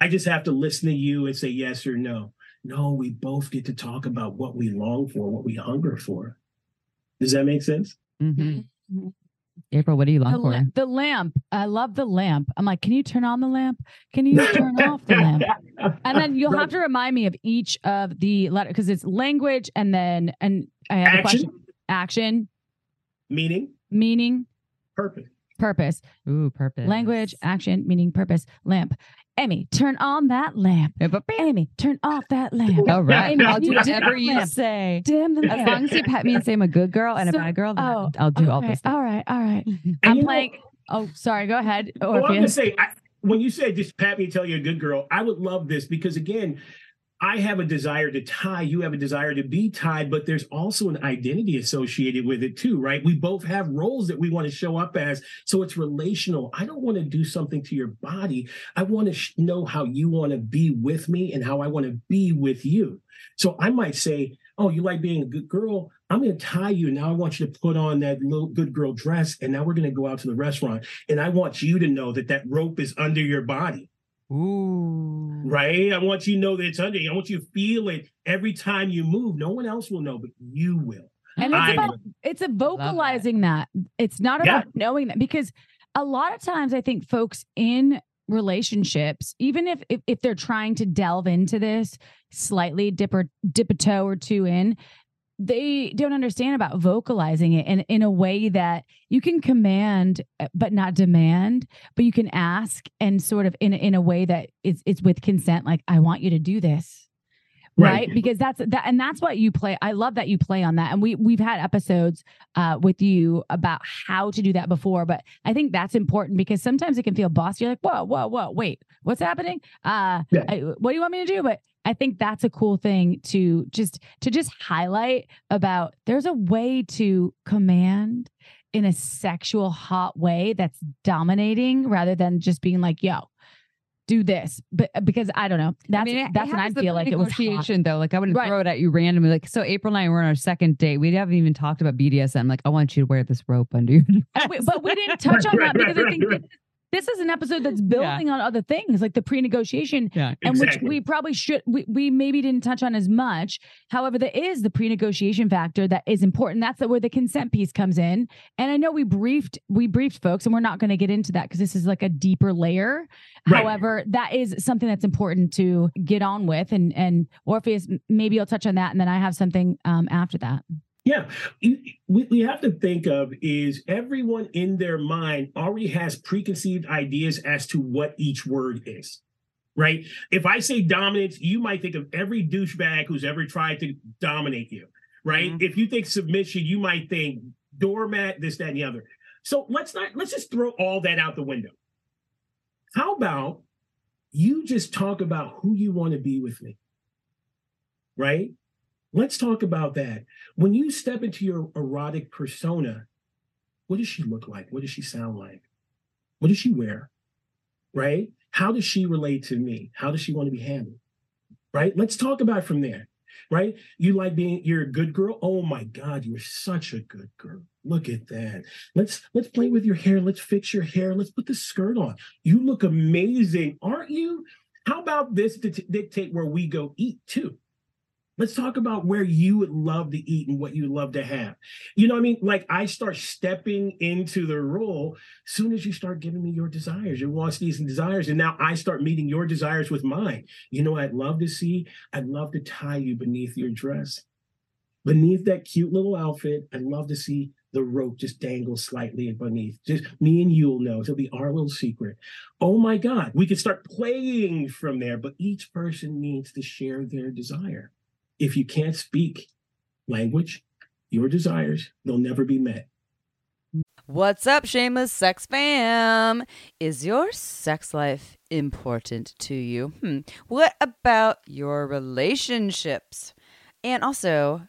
I 0.00 0.08
just 0.08 0.26
have 0.26 0.44
to 0.44 0.52
listen 0.52 0.88
to 0.88 0.94
you 0.94 1.26
and 1.26 1.36
say 1.36 1.48
yes 1.48 1.86
or 1.86 1.96
no. 1.96 2.32
No, 2.64 2.92
we 2.92 3.10
both 3.10 3.50
get 3.50 3.66
to 3.66 3.74
talk 3.74 4.06
about 4.06 4.34
what 4.34 4.54
we 4.54 4.70
long 4.70 5.08
for, 5.08 5.30
what 5.30 5.44
we 5.44 5.54
hunger 5.54 5.96
for. 5.96 6.36
Does 7.20 7.32
that 7.32 7.44
make 7.44 7.62
sense? 7.62 7.96
Mm-hmm. 8.22 8.42
mm-hmm. 8.42 9.08
April, 9.72 9.96
what 9.96 10.06
do 10.06 10.12
you 10.12 10.20
long 10.20 10.32
the, 10.32 10.38
for? 10.38 10.64
The 10.74 10.86
lamp. 10.86 11.34
I 11.52 11.66
love 11.66 11.94
the 11.94 12.06
lamp. 12.06 12.50
I'm 12.56 12.64
like, 12.64 12.80
can 12.80 12.92
you 12.92 13.02
turn 13.02 13.24
on 13.24 13.40
the 13.40 13.46
lamp? 13.46 13.84
Can 14.14 14.24
you 14.24 14.44
turn 14.54 14.80
off 14.80 15.04
the 15.04 15.16
lamp? 15.16 15.42
And 16.04 16.18
then 16.18 16.34
you'll 16.34 16.56
have 16.58 16.70
to 16.70 16.78
remind 16.78 17.14
me 17.14 17.26
of 17.26 17.36
each 17.42 17.78
of 17.84 18.18
the 18.18 18.48
letter 18.48 18.68
because 18.68 18.88
it's 18.88 19.04
language 19.04 19.70
and 19.76 19.94
then 19.94 20.32
and 20.40 20.66
I 20.88 20.96
have 20.96 21.06
Action. 21.06 21.18
a 21.18 21.22
question. 21.22 21.50
Action. 21.88 22.48
Meaning. 23.28 23.74
Meaning. 23.90 24.46
Purpose. 24.96 25.28
Purpose. 25.60 26.00
Ooh, 26.28 26.50
purpose. 26.50 26.88
Language, 26.88 27.34
action, 27.42 27.84
meaning 27.86 28.12
purpose, 28.12 28.46
lamp. 28.64 28.94
Amy, 29.40 29.66
turn 29.70 29.96
on 29.96 30.28
that 30.28 30.54
lamp. 30.54 30.92
Amy, 31.38 31.70
turn 31.78 31.98
off 32.02 32.24
that 32.28 32.52
lamp. 32.52 32.86
All 32.90 33.02
right. 33.02 33.32
Amy, 33.32 33.44
I'll 33.46 33.58
do 33.58 33.72
whatever 33.72 34.14
you 34.14 34.34
lamp. 34.34 34.50
say. 34.50 35.00
Dim 35.02 35.34
the 35.34 35.40
lamp. 35.40 35.60
As 35.62 35.66
long 35.66 35.84
as 35.84 35.92
you 35.92 36.02
pet 36.02 36.26
me 36.26 36.34
and 36.34 36.44
say 36.44 36.52
I'm 36.52 36.60
a 36.60 36.68
good 36.68 36.92
girl 36.92 37.16
and 37.16 37.30
so, 37.30 37.38
a 37.38 37.40
bad 37.40 37.54
girl, 37.54 37.74
oh, 37.74 38.10
I'll 38.18 38.30
do 38.30 38.42
okay. 38.42 38.52
all 38.52 38.60
this. 38.60 38.82
All 38.84 39.00
right. 39.00 39.24
All 39.26 39.40
right. 39.40 39.64
Mm-hmm. 39.66 39.92
I'm 40.02 40.20
playing. 40.20 40.52
Know, 40.52 40.58
oh, 40.90 41.08
sorry. 41.14 41.46
Go 41.46 41.58
ahead. 41.58 41.90
Well, 41.98 42.16
I'm 42.16 42.22
going 42.22 42.42
to 42.42 42.48
say, 42.50 42.74
I, 42.76 42.88
when 43.22 43.40
you 43.40 43.48
say 43.48 43.72
just 43.72 43.96
pat 43.96 44.18
me 44.18 44.24
and 44.24 44.32
tell 44.32 44.44
you 44.44 44.56
a 44.56 44.60
good 44.60 44.78
girl, 44.78 45.06
I 45.10 45.22
would 45.22 45.38
love 45.38 45.68
this 45.68 45.86
because, 45.86 46.16
again, 46.16 46.60
I 47.22 47.38
have 47.40 47.60
a 47.60 47.64
desire 47.64 48.10
to 48.10 48.22
tie, 48.22 48.62
you 48.62 48.80
have 48.80 48.94
a 48.94 48.98
desire 48.98 49.34
to 49.34 49.42
be 49.42 49.68
tied, 49.68 50.10
but 50.10 50.24
there's 50.24 50.44
also 50.44 50.88
an 50.88 51.04
identity 51.04 51.58
associated 51.58 52.24
with 52.24 52.42
it 52.42 52.56
too, 52.56 52.80
right? 52.80 53.04
We 53.04 53.14
both 53.14 53.44
have 53.44 53.68
roles 53.68 54.08
that 54.08 54.18
we 54.18 54.30
want 54.30 54.46
to 54.46 54.50
show 54.50 54.78
up 54.78 54.96
as. 54.96 55.22
So 55.44 55.62
it's 55.62 55.76
relational. 55.76 56.50
I 56.54 56.64
don't 56.64 56.80
want 56.80 56.96
to 56.96 57.04
do 57.04 57.24
something 57.24 57.62
to 57.64 57.74
your 57.74 57.88
body. 57.88 58.48
I 58.74 58.84
want 58.84 59.08
to 59.08 59.12
sh- 59.12 59.34
know 59.36 59.66
how 59.66 59.84
you 59.84 60.08
want 60.08 60.32
to 60.32 60.38
be 60.38 60.70
with 60.70 61.10
me 61.10 61.34
and 61.34 61.44
how 61.44 61.60
I 61.60 61.66
want 61.66 61.84
to 61.84 62.00
be 62.08 62.32
with 62.32 62.64
you. 62.64 63.02
So 63.36 63.54
I 63.60 63.68
might 63.68 63.96
say, 63.96 64.38
Oh, 64.56 64.68
you 64.68 64.82
like 64.82 65.00
being 65.00 65.22
a 65.22 65.26
good 65.26 65.48
girl? 65.48 65.90
I'm 66.10 66.22
going 66.22 66.36
to 66.36 66.44
tie 66.44 66.70
you. 66.70 66.90
Now 66.90 67.08
I 67.08 67.12
want 67.12 67.40
you 67.40 67.46
to 67.46 67.60
put 67.60 67.78
on 67.78 68.00
that 68.00 68.20
little 68.20 68.46
good 68.46 68.74
girl 68.74 68.92
dress. 68.92 69.36
And 69.40 69.52
now 69.52 69.62
we're 69.62 69.74
going 69.74 69.88
to 69.88 69.94
go 69.94 70.06
out 70.06 70.18
to 70.20 70.26
the 70.26 70.34
restaurant. 70.34 70.84
And 71.08 71.20
I 71.20 71.30
want 71.30 71.62
you 71.62 71.78
to 71.78 71.86
know 71.86 72.12
that 72.12 72.28
that 72.28 72.44
rope 72.46 72.78
is 72.78 72.94
under 72.98 73.20
your 73.20 73.42
body. 73.42 73.89
Ooh. 74.32 75.42
Right? 75.44 75.92
I 75.92 75.98
want 75.98 76.26
you 76.26 76.34
to 76.34 76.40
know 76.40 76.56
that 76.56 76.64
it's 76.64 76.78
under 76.78 76.98
you. 76.98 77.10
I 77.10 77.14
want 77.14 77.30
you 77.30 77.38
to 77.38 77.46
feel 77.52 77.88
it 77.88 78.08
every 78.26 78.52
time 78.52 78.90
you 78.90 79.04
move. 79.04 79.36
No 79.36 79.50
one 79.50 79.66
else 79.66 79.90
will 79.90 80.02
know, 80.02 80.18
but 80.18 80.30
you 80.38 80.78
will. 80.78 81.10
And 81.36 81.52
it's 81.52 81.62
I 81.62 81.72
about 81.72 81.90
will. 81.90 81.98
it's 82.22 82.42
a 82.42 82.48
vocalizing 82.48 83.40
that. 83.40 83.68
that. 83.74 83.84
It's 83.98 84.20
not 84.20 84.40
about 84.40 84.66
yeah. 84.66 84.70
knowing 84.74 85.08
that 85.08 85.18
because 85.18 85.52
a 85.94 86.04
lot 86.04 86.34
of 86.34 86.42
times 86.42 86.74
I 86.74 86.80
think 86.80 87.08
folks 87.08 87.44
in 87.56 88.00
relationships, 88.28 89.34
even 89.38 89.66
if, 89.66 89.82
if 89.88 90.00
if 90.06 90.20
they're 90.20 90.34
trying 90.34 90.74
to 90.76 90.86
delve 90.86 91.26
into 91.26 91.58
this 91.58 91.96
slightly, 92.30 92.90
dip 92.90 93.12
or 93.12 93.24
dip 93.50 93.70
a 93.70 93.74
toe 93.74 94.06
or 94.06 94.16
two 94.16 94.46
in, 94.46 94.76
they 95.40 95.88
don't 95.96 96.12
understand 96.12 96.54
about 96.54 96.78
vocalizing 96.78 97.54
it 97.54 97.66
in, 97.66 97.80
in 97.80 98.02
a 98.02 98.10
way 98.10 98.50
that 98.50 98.84
you 99.08 99.22
can 99.22 99.40
command 99.40 100.20
uh, 100.38 100.46
but 100.54 100.70
not 100.70 100.92
demand 100.92 101.66
but 101.96 102.04
you 102.04 102.12
can 102.12 102.28
ask 102.28 102.88
and 103.00 103.22
sort 103.22 103.46
of 103.46 103.56
in, 103.58 103.72
in 103.72 103.94
a 103.94 104.00
way 104.02 104.26
that 104.26 104.50
it's, 104.62 104.82
it's 104.84 105.00
with 105.00 105.22
consent 105.22 105.64
like 105.64 105.80
i 105.88 105.98
want 105.98 106.20
you 106.20 106.30
to 106.30 106.38
do 106.38 106.60
this. 106.60 107.06
Right. 107.76 108.08
right, 108.08 108.10
because 108.12 108.36
that's 108.36 108.58
that 108.58 108.82
and 108.84 109.00
that's 109.00 109.22
what 109.22 109.38
you 109.38 109.50
play 109.50 109.78
i 109.80 109.92
love 109.92 110.16
that 110.16 110.28
you 110.28 110.36
play 110.36 110.62
on 110.62 110.76
that. 110.76 110.92
And 110.92 111.00
we 111.00 111.14
we've 111.14 111.40
had 111.40 111.60
episodes 111.60 112.24
uh, 112.54 112.78
with 112.82 113.00
you 113.00 113.42
about 113.48 113.80
how 114.06 114.30
to 114.32 114.42
do 114.42 114.52
that 114.52 114.68
before 114.68 115.06
but 115.06 115.22
i 115.46 115.54
think 115.54 115.72
that's 115.72 115.94
important 115.94 116.36
because 116.36 116.60
sometimes 116.60 116.98
it 116.98 117.04
can 117.04 117.14
feel 117.14 117.30
bossy 117.30 117.64
you're 117.64 117.72
like 117.72 117.80
whoa 117.80 118.04
whoa 118.04 118.26
whoa 118.28 118.50
wait 118.50 118.82
what's 119.02 119.20
happening? 119.20 119.60
Uh 119.84 120.22
yeah. 120.30 120.44
I, 120.48 120.56
what 120.78 120.90
do 120.90 120.94
you 120.94 121.00
want 121.00 121.12
me 121.12 121.24
to 121.24 121.32
do? 121.32 121.42
But 121.42 121.60
I 121.84 121.94
think 121.94 122.18
that's 122.18 122.44
a 122.44 122.50
cool 122.50 122.76
thing 122.76 123.20
to 123.24 123.66
just 123.70 124.00
to 124.20 124.30
just 124.30 124.50
highlight 124.60 125.28
about 125.50 125.94
there's 126.06 126.26
a 126.26 126.32
way 126.32 126.82
to 126.82 127.32
command 127.46 128.30
in 128.72 128.84
a 128.84 128.92
sexual 128.92 129.70
hot 129.70 130.18
way 130.18 130.52
that's 130.52 130.78
dominating 131.02 131.88
rather 131.88 132.14
than 132.14 132.40
just 132.40 132.60
being 132.60 132.80
like, 132.80 133.02
yo, 133.02 133.20
do 134.06 134.22
this. 134.22 134.60
But 134.72 134.90
uh, 134.94 135.00
because 135.00 135.30
I 135.34 135.48
don't 135.48 135.58
know. 135.58 135.74
That's 135.88 136.02
I 136.02 136.04
mean, 136.04 136.32
that's 136.32 136.50
when 136.50 136.60
I 136.60 136.70
feel 136.70 136.94
like 136.94 137.08
it 137.08 137.18
was 137.18 137.28
negotiation 137.28 137.82
though. 137.82 137.98
Like 137.98 138.12
I 138.12 138.18
wouldn't 138.18 138.36
right. 138.36 138.48
throw 138.48 138.60
it 138.60 138.66
at 138.66 138.78
you 138.78 138.90
randomly. 138.90 139.30
Like 139.30 139.48
so 139.48 139.62
April 139.62 139.94
and 139.94 140.04
I 140.04 140.08
were 140.08 140.20
on 140.20 140.26
our 140.26 140.34
second 140.34 140.78
date. 140.78 140.98
We 140.98 141.12
haven't 141.14 141.34
even 141.34 141.54
talked 141.54 141.80
about 141.80 141.96
BDSM. 141.96 142.48
Like 142.48 142.60
I 142.64 142.68
want 142.68 142.96
you 142.96 143.02
to 143.02 143.06
wear 143.06 143.22
this 143.22 143.42
rope 143.48 143.74
under 143.74 143.92
your 143.94 144.02
dress. 144.02 144.64
But 144.64 144.82
we 144.82 144.94
didn't 144.94 145.18
touch 145.18 145.46
on 145.46 145.56
that 145.56 145.74
because 145.74 145.96
I 145.96 146.10
think 146.10 146.44
this 146.92 147.08
is 147.08 147.20
an 147.20 147.30
episode 147.30 147.62
that's 147.62 147.80
building 147.80 148.26
yeah. 148.26 148.34
on 148.34 148.40
other 148.40 148.62
things 148.62 149.00
like 149.00 149.14
the 149.14 149.22
pre-negotiation 149.22 150.10
yeah, 150.14 150.34
and 150.42 150.56
exactly. 150.56 150.78
which 150.78 150.88
we 150.88 151.00
probably 151.00 151.32
should 151.32 151.62
we, 151.66 151.84
we 151.88 152.10
maybe 152.10 152.42
didn't 152.42 152.62
touch 152.62 152.82
on 152.82 152.94
as 152.94 153.08
much 153.08 153.60
however 153.88 154.18
there 154.18 154.30
is 154.34 154.62
the 154.62 154.70
pre-negotiation 154.70 155.48
factor 155.48 155.86
that 155.86 156.02
is 156.06 156.22
important 156.22 156.60
that's 156.60 156.80
where 156.80 157.00
the 157.00 157.08
consent 157.08 157.52
piece 157.52 157.72
comes 157.72 157.98
in 157.98 158.28
and 158.58 158.70
i 158.70 158.76
know 158.76 158.90
we 158.90 159.04
briefed 159.04 159.58
we 159.68 159.86
briefed 159.86 160.22
folks 160.22 160.46
and 160.46 160.52
we're 160.52 160.60
not 160.60 160.78
going 160.78 160.90
to 160.90 160.96
get 160.96 161.10
into 161.10 161.32
that 161.32 161.44
because 161.44 161.58
this 161.58 161.76
is 161.76 161.86
like 161.86 162.02
a 162.02 162.08
deeper 162.08 162.52
layer 162.52 163.06
right. 163.48 163.62
however 163.62 164.02
that 164.06 164.34
is 164.34 164.54
something 164.58 164.88
that's 164.88 165.04
important 165.04 165.52
to 165.52 165.90
get 166.04 166.22
on 166.22 166.46
with 166.46 166.72
and 166.72 166.94
and 166.96 167.26
orpheus 167.44 167.86
maybe 168.08 168.38
i'll 168.40 168.46
touch 168.46 168.66
on 168.66 168.74
that 168.74 168.90
and 168.90 169.00
then 169.00 169.08
i 169.08 169.18
have 169.18 169.34
something 169.34 169.76
um, 169.84 170.08
after 170.10 170.38
that 170.38 170.62
Yeah, 171.04 171.30
what 172.06 172.28
we 172.30 172.40
have 172.40 172.60
to 172.60 172.70
think 172.70 173.06
of 173.06 173.32
is 173.40 173.82
everyone 173.88 174.50
in 174.52 174.76
their 174.76 174.98
mind 174.98 175.52
already 175.56 175.88
has 175.88 176.16
preconceived 176.16 176.84
ideas 176.86 177.38
as 177.38 177.66
to 177.68 177.80
what 177.80 178.14
each 178.18 178.44
word 178.44 178.82
is, 178.84 179.22
right? 179.74 180.04
If 180.30 180.44
I 180.44 180.58
say 180.58 180.82
dominance, 180.82 181.40
you 181.40 181.58
might 181.58 181.80
think 181.80 181.94
of 181.94 182.08
every 182.12 182.46
douchebag 182.46 183.06
who's 183.06 183.24
ever 183.24 183.46
tried 183.46 183.80
to 183.80 183.94
dominate 184.20 184.70
you, 184.72 184.88
right? 185.24 185.50
Mm-hmm. 185.50 185.62
If 185.62 185.78
you 185.78 185.86
think 185.86 186.04
submission, 186.04 186.66
you 186.66 186.78
might 186.78 187.08
think 187.08 187.44
doormat, 187.78 188.40
this, 188.42 188.58
that, 188.58 188.68
and 188.68 188.76
the 188.76 188.84
other. 188.84 189.04
So 189.42 189.64
let's 189.70 189.94
not 189.94 190.14
let's 190.14 190.30
just 190.30 190.50
throw 190.50 190.70
all 190.70 191.00
that 191.00 191.18
out 191.18 191.34
the 191.34 191.42
window. 191.42 191.70
How 192.94 193.14
about 193.14 193.62
you 194.32 194.64
just 194.66 194.92
talk 194.92 195.20
about 195.22 195.54
who 195.60 195.74
you 195.74 195.92
want 195.92 196.12
to 196.12 196.18
be 196.18 196.40
with 196.40 196.60
me? 196.60 196.76
Right? 198.18 198.50
Let's 199.12 199.38
talk 199.38 199.62
about 199.62 199.94
that. 199.94 200.24
When 200.54 200.74
you 200.74 200.90
step 200.90 201.22
into 201.22 201.44
your 201.44 201.70
erotic 201.74 202.30
persona, 202.30 203.06
what 203.88 203.98
does 203.98 204.08
she 204.08 204.22
look 204.22 204.46
like? 204.46 204.68
What 204.70 204.82
does 204.82 204.90
she 204.90 205.02
sound 205.02 205.36
like? 205.36 205.62
What 206.38 206.48
does 206.48 206.58
she 206.58 206.72
wear? 206.72 207.10
Right? 207.92 208.30
How 208.52 208.70
does 208.72 208.84
she 208.84 209.06
relate 209.06 209.44
to 209.44 209.56
me? 209.56 209.90
How 209.94 210.10
does 210.10 210.20
she 210.20 210.32
want 210.32 210.46
to 210.46 210.52
be 210.52 210.60
handled? 210.60 210.98
Right? 211.74 211.96
Let's 211.96 212.16
talk 212.16 212.40
about 212.40 212.64
from 212.64 212.80
there. 212.80 213.08
Right? 213.50 213.74
You 213.98 214.12
like 214.12 214.36
being 214.36 214.62
you're 214.64 214.82
a 214.82 214.92
good 214.92 215.12
girl? 215.12 215.38
Oh 215.42 215.62
my 215.62 215.84
God, 215.84 216.24
you're 216.24 216.38
such 216.38 216.92
a 216.92 217.00
good 217.00 217.30
girl. 217.36 217.62
Look 217.84 218.08
at 218.08 218.28
that. 218.28 218.62
Let's 218.94 219.22
let's 219.34 219.48
play 219.48 219.70
with 219.70 219.84
your 219.84 219.96
hair. 219.96 220.20
Let's 220.20 220.40
fix 220.40 220.72
your 220.72 220.84
hair. 220.84 221.14
Let's 221.14 221.32
put 221.32 221.46
the 221.46 221.54
skirt 221.54 221.96
on. 221.96 222.14
You 222.44 222.64
look 222.64 222.84
amazing, 222.84 223.78
aren't 223.82 224.10
you? 224.10 224.44
How 224.86 225.00
about 225.00 225.34
this 225.34 225.58
dictate 225.58 226.32
where 226.32 226.46
we 226.46 226.66
go 226.68 226.94
eat 226.96 227.18
too? 227.26 227.56
Let's 228.40 228.54
talk 228.54 228.78
about 228.78 229.04
where 229.04 229.22
you 229.22 229.58
would 229.58 229.68
love 229.68 230.12
to 230.12 230.16
eat 230.18 230.48
and 230.48 230.58
what 230.58 230.74
you 230.74 230.90
love 230.90 231.12
to 231.12 231.22
have. 231.22 231.56
You 231.94 232.08
know 232.08 232.16
I 232.16 232.20
mean? 232.20 232.38
Like 232.40 232.64
I 232.70 232.86
start 232.86 233.18
stepping 233.18 233.98
into 234.00 234.46
the 234.46 234.58
role 234.58 235.18
soon 235.44 235.74
as 235.74 235.84
you 235.84 235.92
start 235.92 236.20
giving 236.20 236.42
me 236.42 236.48
your 236.48 236.68
desires, 236.68 237.20
your 237.20 237.28
wants, 237.28 237.60
needs, 237.60 237.80
and 237.80 237.86
desires. 237.86 238.30
And 238.30 238.38
now 238.38 238.56
I 238.58 238.76
start 238.76 239.02
meeting 239.02 239.28
your 239.28 239.44
desires 239.44 239.90
with 239.90 240.04
mine. 240.04 240.46
You 240.70 240.82
know, 240.82 240.96
I'd 240.96 241.12
love 241.12 241.38
to 241.40 241.48
see, 241.48 241.86
I'd 242.14 242.28
love 242.28 242.52
to 242.52 242.60
tie 242.60 242.96
you 242.96 243.14
beneath 243.14 243.58
your 243.58 243.68
dress. 243.68 244.22
Beneath 245.04 245.44
that 245.44 245.66
cute 245.66 245.92
little 245.92 246.16
outfit, 246.16 246.66
I'd 246.72 246.80
love 246.80 247.08
to 247.08 247.16
see 247.16 247.50
the 247.74 247.82
rope 247.82 248.16
just 248.16 248.40
dangle 248.40 248.78
slightly 248.78 249.30
beneath. 249.32 249.80
Just 249.86 250.04
me 250.18 250.40
and 250.40 250.50
you'll 250.50 250.80
know. 250.80 251.02
It'll 251.02 251.14
be 251.14 251.28
our 251.34 251.52
little 251.52 251.68
secret. 251.68 252.16
Oh 252.58 252.78
my 252.78 252.96
God, 252.96 253.32
we 253.34 253.46
could 253.46 253.58
start 253.58 253.84
playing 253.84 254.70
from 254.70 254.98
there, 254.98 255.18
but 255.18 255.34
each 255.36 255.74
person 255.74 256.22
needs 256.22 256.52
to 256.52 256.62
share 256.62 257.04
their 257.04 257.30
desire 257.30 257.92
if 258.40 258.56
you 258.56 258.64
can't 258.64 258.96
speak 258.96 259.48
language, 260.08 260.64
your 261.10 261.28
desires, 261.28 261.90
they'll 262.04 262.18
never 262.18 262.44
be 262.44 262.58
met. 262.58 262.88
What's 264.06 264.46
up, 264.46 264.64
shameless 264.64 265.12
sex 265.12 265.46
fam? 265.46 266.42
Is 266.80 267.06
your 267.06 267.30
sex 267.30 267.94
life 267.94 268.38
important 268.50 269.34
to 269.40 269.54
you? 269.54 269.92
Hmm. 270.00 270.20
What 270.48 270.74
about 270.80 271.38
your 271.46 271.86
relationships? 271.86 273.34
And 273.84 274.02
also, 274.02 274.68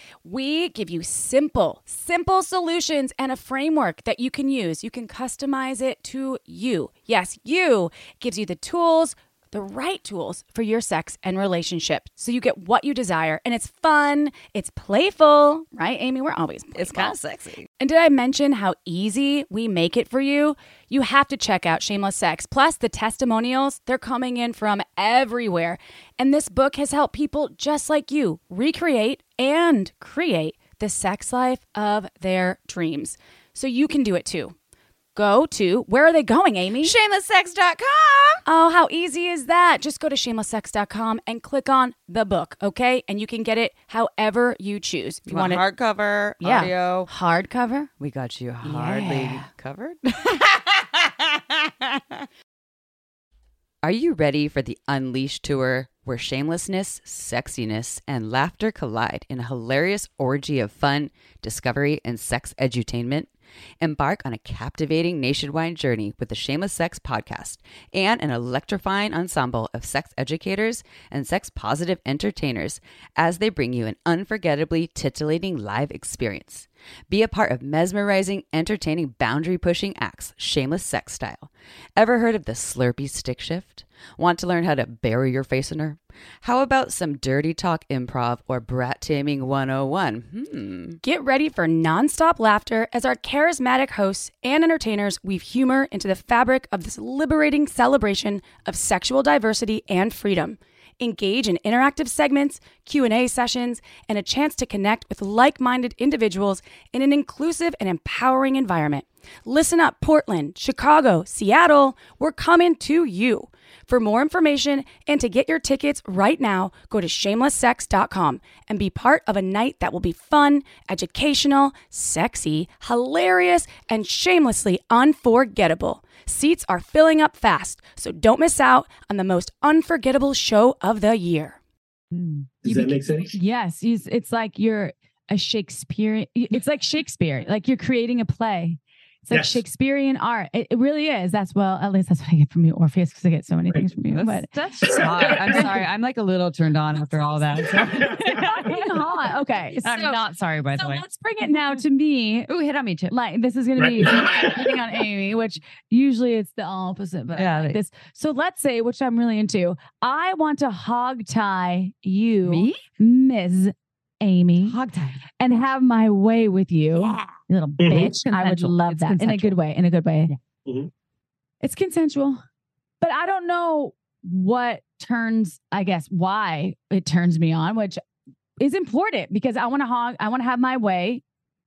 We 0.23 0.69
give 0.69 0.89
you 0.89 1.03
simple, 1.03 1.81
simple 1.85 2.43
solutions 2.43 3.11
and 3.17 3.31
a 3.31 3.35
framework 3.35 4.03
that 4.03 4.19
you 4.19 4.29
can 4.29 4.49
use. 4.49 4.83
You 4.83 4.91
can 4.91 5.07
customize 5.07 5.81
it 5.81 6.03
to 6.05 6.37
you. 6.45 6.91
Yes, 7.05 7.39
you 7.43 7.89
gives 8.19 8.37
you 8.37 8.45
the 8.45 8.55
tools, 8.55 9.15
the 9.51 9.61
right 9.61 10.01
tools 10.03 10.45
for 10.53 10.61
your 10.61 10.79
sex 10.79 11.17
and 11.23 11.37
relationship. 11.37 12.03
So 12.15 12.31
you 12.31 12.39
get 12.39 12.57
what 12.57 12.83
you 12.83 12.93
desire 12.93 13.41
and 13.43 13.53
it's 13.53 13.67
fun, 13.67 14.31
it's 14.53 14.69
playful, 14.69 15.65
right, 15.73 15.97
Amy? 15.99 16.21
We're 16.21 16.33
always 16.33 16.63
playful. 16.63 16.81
It's 16.81 16.91
kind 16.91 17.11
of 17.11 17.19
sexy. 17.19 17.67
And 17.79 17.89
did 17.89 17.97
I 17.97 18.09
mention 18.09 18.53
how 18.53 18.75
easy 18.85 19.45
we 19.49 19.67
make 19.67 19.97
it 19.97 20.07
for 20.07 20.21
you? 20.21 20.55
You 20.87 21.01
have 21.01 21.27
to 21.29 21.37
check 21.37 21.65
out 21.65 21.81
Shameless 21.81 22.15
Sex. 22.15 22.45
Plus, 22.45 22.77
the 22.77 22.89
testimonials, 22.89 23.81
they're 23.87 23.97
coming 23.97 24.37
in 24.37 24.53
from 24.53 24.81
everywhere. 24.97 25.77
And 26.17 26.33
this 26.33 26.47
book 26.47 26.75
has 26.77 26.91
helped 26.91 27.13
people 27.13 27.49
just 27.57 27.89
like 27.89 28.11
you 28.11 28.39
recreate 28.49 29.23
and 29.41 29.91
create 29.99 30.57
the 30.79 30.89
sex 30.89 31.33
life 31.33 31.59
of 31.73 32.07
their 32.21 32.59
dreams. 32.67 33.17
So 33.53 33.67
you 33.67 33.87
can 33.87 34.03
do 34.03 34.15
it 34.15 34.25
too 34.25 34.55
go 35.15 35.45
to 35.45 35.81
where 35.83 36.05
are 36.05 36.13
they 36.13 36.23
going, 36.23 36.55
Amy? 36.55 36.83
Shamelesssex.com. 36.83 38.43
Oh, 38.47 38.69
how 38.71 38.87
easy 38.89 39.27
is 39.27 39.45
that? 39.45 39.79
Just 39.81 39.99
go 39.99 40.09
to 40.09 40.15
shamelesssex.com 40.15 41.21
and 41.27 41.43
click 41.43 41.69
on 41.69 41.93
the 42.07 42.25
book, 42.25 42.55
okay? 42.61 43.03
And 43.07 43.19
you 43.19 43.27
can 43.27 43.43
get 43.43 43.57
it 43.57 43.73
however 43.87 44.55
you 44.59 44.79
choose. 44.79 45.19
If 45.19 45.27
you, 45.27 45.31
you 45.31 45.37
want, 45.37 45.53
want 45.53 45.77
hardcover, 45.77 46.33
yeah. 46.39 46.61
audio, 46.61 47.07
hardcover. 47.09 47.89
We 47.99 48.09
got 48.09 48.41
you 48.41 48.51
hardly 48.51 49.23
yeah. 49.23 49.43
covered. 49.57 49.97
Are 53.83 53.91
you 53.91 54.13
ready 54.13 54.47
for 54.47 54.61
the 54.61 54.77
Unleashed 54.87 55.43
tour? 55.43 55.89
Where 56.03 56.17
shamelessness, 56.17 56.99
sexiness, 57.05 58.01
and 58.07 58.31
laughter 58.31 58.71
collide 58.71 59.23
in 59.29 59.39
a 59.39 59.45
hilarious 59.45 60.09
orgy 60.17 60.59
of 60.59 60.71
fun, 60.71 61.11
discovery, 61.43 62.01
and 62.03 62.19
sex 62.19 62.55
edutainment? 62.59 63.27
Embark 63.79 64.21
on 64.25 64.33
a 64.33 64.39
captivating 64.39 65.19
nationwide 65.19 65.75
journey 65.75 66.13
with 66.17 66.29
the 66.29 66.35
Shameless 66.35 66.73
Sex 66.73 66.97
podcast 66.97 67.57
and 67.93 68.19
an 68.23 68.31
electrifying 68.31 69.13
ensemble 69.13 69.69
of 69.75 69.85
sex 69.85 70.11
educators 70.17 70.83
and 71.11 71.27
sex 71.27 71.51
positive 71.51 71.99
entertainers 72.03 72.81
as 73.15 73.37
they 73.37 73.49
bring 73.49 73.71
you 73.71 73.85
an 73.85 73.95
unforgettably 74.03 74.87
titillating 74.87 75.55
live 75.55 75.91
experience. 75.91 76.67
Be 77.09 77.23
a 77.23 77.27
part 77.27 77.51
of 77.51 77.61
mesmerizing, 77.61 78.43
entertaining, 78.53 79.15
boundary 79.17 79.57
pushing 79.57 79.95
acts, 79.99 80.33
shameless 80.37 80.83
sex 80.83 81.13
style. 81.13 81.51
Ever 81.95 82.19
heard 82.19 82.35
of 82.35 82.45
the 82.45 82.53
Slurpee 82.53 83.09
stick 83.09 83.39
shift? 83.39 83.85
Want 84.17 84.39
to 84.39 84.47
learn 84.47 84.63
how 84.63 84.75
to 84.75 84.85
bury 84.87 85.31
your 85.31 85.43
face 85.43 85.71
in 85.71 85.79
her? 85.79 85.97
How 86.41 86.61
about 86.61 86.91
some 86.91 87.17
dirty 87.17 87.53
talk 87.53 87.85
improv 87.89 88.39
or 88.47 88.59
brat 88.59 89.01
taming 89.01 89.45
101? 89.45 90.47
Hmm. 90.51 90.91
Get 91.01 91.23
ready 91.23 91.49
for 91.49 91.67
nonstop 91.67 92.39
laughter 92.39 92.87
as 92.91 93.05
our 93.05 93.15
charismatic 93.15 93.91
hosts 93.91 94.31
and 94.43 94.63
entertainers 94.63 95.23
weave 95.23 95.41
humor 95.43 95.87
into 95.91 96.07
the 96.07 96.15
fabric 96.15 96.67
of 96.71 96.83
this 96.83 96.97
liberating 96.97 97.67
celebration 97.67 98.41
of 98.65 98.75
sexual 98.75 99.23
diversity 99.23 99.83
and 99.87 100.13
freedom 100.13 100.57
engage 101.01 101.47
in 101.47 101.59
interactive 101.65 102.07
segments, 102.07 102.61
Q&A 102.85 103.27
sessions, 103.27 103.81
and 104.07 104.17
a 104.17 104.23
chance 104.23 104.55
to 104.55 104.65
connect 104.65 105.09
with 105.09 105.21
like-minded 105.21 105.95
individuals 105.97 106.61
in 106.93 107.01
an 107.01 107.11
inclusive 107.11 107.75
and 107.79 107.89
empowering 107.89 108.55
environment. 108.55 109.05
Listen 109.45 109.79
up 109.79 109.99
Portland, 110.01 110.57
Chicago, 110.57 111.23
Seattle, 111.25 111.97
we're 112.19 112.31
coming 112.31 112.75
to 112.75 113.03
you. 113.03 113.47
For 113.85 113.99
more 113.99 114.21
information 114.21 114.85
and 115.07 115.19
to 115.21 115.29
get 115.29 115.49
your 115.49 115.59
tickets 115.59 116.01
right 116.07 116.39
now, 116.39 116.71
go 116.89 117.01
to 117.01 117.07
shamelesssex.com 117.07 118.41
and 118.67 118.79
be 118.79 118.89
part 118.89 119.23
of 119.27 119.37
a 119.37 119.41
night 119.41 119.79
that 119.79 119.93
will 119.93 119.99
be 119.99 120.11
fun, 120.11 120.63
educational, 120.89 121.71
sexy, 121.89 122.67
hilarious, 122.87 123.67
and 123.89 124.05
shamelessly 124.05 124.79
unforgettable. 124.89 126.03
Seats 126.25 126.65
are 126.67 126.79
filling 126.79 127.21
up 127.21 127.35
fast, 127.35 127.81
so 127.95 128.11
don't 128.11 128.39
miss 128.39 128.59
out 128.59 128.87
on 129.09 129.17
the 129.17 129.23
most 129.23 129.51
unforgettable 129.61 130.33
show 130.33 130.77
of 130.81 131.01
the 131.01 131.17
year. 131.17 131.61
Hmm. 132.11 132.41
Does 132.63 132.75
that 132.75 132.89
make 132.89 133.03
sense? 133.03 133.33
Yes. 133.33 133.79
It's 133.81 134.31
like 134.31 134.59
you're 134.59 134.93
a 135.29 135.37
Shakespeare. 135.37 136.25
It's 136.35 136.67
like 136.67 136.83
Shakespeare, 136.83 137.45
like 137.47 137.67
you're 137.67 137.77
creating 137.77 138.19
a 138.21 138.25
play. 138.25 138.79
It's 139.21 139.31
like 139.31 139.39
yes. 139.39 139.49
Shakespearean 139.49 140.17
art. 140.17 140.49
It, 140.53 140.67
it, 140.71 140.79
really 140.79 141.07
is. 141.07 141.31
That's 141.31 141.53
well, 141.53 141.77
at 141.77 141.91
least 141.91 142.09
that's 142.09 142.21
what 142.21 142.29
I 142.33 142.37
get 142.37 142.51
from 142.51 142.65
you, 142.65 142.73
Orpheus, 142.73 143.09
because 143.09 143.25
I 143.25 143.29
get 143.29 143.45
so 143.45 143.55
many 143.55 143.69
right. 143.69 143.79
things 143.79 143.93
from 143.93 144.05
you. 144.05 144.15
That's, 144.15 144.25
but 144.25 144.45
that's 144.53 144.79
just 144.79 144.99
hot. 144.99 145.25
I'm 145.25 145.61
sorry. 145.61 145.85
I'm 145.85 146.01
like 146.01 146.17
a 146.17 146.23
little 146.23 146.51
turned 146.51 146.75
on 146.75 146.97
after 146.97 147.21
all 147.21 147.39
that. 147.39 147.59
So. 148.61 148.97
hot. 149.21 149.41
Okay. 149.41 149.79
So, 149.81 149.89
I'm 149.89 150.01
not 150.01 150.35
sorry, 150.35 150.61
by 150.61 150.75
so 150.75 150.83
the 150.83 150.89
way. 150.89 150.95
So 150.97 151.01
let's 151.01 151.17
bring 151.17 151.35
it 151.39 151.49
now 151.49 151.73
to 151.73 151.89
me. 151.89 152.45
Ooh, 152.51 152.59
hit 152.59 152.75
on 152.75 152.85
me 152.85 152.95
too. 152.95 153.07
Like 153.11 153.41
this 153.41 153.55
is 153.55 153.67
gonna 153.67 153.87
be 153.87 154.03
hitting 154.03 154.79
on 154.79 154.95
Amy, 154.95 155.33
which 155.33 155.59
usually 155.89 156.35
it's 156.35 156.51
the 156.55 156.63
opposite, 156.63 157.25
but 157.25 157.39
yeah, 157.39 157.61
like 157.61 157.73
this. 157.73 157.89
So 158.13 158.31
let's 158.31 158.61
say, 158.61 158.81
which 158.81 159.01
I'm 159.01 159.17
really 159.17 159.39
into. 159.39 159.75
I 160.01 160.35
want 160.35 160.59
to 160.59 160.69
hog 160.69 161.25
tie 161.25 161.93
you, 162.03 162.49
me, 162.49 162.75
Ms. 162.99 163.71
Amy 164.21 164.69
Hogtie. 164.71 165.09
and 165.39 165.53
have 165.53 165.81
my 165.83 166.09
way 166.09 166.47
with 166.47 166.71
you, 166.71 167.01
Yeah. 167.01 167.25
you 167.49 167.53
little 167.55 167.69
Mhm. 167.69 167.75
bitch. 167.91 168.05
It's 168.07 168.25
I 168.25 168.47
would 168.49 168.61
love 168.61 168.93
It's 168.93 169.01
that 169.01 169.21
in 169.21 169.29
a 169.29 169.37
good 169.37 169.53
way. 169.55 169.75
In 169.75 169.83
a 169.85 169.89
good 169.91 170.05
way. 170.05 170.37
Yeah. 170.65 170.73
Mhm. 170.73 170.91
It's 171.61 171.75
consensual, 171.75 172.37
but 173.01 173.11
I 173.11 173.25
don't 173.25 173.47
know 173.47 173.93
what 174.23 174.81
turns. 174.99 175.59
I 175.71 175.83
guess 175.83 176.07
why 176.09 176.75
it 176.89 177.05
turns 177.05 177.39
me 177.39 177.51
on, 177.51 177.75
which 177.75 177.97
is 178.59 178.73
important 178.75 179.33
because 179.33 179.57
I 179.57 179.65
want 179.65 179.81
to 179.81 179.87
hog. 179.87 180.15
I 180.19 180.29
want 180.29 180.41
to 180.41 180.45
have 180.45 180.59
my 180.59 180.77
way. 180.77 181.23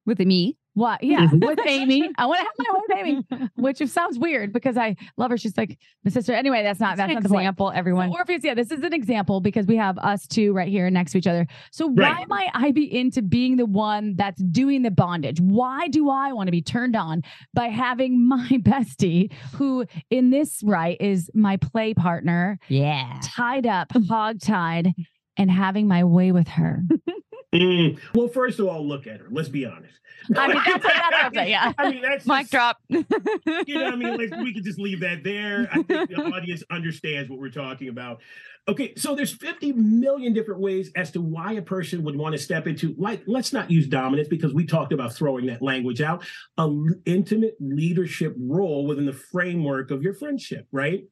With 0.06 0.20
me. 0.20 0.56
What? 0.74 1.02
Yeah, 1.14 1.28
with 1.32 1.58
Amy. 1.66 2.10
I 2.18 2.26
want 2.26 2.40
to 2.40 2.44
have 2.44 2.54
my 2.58 2.74
way 2.74 2.80
with 3.22 3.38
Amy, 3.38 3.48
which 3.56 3.78
sounds 3.88 4.18
weird 4.18 4.52
because 4.52 4.76
I 4.76 4.96
love 5.16 5.30
her. 5.30 5.36
She's 5.38 5.56
like 5.56 5.78
my 6.04 6.10
sister. 6.10 6.32
Anyway, 6.32 6.62
that's 6.62 6.80
not 6.80 6.96
that's 6.96 7.08
an 7.10 7.14
not 7.14 7.22
example, 7.24 7.70
everyone. 7.74 8.10
Orpheus, 8.10 8.42
yeah, 8.42 8.54
this 8.54 8.70
is 8.72 8.82
an 8.82 8.92
example 8.92 9.40
because 9.40 9.66
we 9.66 9.76
have 9.76 9.96
us 9.98 10.26
two 10.26 10.52
right 10.52 10.68
here 10.68 10.90
next 10.90 11.12
to 11.12 11.18
each 11.18 11.26
other. 11.26 11.46
So 11.70 11.86
why 11.86 12.24
might 12.28 12.48
I 12.54 12.72
be 12.72 12.92
into 12.92 13.22
being 13.22 13.56
the 13.56 13.66
one 13.66 14.14
that's 14.16 14.42
doing 14.42 14.82
the 14.82 14.90
bondage? 14.90 15.40
Why 15.40 15.86
do 15.88 16.10
I 16.10 16.32
want 16.32 16.48
to 16.48 16.52
be 16.52 16.62
turned 16.62 16.96
on 16.96 17.22
by 17.54 17.68
having 17.68 18.26
my 18.28 18.48
bestie, 18.62 19.32
who 19.54 19.84
in 20.10 20.30
this 20.30 20.60
right 20.64 20.96
is 21.00 21.30
my 21.34 21.56
play 21.58 21.94
partner, 21.94 22.58
Yeah. 22.68 23.20
tied 23.22 23.66
up, 23.66 23.92
hog-tied, 24.08 24.92
and 25.36 25.50
having 25.50 25.86
my 25.86 26.02
way 26.04 26.32
with 26.32 26.48
her? 26.48 26.82
Mm. 27.54 27.98
Well, 28.14 28.28
first 28.28 28.58
of 28.58 28.66
all, 28.66 28.86
look 28.86 29.06
at 29.06 29.20
her. 29.20 29.26
Let's 29.30 29.48
be 29.48 29.64
honest. 29.64 29.94
I 30.34 30.48
mean, 30.48 30.56
that's 30.64 30.84
what, 30.84 30.92
that's 31.10 31.34
what 31.36 31.48
Yeah. 31.48 31.72
I 31.78 31.90
mean, 31.90 32.02
that's 32.02 32.26
Mic 32.26 32.40
just- 32.40 32.52
drop. 32.52 32.78
You 32.88 33.74
know, 33.78 33.84
what 33.84 33.92
I 33.92 33.96
mean, 33.96 34.16
like 34.16 34.40
we 34.42 34.52
could 34.54 34.64
just 34.64 34.78
leave 34.78 35.00
that 35.00 35.22
there. 35.22 35.68
I 35.70 35.82
think 35.82 36.10
the 36.10 36.16
audience 36.16 36.62
understands 36.70 37.30
what 37.30 37.38
we're 37.38 37.50
talking 37.50 37.88
about. 37.88 38.20
Okay, 38.66 38.94
so 38.96 39.14
there's 39.14 39.32
50 39.32 39.72
million 39.74 40.32
different 40.32 40.60
ways 40.60 40.90
as 40.96 41.10
to 41.12 41.20
why 41.20 41.52
a 41.52 41.62
person 41.62 42.02
would 42.04 42.16
want 42.16 42.32
to 42.34 42.38
step 42.38 42.66
into, 42.66 42.94
like, 42.96 43.22
let's 43.26 43.52
not 43.52 43.70
use 43.70 43.86
dominance 43.86 44.26
because 44.28 44.54
we 44.54 44.64
talked 44.64 44.92
about 44.94 45.12
throwing 45.12 45.44
that 45.46 45.60
language 45.60 46.00
out, 46.00 46.24
a 46.56 46.62
l- 46.62 46.86
intimate 47.04 47.56
leadership 47.60 48.34
role 48.38 48.86
within 48.86 49.04
the 49.04 49.12
framework 49.12 49.90
of 49.90 50.02
your 50.02 50.14
friendship, 50.14 50.66
right? 50.72 51.04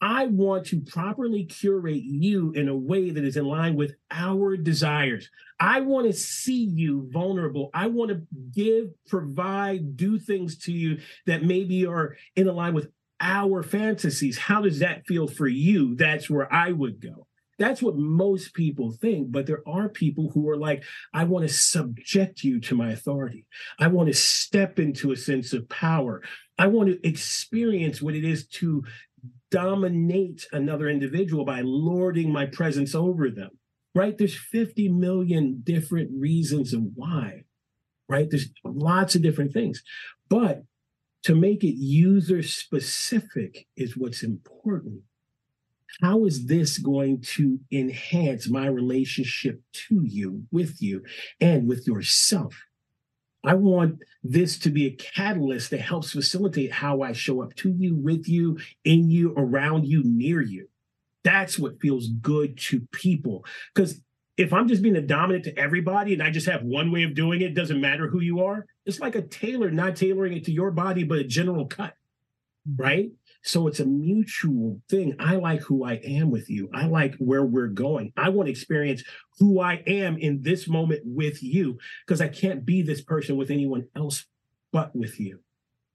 I 0.00 0.26
want 0.26 0.66
to 0.66 0.80
properly 0.80 1.44
curate 1.44 2.02
you 2.04 2.52
in 2.52 2.68
a 2.68 2.76
way 2.76 3.10
that 3.10 3.24
is 3.24 3.36
in 3.36 3.44
line 3.44 3.74
with 3.74 3.94
our 4.12 4.56
desires. 4.56 5.28
I 5.60 5.80
want 5.80 6.06
to 6.06 6.12
see 6.14 6.64
you 6.64 7.08
vulnerable. 7.12 7.68
I 7.74 7.88
want 7.88 8.10
to 8.10 8.22
give, 8.52 8.88
provide, 9.06 9.94
do 9.96 10.18
things 10.18 10.56
to 10.60 10.72
you 10.72 11.00
that 11.26 11.44
maybe 11.44 11.86
are 11.86 12.16
in 12.34 12.46
line 12.46 12.72
with 12.72 12.88
our 13.20 13.62
fantasies. 13.62 14.38
How 14.38 14.62
does 14.62 14.78
that 14.78 15.06
feel 15.06 15.28
for 15.28 15.46
you? 15.46 15.94
That's 15.94 16.30
where 16.30 16.50
I 16.50 16.72
would 16.72 17.00
go. 17.00 17.26
That's 17.58 17.82
what 17.82 17.96
most 17.98 18.54
people 18.54 18.90
think. 18.90 19.30
But 19.30 19.46
there 19.46 19.62
are 19.66 19.90
people 19.90 20.30
who 20.30 20.48
are 20.48 20.56
like, 20.56 20.82
I 21.12 21.24
want 21.24 21.46
to 21.46 21.52
subject 21.52 22.42
you 22.42 22.58
to 22.60 22.74
my 22.74 22.92
authority. 22.92 23.44
I 23.78 23.88
want 23.88 24.08
to 24.08 24.14
step 24.14 24.78
into 24.78 25.12
a 25.12 25.16
sense 25.16 25.52
of 25.52 25.68
power. 25.68 26.22
I 26.58 26.68
want 26.68 26.88
to 26.88 27.06
experience 27.06 28.00
what 28.00 28.14
it 28.14 28.24
is 28.24 28.46
to 28.46 28.82
dominate 29.50 30.46
another 30.52 30.88
individual 30.88 31.44
by 31.44 31.60
lording 31.62 32.32
my 32.32 32.46
presence 32.46 32.94
over 32.94 33.28
them. 33.28 33.50
Right? 33.94 34.16
There's 34.16 34.38
50 34.38 34.88
million 34.88 35.62
different 35.64 36.10
reasons 36.16 36.72
of 36.72 36.82
why. 36.94 37.44
Right? 38.08 38.28
There's 38.30 38.50
lots 38.64 39.14
of 39.14 39.22
different 39.22 39.52
things. 39.52 39.82
But 40.28 40.64
to 41.24 41.34
make 41.34 41.64
it 41.64 41.76
user 41.76 42.42
specific 42.42 43.66
is 43.76 43.96
what's 43.96 44.22
important. 44.22 45.02
How 46.00 46.24
is 46.24 46.46
this 46.46 46.78
going 46.78 47.22
to 47.34 47.58
enhance 47.72 48.48
my 48.48 48.66
relationship 48.66 49.60
to 49.88 50.02
you, 50.04 50.44
with 50.50 50.80
you, 50.80 51.02
and 51.40 51.68
with 51.68 51.86
yourself? 51.86 52.54
I 53.44 53.54
want 53.54 53.98
this 54.22 54.58
to 54.60 54.70
be 54.70 54.86
a 54.86 54.94
catalyst 54.94 55.70
that 55.70 55.80
helps 55.80 56.12
facilitate 56.12 56.72
how 56.72 57.02
I 57.02 57.12
show 57.12 57.42
up 57.42 57.54
to 57.56 57.70
you, 57.70 57.96
with 57.96 58.28
you, 58.28 58.58
in 58.84 59.10
you, 59.10 59.34
around 59.36 59.86
you, 59.86 60.02
near 60.04 60.40
you. 60.40 60.68
That's 61.24 61.58
what 61.58 61.80
feels 61.80 62.08
good 62.08 62.58
to 62.58 62.80
people. 62.92 63.44
Because 63.74 64.00
if 64.36 64.52
I'm 64.52 64.68
just 64.68 64.82
being 64.82 64.96
a 64.96 65.02
dominant 65.02 65.44
to 65.44 65.58
everybody 65.58 66.14
and 66.14 66.22
I 66.22 66.30
just 66.30 66.46
have 66.46 66.62
one 66.62 66.90
way 66.90 67.02
of 67.02 67.14
doing 67.14 67.42
it, 67.42 67.54
doesn't 67.54 67.80
matter 67.80 68.08
who 68.08 68.20
you 68.20 68.40
are. 68.40 68.66
It's 68.86 69.00
like 69.00 69.14
a 69.14 69.22
tailor 69.22 69.70
not 69.70 69.96
tailoring 69.96 70.32
it 70.32 70.44
to 70.46 70.52
your 70.52 70.70
body, 70.70 71.04
but 71.04 71.18
a 71.18 71.24
general 71.24 71.66
cut, 71.66 71.94
right? 72.76 73.10
So 73.42 73.66
it's 73.66 73.80
a 73.80 73.86
mutual 73.86 74.80
thing. 74.88 75.16
I 75.18 75.36
like 75.36 75.62
who 75.62 75.84
I 75.84 75.94
am 75.94 76.30
with 76.30 76.50
you. 76.50 76.68
I 76.74 76.86
like 76.86 77.14
where 77.18 77.44
we're 77.44 77.68
going. 77.68 78.12
I 78.16 78.28
want 78.28 78.46
to 78.46 78.50
experience 78.50 79.02
who 79.38 79.60
I 79.60 79.82
am 79.86 80.18
in 80.18 80.42
this 80.42 80.68
moment 80.68 81.02
with 81.04 81.42
you 81.42 81.78
because 82.06 82.20
I 82.20 82.28
can't 82.28 82.64
be 82.64 82.82
this 82.82 83.00
person 83.00 83.36
with 83.36 83.50
anyone 83.50 83.88
else 83.96 84.26
but 84.72 84.94
with 84.94 85.18
you. 85.18 85.40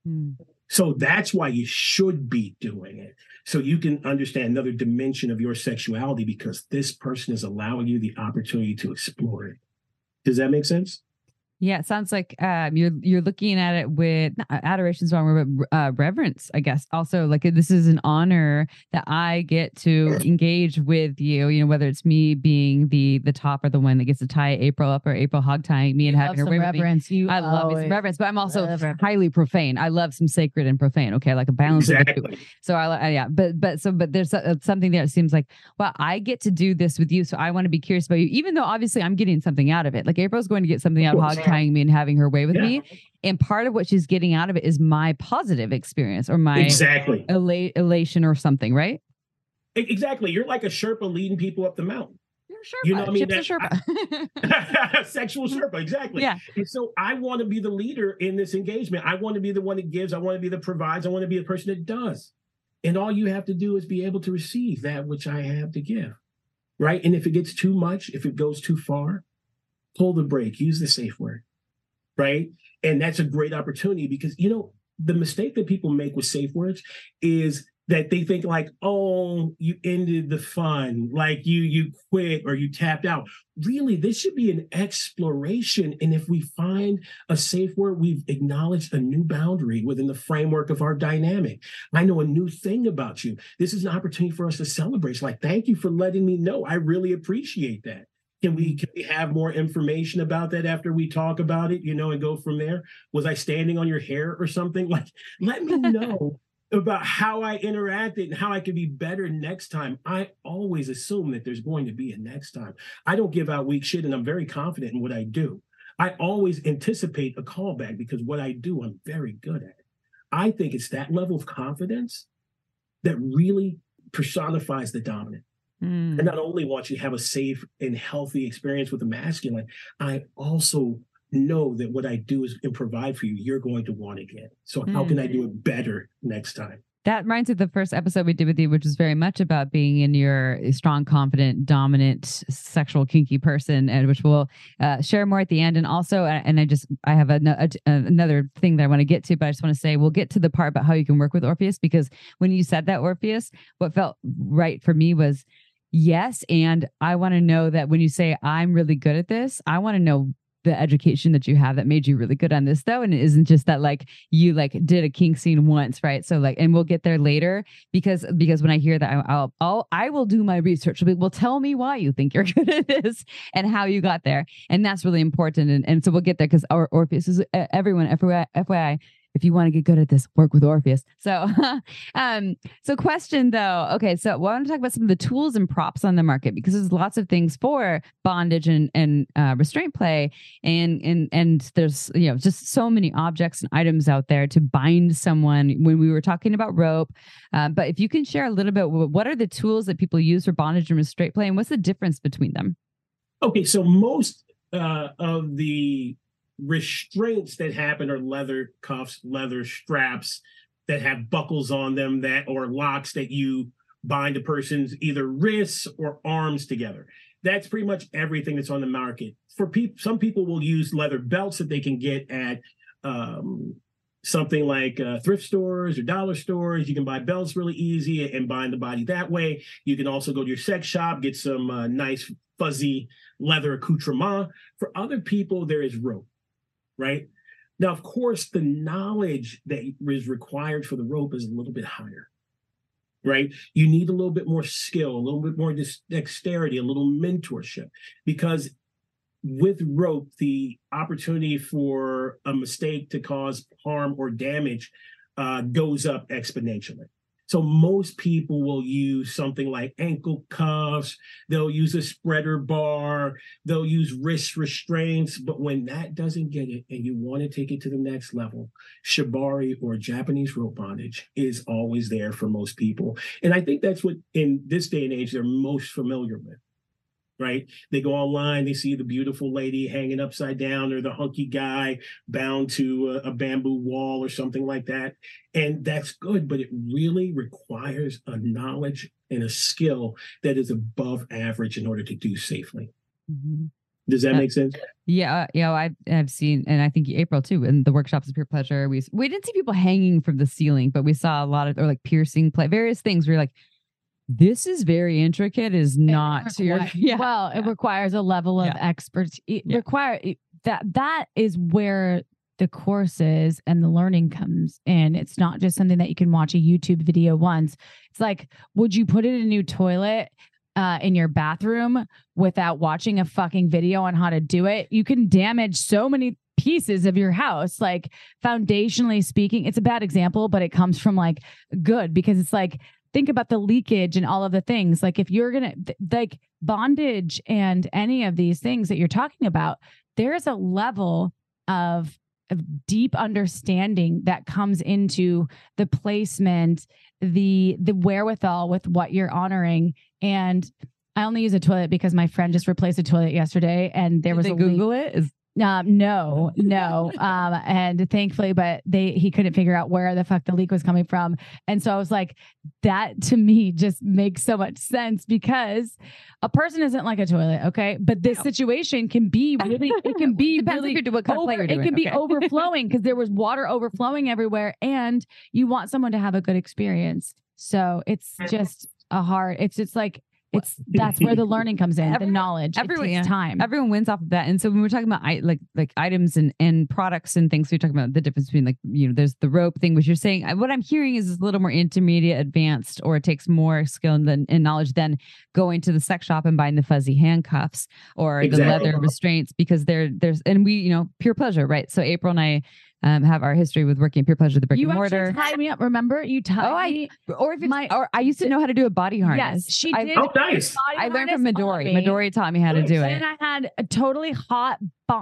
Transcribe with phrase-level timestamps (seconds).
[0.04, 0.30] Hmm.
[0.68, 3.14] So that's why you should be doing it.
[3.44, 8.00] So you can understand another dimension of your sexuality because this person is allowing you
[8.00, 9.56] the opportunity to explore it.
[10.24, 11.02] Does that make sense?
[11.58, 15.68] Yeah, it sounds like um, you're you're looking at it with adoration's wrong word, but
[15.72, 16.50] uh, reverence.
[16.52, 21.48] I guess also like this is an honor that I get to engage with you.
[21.48, 24.26] You know, whether it's me being the the top or the one that gets to
[24.26, 26.58] tie April up or April hog tying me and having her me.
[26.58, 27.10] reverence.
[27.10, 29.78] You I love me some reverence, but I'm also highly profane.
[29.78, 31.14] I love some sacred and profane.
[31.14, 31.88] Okay, like a balance.
[31.88, 32.38] Exactly.
[32.60, 35.46] So I, li- yeah, but but so but there's uh, something there that seems like,
[35.78, 38.16] well, I get to do this with you, so I want to be curious about
[38.16, 40.06] you, even though obviously I'm getting something out of it.
[40.06, 42.46] Like April's going to get something out of hog tying me and having her way
[42.46, 42.62] with Yeah.
[42.62, 42.82] me,
[43.24, 46.60] and part of what she's getting out of it is my positive experience or my
[46.60, 47.24] Exactly.
[47.28, 49.00] ela- elation or something, right?
[49.74, 50.30] Exactly.
[50.30, 52.18] You're like a Sherpa leading people up the mountain.
[52.48, 52.80] You're sure.
[52.84, 53.28] You know what I mean?
[53.28, 55.06] That- Sherpa.
[55.06, 56.22] Sexual Sherpa, exactly.
[56.22, 56.38] Yeah.
[56.56, 59.04] And so I want to be the leader in this engagement.
[59.04, 60.12] I want to be the one that gives.
[60.12, 61.06] I want to be the provides.
[61.06, 62.32] I want to be the person that does.
[62.84, 65.72] And all you have to do is be able to receive that which I have
[65.72, 66.12] to give.
[66.78, 67.02] Right.
[67.04, 69.24] And if it gets too much, if it goes too far,
[69.96, 71.42] pull the brake, use the safe word.
[72.16, 72.48] Right.
[72.82, 76.52] And that's a great opportunity because, you know, the mistake that people make with safe
[76.54, 76.82] words
[77.20, 82.54] is that they think like, oh, you ended the fun, like you you quit or
[82.54, 83.28] you tapped out.
[83.64, 85.94] Really, this should be an exploration.
[86.00, 90.68] And if we find a safe word, we've acknowledged a new boundary within the framework
[90.68, 91.62] of our dynamic.
[91.94, 93.36] I know a new thing about you.
[93.58, 95.12] This is an opportunity for us to celebrate.
[95.12, 96.64] It's like, thank you for letting me know.
[96.64, 98.06] I really appreciate that.
[98.42, 101.94] Can we can we have more information about that after we talk about it, you
[101.94, 102.84] know, and go from there?
[103.12, 104.88] Was I standing on your hair or something?
[104.96, 105.08] Like,
[105.40, 106.38] let me know
[106.72, 109.98] about how I interacted and how I can be better next time.
[110.04, 112.74] I always assume that there's going to be a next time.
[113.06, 115.62] I don't give out weak shit and I'm very confident in what I do.
[115.98, 119.76] I always anticipate a callback because what I do, I'm very good at.
[120.32, 122.26] I think it's that level of confidence
[123.04, 123.78] that really
[124.12, 125.44] personifies the dominant.
[125.82, 126.20] Mm.
[126.20, 129.66] I not only want you to have a safe and healthy experience with the masculine,
[130.00, 131.00] I also
[131.32, 134.48] know that what I do is and provide for you, you're going to want again.
[134.64, 136.82] So how can I do it better next time?
[137.06, 139.38] That reminds me of the first episode we did with you, which was very much
[139.38, 144.50] about being in your strong, confident, dominant, sexual, kinky person, and which we'll
[144.80, 145.76] uh, share more at the end.
[145.76, 148.98] And also, uh, and I just I have a, a, another thing that I want
[148.98, 150.84] to get to, but I just want to say we'll get to the part about
[150.84, 154.82] how you can work with Orpheus because when you said that Orpheus, what felt right
[154.82, 155.44] for me was
[155.92, 159.60] yes, and I want to know that when you say I'm really good at this,
[159.66, 160.32] I want to know
[160.66, 163.20] the education that you have that made you really good on this though and it
[163.20, 166.24] isn't just that like you like did a kink scene once right?
[166.24, 169.86] So like and we'll get there later because because when i hear that i'll i'll
[169.92, 171.00] i will do my research.
[171.00, 173.24] Will be well tell me why you think you're good at this
[173.54, 176.48] and how you got there and that's really important and, and so we'll get there
[176.48, 178.98] because our orpheus is everyone fyi
[179.36, 181.04] if you want to get good at this, work with Orpheus.
[181.18, 181.48] So,
[182.14, 185.54] um, so question though, okay, so I want to talk about some of the tools
[185.54, 189.54] and props on the market because there's lots of things for bondage and and uh,
[189.58, 190.30] restraint play,
[190.64, 194.60] and and and there's you know just so many objects and items out there to
[194.60, 195.76] bind someone.
[195.78, 197.12] When we were talking about rope,
[197.52, 200.18] uh, but if you can share a little bit, what are the tools that people
[200.18, 202.76] use for bondage and restraint play, and what's the difference between them?
[203.42, 206.16] Okay, so most uh, of the
[206.58, 210.40] restraints that happen are leather cuffs, leather straps
[210.88, 213.70] that have buckles on them that or locks that you
[214.04, 217.06] bind a person's either wrists or arms together.
[217.42, 219.34] That's pretty much everything that's on the market.
[219.56, 222.60] For people, some people will use leather belts that they can get at
[223.04, 223.74] um,
[224.24, 226.88] something like uh, thrift stores or dollar stores.
[226.88, 229.64] You can buy belts really easy and bind the body that way.
[229.84, 234.50] You can also go to your sex shop, get some uh, nice fuzzy leather accoutrement.
[234.78, 236.26] For other people, there is rope
[236.98, 237.28] right?
[237.78, 241.84] Now, of course, the knowledge that is required for the rope is a little bit
[241.84, 242.28] higher,
[243.24, 243.52] right?
[243.74, 245.74] You need a little bit more skill, a little bit more
[246.10, 247.90] dexterity, a little mentorship,
[248.24, 248.70] because
[249.42, 254.90] with rope, the opportunity for a mistake to cause harm or damage
[255.36, 257.06] uh, goes up exponentially.
[257.46, 261.16] So most people will use something like ankle cuffs,
[261.48, 263.34] they'll use a spreader bar,
[263.64, 265.38] they'll use wrist restraints.
[265.38, 268.34] But when that doesn't get it and you want to take it to the next
[268.34, 268.70] level,
[269.04, 273.16] shibari or Japanese rope bondage is always there for most people.
[273.42, 276.58] And I think that's what in this day and age they're most familiar with
[277.38, 277.66] right?
[277.90, 281.98] They go online, they see the beautiful lady hanging upside down or the hunky guy
[282.28, 285.14] bound to a, a, bamboo wall or something like that.
[285.54, 291.26] And that's good, but it really requires a knowledge and a skill that is above
[291.30, 292.90] average in order to do safely.
[293.30, 293.66] Mm-hmm.
[294.08, 294.74] Does that uh, make sense?
[295.06, 298.34] Yeah, you know, I've I've seen, and I think April too, in the workshops of
[298.34, 298.88] pure pleasure.
[298.88, 301.76] We we didn't see people hanging from the ceiling, but we saw a lot of
[301.76, 303.26] or like piercing play, various things.
[303.26, 303.50] We're like,
[304.28, 307.16] this is very intricate is not your yeah.
[307.16, 308.88] well it requires a level of yeah.
[308.88, 309.76] expertise yeah.
[309.76, 310.20] require
[310.64, 312.22] that that is where
[312.58, 316.54] the courses and the learning comes in it's not just something that you can watch
[316.54, 317.76] a youtube video once
[318.10, 320.28] it's like would you put in a new toilet
[320.74, 322.04] uh, in your bathroom
[322.34, 326.36] without watching a fucking video on how to do it you can damage so many
[326.58, 328.12] pieces of your house like
[328.44, 331.42] foundationally speaking it's a bad example but it comes from like
[331.82, 332.80] good because it's like
[333.16, 335.02] think about the leakage and all of the things.
[335.02, 339.46] Like if you're going to like bondage and any of these things that you're talking
[339.46, 339.78] about,
[340.18, 341.32] there is a level
[341.66, 342.18] of
[342.50, 345.48] of deep understanding that comes into
[345.78, 346.86] the placement,
[347.22, 350.70] the the wherewithal with what you're honoring and
[351.16, 354.34] I only use a toilet because my friend just replaced a toilet yesterday and there
[354.34, 355.06] Did was a Google leak.
[355.06, 355.14] it.
[355.14, 357.10] Is um, no, no.
[357.18, 360.82] Um, and thankfully, but they he couldn't figure out where the fuck the leak was
[360.82, 361.36] coming from.
[361.66, 362.36] And so I was like,
[362.82, 365.96] that to me just makes so much sense because
[366.42, 367.96] a person isn't like a toilet, okay?
[368.00, 370.96] But this situation can be really, it can be really
[371.28, 376.12] over, it can be overflowing because there was water overflowing everywhere, and you want someone
[376.12, 377.34] to have a good experience.
[377.56, 379.56] So it's just a hard.
[379.60, 380.22] It's it's like
[380.56, 382.76] it's that's where the learning comes in, the knowledge.
[382.78, 383.60] Everyone, it takes time.
[383.60, 384.48] Everyone wins off of that.
[384.48, 387.78] And so when we're talking about like like items and and products and things, we're
[387.78, 390.46] talking about the difference between like you know there's the rope thing, which you're saying.
[390.58, 394.46] What I'm hearing is a little more intermediate, advanced, or it takes more skill and,
[394.48, 395.18] and knowledge than
[395.54, 397.86] going to the sex shop and buying the fuzzy handcuffs
[398.16, 398.64] or exactly.
[398.64, 401.90] the leather restraints because there there's and we you know pure pleasure, right?
[401.90, 402.62] So April and I
[403.06, 405.32] um, have our history with working pure pleasure, the brick you and mortar.
[405.32, 405.80] tied me up.
[405.80, 407.10] Remember, you tied oh, I, me.
[407.38, 409.66] Or if it's, or I used to know how to do a body harness.
[409.66, 410.18] Yes, she did.
[410.18, 410.76] Oh, nice.
[410.96, 411.94] I learned from Midori.
[411.94, 413.12] Midori taught me how to do it.
[413.12, 414.78] And I had a totally hot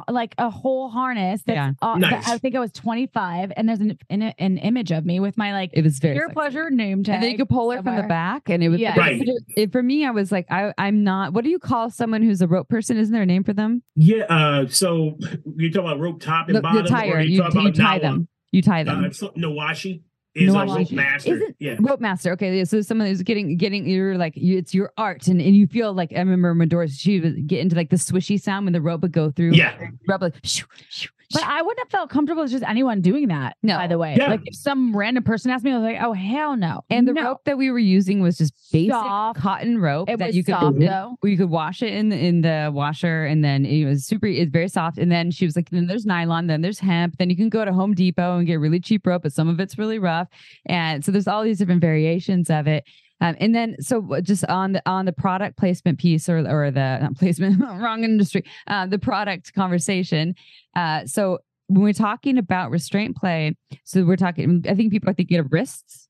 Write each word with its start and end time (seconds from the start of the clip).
like 0.08 0.34
a 0.38 0.50
whole 0.50 0.88
harness. 0.88 1.42
That's 1.46 1.56
yeah. 1.56 1.72
Uh, 1.82 1.98
nice. 1.98 2.28
I 2.28 2.38
think 2.38 2.54
I 2.54 2.60
was 2.60 2.72
25, 2.72 3.52
and 3.56 3.68
there's 3.68 3.80
an, 3.80 3.98
an, 4.10 4.22
an 4.22 4.58
image 4.58 4.90
of 4.90 5.04
me 5.04 5.20
with 5.20 5.36
my 5.36 5.52
like 5.52 5.70
it 5.72 5.82
was 5.82 5.98
very 5.98 6.14
pure 6.14 6.28
sexy. 6.28 6.34
pleasure 6.34 6.70
name 6.70 7.04
tag. 7.04 7.16
And 7.16 7.24
then 7.24 7.30
you 7.32 7.38
could 7.38 7.48
pull 7.48 7.70
her 7.70 7.78
somewhere. 7.78 7.94
from 7.94 8.02
the 8.02 8.08
back, 8.08 8.48
and 8.48 8.62
it 8.62 8.68
was 8.68 8.80
yeah. 8.80 8.98
right. 8.98 9.20
It, 9.20 9.44
it, 9.56 9.72
for 9.72 9.82
me, 9.82 10.04
I 10.04 10.10
was 10.10 10.32
like, 10.32 10.46
I, 10.50 10.72
I'm 10.78 11.04
not. 11.04 11.32
What 11.32 11.44
do 11.44 11.50
you 11.50 11.58
call 11.58 11.90
someone 11.90 12.22
who's 12.22 12.40
a 12.40 12.48
rope 12.48 12.68
person? 12.68 12.96
Isn't 12.96 13.12
there 13.12 13.22
a 13.22 13.26
name 13.26 13.44
for 13.44 13.52
them? 13.52 13.82
Yeah. 13.94 14.24
Uh, 14.24 14.66
so 14.68 15.18
you 15.56 15.70
talk 15.70 15.80
about 15.80 16.00
rope 16.00 16.20
top 16.20 16.48
and 16.48 16.56
the, 16.56 16.62
bottom, 16.62 16.84
the 16.84 16.88
tire. 16.88 17.20
you, 17.20 17.42
you, 17.42 17.62
you 17.62 17.72
tie 17.72 17.98
them. 17.98 18.28
You 18.52 18.62
tie 18.62 18.84
them. 18.84 19.04
Uh, 19.04 19.08
Nawashi. 19.08 20.02
Is 20.34 20.52
No, 20.52 20.60
a 20.60 20.66
rope 20.66 20.90
master. 20.90 21.34
Isn't 21.34 21.56
yeah. 21.60 21.76
rope 21.78 22.00
master? 22.00 22.32
Okay, 22.32 22.64
so 22.64 22.80
someone 22.80 23.06
who's 23.06 23.22
getting 23.22 23.56
getting 23.56 23.86
you're 23.86 24.18
like 24.18 24.36
you, 24.36 24.58
it's 24.58 24.74
your 24.74 24.92
art, 24.98 25.28
and, 25.28 25.40
and 25.40 25.54
you 25.54 25.68
feel 25.68 25.92
like 25.92 26.12
I 26.12 26.18
remember 26.18 26.54
Midori. 26.54 26.90
She 26.90 27.20
would 27.20 27.46
get 27.46 27.60
into 27.60 27.76
like 27.76 27.90
the 27.90 27.96
swishy 27.96 28.40
sound 28.40 28.66
when 28.66 28.72
the 28.72 28.80
rope 28.80 29.02
would 29.02 29.12
go 29.12 29.30
through. 29.30 29.52
Yeah. 29.52 29.76
rub 30.08 30.22
like. 30.22 30.34
shoo, 30.42 30.66
shoo, 30.88 31.08
But. 31.32 31.44
I 31.44 31.62
wouldn't 31.62 31.78
have 31.80 31.90
felt 31.90 32.10
comfortable 32.10 32.42
with 32.42 32.52
just 32.52 32.64
anyone 32.64 33.00
doing 33.00 33.28
that. 33.28 33.56
No. 33.62 33.76
By 33.76 33.86
the 33.86 33.98
way, 33.98 34.16
Yeah. 34.18 34.30
like 34.30 34.42
if 34.44 34.54
some 34.54 34.96
random 34.96 35.22
person 35.24 35.50
asked 35.50 35.64
me, 35.64 35.72
I 35.72 35.78
was 35.78 35.84
like, 35.84 36.02
oh 36.02 36.12
hell 36.12 36.56
no. 36.56 36.82
and 36.90 37.06
the 37.08 37.12
no. 37.12 37.22
rope 37.24 37.44
that 37.44 37.56
we 37.58 37.70
were 37.70 37.78
using 37.78 38.20
was 38.20 38.36
just 38.38 38.52
basic 38.72 38.92
Soft. 38.92 39.38
cotton 39.40 39.78
rope 39.78 40.08
it 40.08 40.18
that 40.18 40.28
was 40.28 40.36
you 40.36 40.44
could 40.44 40.54
soft 40.54 40.78
though. 40.78 41.16
you 41.22 41.36
could 41.36 41.50
wash 41.50 41.82
it 41.82 41.92
in 41.92 42.08
the, 42.08 42.16
in 42.18 42.40
the 42.42 42.70
washer 42.72 43.24
and 43.24 43.44
then 43.44 43.64
it 43.64 43.84
was 43.84 44.04
super 44.06 44.26
it's 44.26 44.50
very 44.50 44.68
soft 44.68 44.98
and 44.98 45.10
then 45.10 45.30
she 45.30 45.44
was 45.44 45.56
like 45.56 45.70
then 45.70 45.86
there's 45.86 46.06
nylon 46.06 46.46
then 46.46 46.60
there's 46.60 46.78
hemp 46.78 47.16
then 47.18 47.30
you 47.30 47.36
can 47.36 47.48
go 47.48 47.64
to 47.64 47.72
home 47.72 47.94
depot 47.94 48.36
and 48.38 48.46
get 48.46 48.56
really 48.56 48.80
cheap 48.80 49.06
rope 49.06 49.22
but 49.22 49.32
some 49.32 49.48
of 49.48 49.60
it's 49.60 49.78
really 49.78 49.98
rough 49.98 50.28
and 50.66 51.04
so 51.04 51.12
there's 51.12 51.28
all 51.28 51.42
these 51.42 51.58
different 51.58 51.80
variations 51.80 52.50
of 52.50 52.66
it 52.66 52.84
um, 53.24 53.36
and 53.40 53.54
then 53.54 53.76
so 53.80 54.20
just 54.22 54.44
on 54.46 54.72
the 54.72 54.82
on 54.86 55.04
the 55.06 55.12
product 55.12 55.56
placement 55.56 55.98
piece 55.98 56.28
or 56.28 56.38
or 56.48 56.70
the 56.70 56.98
not 56.98 57.16
placement 57.16 57.60
wrong 57.82 58.04
industry 58.04 58.44
uh, 58.66 58.86
the 58.86 58.98
product 58.98 59.52
conversation 59.54 60.34
uh, 60.76 61.04
so 61.06 61.38
when 61.68 61.82
we're 61.82 61.92
talking 61.92 62.36
about 62.38 62.70
restraint 62.70 63.16
play 63.16 63.56
so 63.84 64.04
we're 64.04 64.16
talking 64.16 64.64
i 64.68 64.74
think 64.74 64.92
people 64.92 65.08
are 65.10 65.14
thinking 65.14 65.38
of 65.38 65.52
wrists 65.52 66.08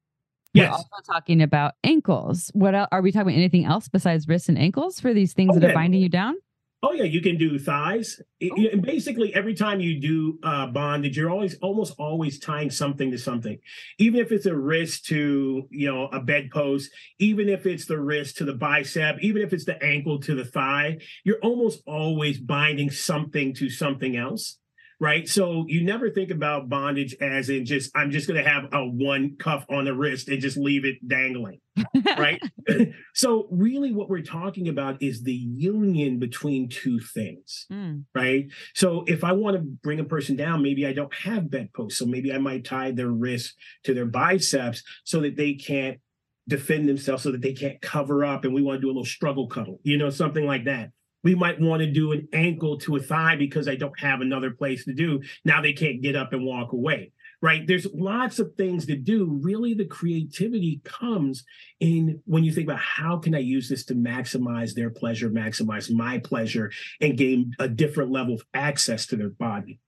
we're 0.55 0.62
Yes. 0.62 0.73
also 0.73 1.12
talking 1.12 1.43
about 1.43 1.73
ankles. 1.83 2.49
What 2.55 2.77
el- 2.77 2.87
are 2.93 3.03
we 3.03 3.11
talking 3.11 3.23
about? 3.31 3.39
Anything 3.39 3.65
else 3.65 3.89
besides 3.89 4.29
wrists 4.29 4.49
and 4.49 4.57
ankles 4.57 5.01
for 5.01 5.12
these 5.12 5.33
things 5.33 5.57
that 5.59 5.69
are 5.69 5.75
binding 5.75 6.01
you 6.01 6.09
down? 6.09 6.37
Oh 6.87 6.93
yeah, 6.93 7.05
you 7.05 7.22
can 7.22 7.39
do 7.39 7.59
thighs. 7.59 8.20
It- 8.41 8.53
Oh. 8.53 8.68
and 8.72 8.82
basically, 8.82 9.35
every 9.35 9.55
time 9.55 9.80
you 9.80 9.99
do 10.01 10.39
uh, 10.43 10.66
bondage, 10.66 11.16
you're 11.16 11.30
always 11.30 11.55
almost 11.62 11.95
always 11.99 12.39
tying 12.39 12.70
something 12.70 13.11
to 13.11 13.16
something. 13.16 13.59
Even 13.99 14.20
if 14.20 14.30
it's 14.30 14.45
a 14.45 14.55
wrist 14.55 15.07
to 15.07 15.66
you 15.70 15.91
know 15.91 16.09
a 16.09 16.20
bedpost, 16.20 16.91
even 17.18 17.49
if 17.49 17.64
it's 17.64 17.87
the 17.87 17.99
wrist 17.99 18.37
to 18.37 18.45
the 18.45 18.53
bicep, 18.53 19.16
even 19.22 19.41
if 19.41 19.55
it's 19.55 19.64
the 19.64 19.82
ankle 19.82 20.20
to 20.20 20.35
the 20.35 20.45
thigh, 20.45 20.99
you're 21.24 21.41
almost 21.41 21.82
always 21.87 22.39
binding 22.39 22.91
something 22.91 23.55
to 23.55 23.70
something 23.70 24.14
else. 24.16 24.59
Right. 25.05 25.28
So 25.28 25.66
you 25.68 25.84
never 25.84 26.09
think 26.11 26.30
about 26.30 26.68
bondage 26.68 27.14
as 27.20 27.50
in 27.50 27.66
just, 27.66 27.90
I'm 27.94 28.11
just 28.11 28.26
going 28.26 28.42
to 28.42 28.48
have 28.48 28.64
a 28.72 28.84
one 28.86 29.36
cuff 29.38 29.66
on 29.68 29.84
the 29.84 29.94
wrist 29.94 30.28
and 30.28 30.40
just 30.40 30.57
leave 30.57 30.84
it 30.84 31.07
dangling 31.07 31.61
right? 32.16 32.40
so 33.14 33.48
really 33.50 33.92
what 33.92 34.09
we're 34.09 34.22
talking 34.22 34.68
about 34.68 35.02
is 35.02 35.22
the 35.22 35.34
union 35.34 36.18
between 36.18 36.68
two 36.68 36.98
things, 36.98 37.66
Mm. 37.70 38.05
right? 38.14 38.46
So 38.74 39.05
if 39.07 39.24
I 39.24 39.32
want 39.32 39.57
to 39.57 39.62
bring 39.62 40.00
a 40.00 40.05
person 40.05 40.36
down, 40.36 40.62
maybe 40.62 40.86
I 40.86 40.92
don't 40.92 41.14
have 41.14 41.50
bedposts. 41.50 41.98
So 41.98 42.07
maybe 42.07 42.32
I 42.32 42.38
might 42.38 42.64
tie 42.64 42.90
their 42.90 43.09
wrist 43.09 43.55
to 43.84 43.94
their 43.94 44.07
biceps 44.07 44.82
so 45.05 45.20
that 45.20 45.36
they 45.36 45.55
can't 45.55 45.98
defend 46.46 46.88
themselves, 46.88 47.22
so 47.22 47.32
that 47.32 47.40
they 47.40 47.55
can't 47.55 47.80
cover 47.80 48.24
up. 48.24 48.44
And 48.44 48.55
we 48.55 48.62
want 48.62 48.76
to 48.76 48.80
do 48.80 48.88
a 48.88 48.92
little 48.94 49.05
struggle 49.05 49.48
cuddle, 49.48 49.80
you 49.82 49.96
know, 49.96 50.11
something 50.11 50.46
like 50.46 50.64
that. 50.64 50.90
We 51.25 51.35
might 51.35 51.61
want 51.61 51.81
to 51.81 51.91
do 51.91 52.12
an 52.12 52.29
ankle 52.33 52.79
to 52.81 52.97
a 52.97 53.01
thigh 53.01 53.37
because 53.37 53.66
I 53.66 53.75
don't 53.75 53.99
have 53.99 54.20
another 54.20 54.51
place 54.51 54.85
to 54.85 54.95
do. 54.95 55.22
Now 55.45 55.61
they 55.61 55.72
can't 55.72 56.03
get 56.03 56.14
up 56.14 56.33
and 56.33 56.45
walk 56.45 56.72
away 56.72 57.12
right? 57.45 57.66
There's 57.66 57.87
lots 57.93 58.39
of 58.39 58.55
things 58.57 58.87
to 58.87 58.97
do. 58.97 59.39
Really, 59.43 59.75
the 59.75 59.85
creativity 59.85 60.81
comes 60.83 61.45
in 61.79 62.22
when 62.25 62.43
you 62.43 62.51
think 62.51 62.66
about 62.66 62.81
how 62.81 63.18
can 63.18 63.35
I 63.35 63.41
use 63.41 63.68
this 63.68 63.85
to 63.87 63.95
maximize 63.95 64.72
their 64.72 64.89
pleasure, 64.89 65.29
maximize 65.29 65.93
my 65.93 66.18
pleasure, 66.18 66.72
and 67.03 67.18
gain 67.18 67.53
a 67.59 67.68
different 67.68 68.11
level 68.11 68.37
of 68.37 68.43
access 68.55 69.05
to 69.09 69.16
their 69.16 69.29
body. 69.29 69.79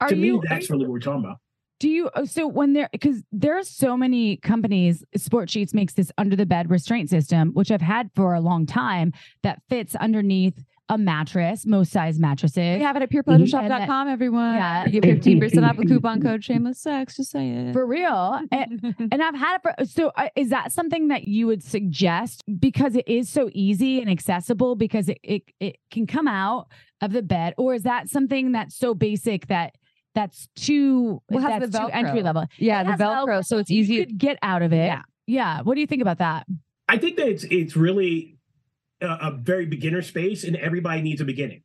Are 0.00 0.10
to 0.10 0.16
you? 0.16 0.34
me, 0.34 0.40
that's 0.48 0.70
really 0.70 0.84
what 0.84 0.92
we're 0.92 1.00
talking 1.00 1.24
about. 1.24 1.38
Do 1.80 1.88
you? 1.88 2.08
oh, 2.14 2.24
So 2.24 2.46
when 2.46 2.72
there, 2.72 2.88
because 2.92 3.24
there 3.32 3.58
are 3.58 3.64
so 3.64 3.96
many 3.96 4.36
companies, 4.36 5.02
Sportsheets 5.18 5.74
makes 5.74 5.94
this 5.94 6.12
under 6.18 6.36
the 6.36 6.46
bed 6.46 6.70
restraint 6.70 7.10
system, 7.10 7.50
which 7.54 7.72
I've 7.72 7.80
had 7.80 8.10
for 8.14 8.34
a 8.34 8.40
long 8.40 8.64
time, 8.64 9.12
that 9.42 9.60
fits 9.68 9.96
underneath 9.96 10.64
a 10.92 10.98
mattress, 10.98 11.64
most 11.64 11.90
size 11.90 12.18
mattresses. 12.18 12.76
We 12.78 12.82
have 12.84 12.96
it 12.96 13.02
at 13.02 13.10
And 13.12 13.24
purepleasureshop.com, 13.24 14.08
everyone. 14.08 14.54
Yeah. 14.54 14.86
You 14.86 15.00
get 15.00 15.22
15% 15.22 15.66
off 15.68 15.78
a 15.78 15.82
coupon 15.84 16.20
code 16.26 16.44
shameless 16.44 16.80
sex. 16.80 17.16
Just 17.16 17.30
say 17.30 17.48
it. 17.48 17.72
For 17.72 17.86
real. 17.86 18.40
And, 18.52 18.94
and 19.10 19.22
I've 19.22 19.34
had 19.34 19.56
it 19.56 19.62
for, 19.62 19.84
so 19.86 20.12
uh, 20.16 20.28
is 20.36 20.50
that 20.50 20.70
something 20.70 21.08
that 21.08 21.26
you 21.26 21.46
would 21.46 21.62
suggest 21.62 22.42
because 22.58 22.94
it 22.94 23.08
is 23.08 23.30
so 23.30 23.48
easy 23.54 24.00
and 24.00 24.10
accessible 24.10 24.76
because 24.76 25.08
it, 25.08 25.18
it, 25.22 25.42
it 25.60 25.76
can 25.90 26.06
come 26.06 26.28
out 26.28 26.68
of 27.00 27.12
the 27.12 27.22
bed? 27.22 27.54
Or 27.56 27.74
is 27.74 27.84
that 27.84 28.10
something 28.10 28.52
that's 28.52 28.76
so 28.76 28.92
basic 28.94 29.46
that 29.46 29.74
that's 30.14 30.48
too, 30.56 31.22
Well, 31.30 31.42
it 31.46 31.50
has 31.50 31.60
that's 31.70 31.72
the 31.72 31.78
too 31.86 31.92
entry 31.92 32.22
level? 32.22 32.44
yeah, 32.58 32.82
It 32.82 32.84
the 32.84 32.90
has 32.90 33.00
Velcro, 33.00 33.42
so 33.44 33.56
it's 33.56 33.70
You 33.70 33.80
easy. 33.80 34.04
could 34.04 34.18
get 34.18 34.38
out 34.42 34.60
of 34.60 34.74
it. 34.74 34.84
Yeah. 34.86 35.02
Yeah. 35.26 35.62
What 35.62 35.74
do 35.76 35.80
you 35.80 35.86
think 35.86 36.02
about 36.02 36.18
that? 36.18 36.46
I 36.86 36.98
think 36.98 37.16
that 37.16 37.28
it's 37.28 37.44
it's 37.44 37.76
really 37.76 38.36
a, 39.02 39.28
a 39.28 39.38
very 39.40 39.66
beginner 39.66 40.02
space, 40.02 40.44
and 40.44 40.56
everybody 40.56 41.02
needs 41.02 41.20
a 41.20 41.24
beginning. 41.24 41.62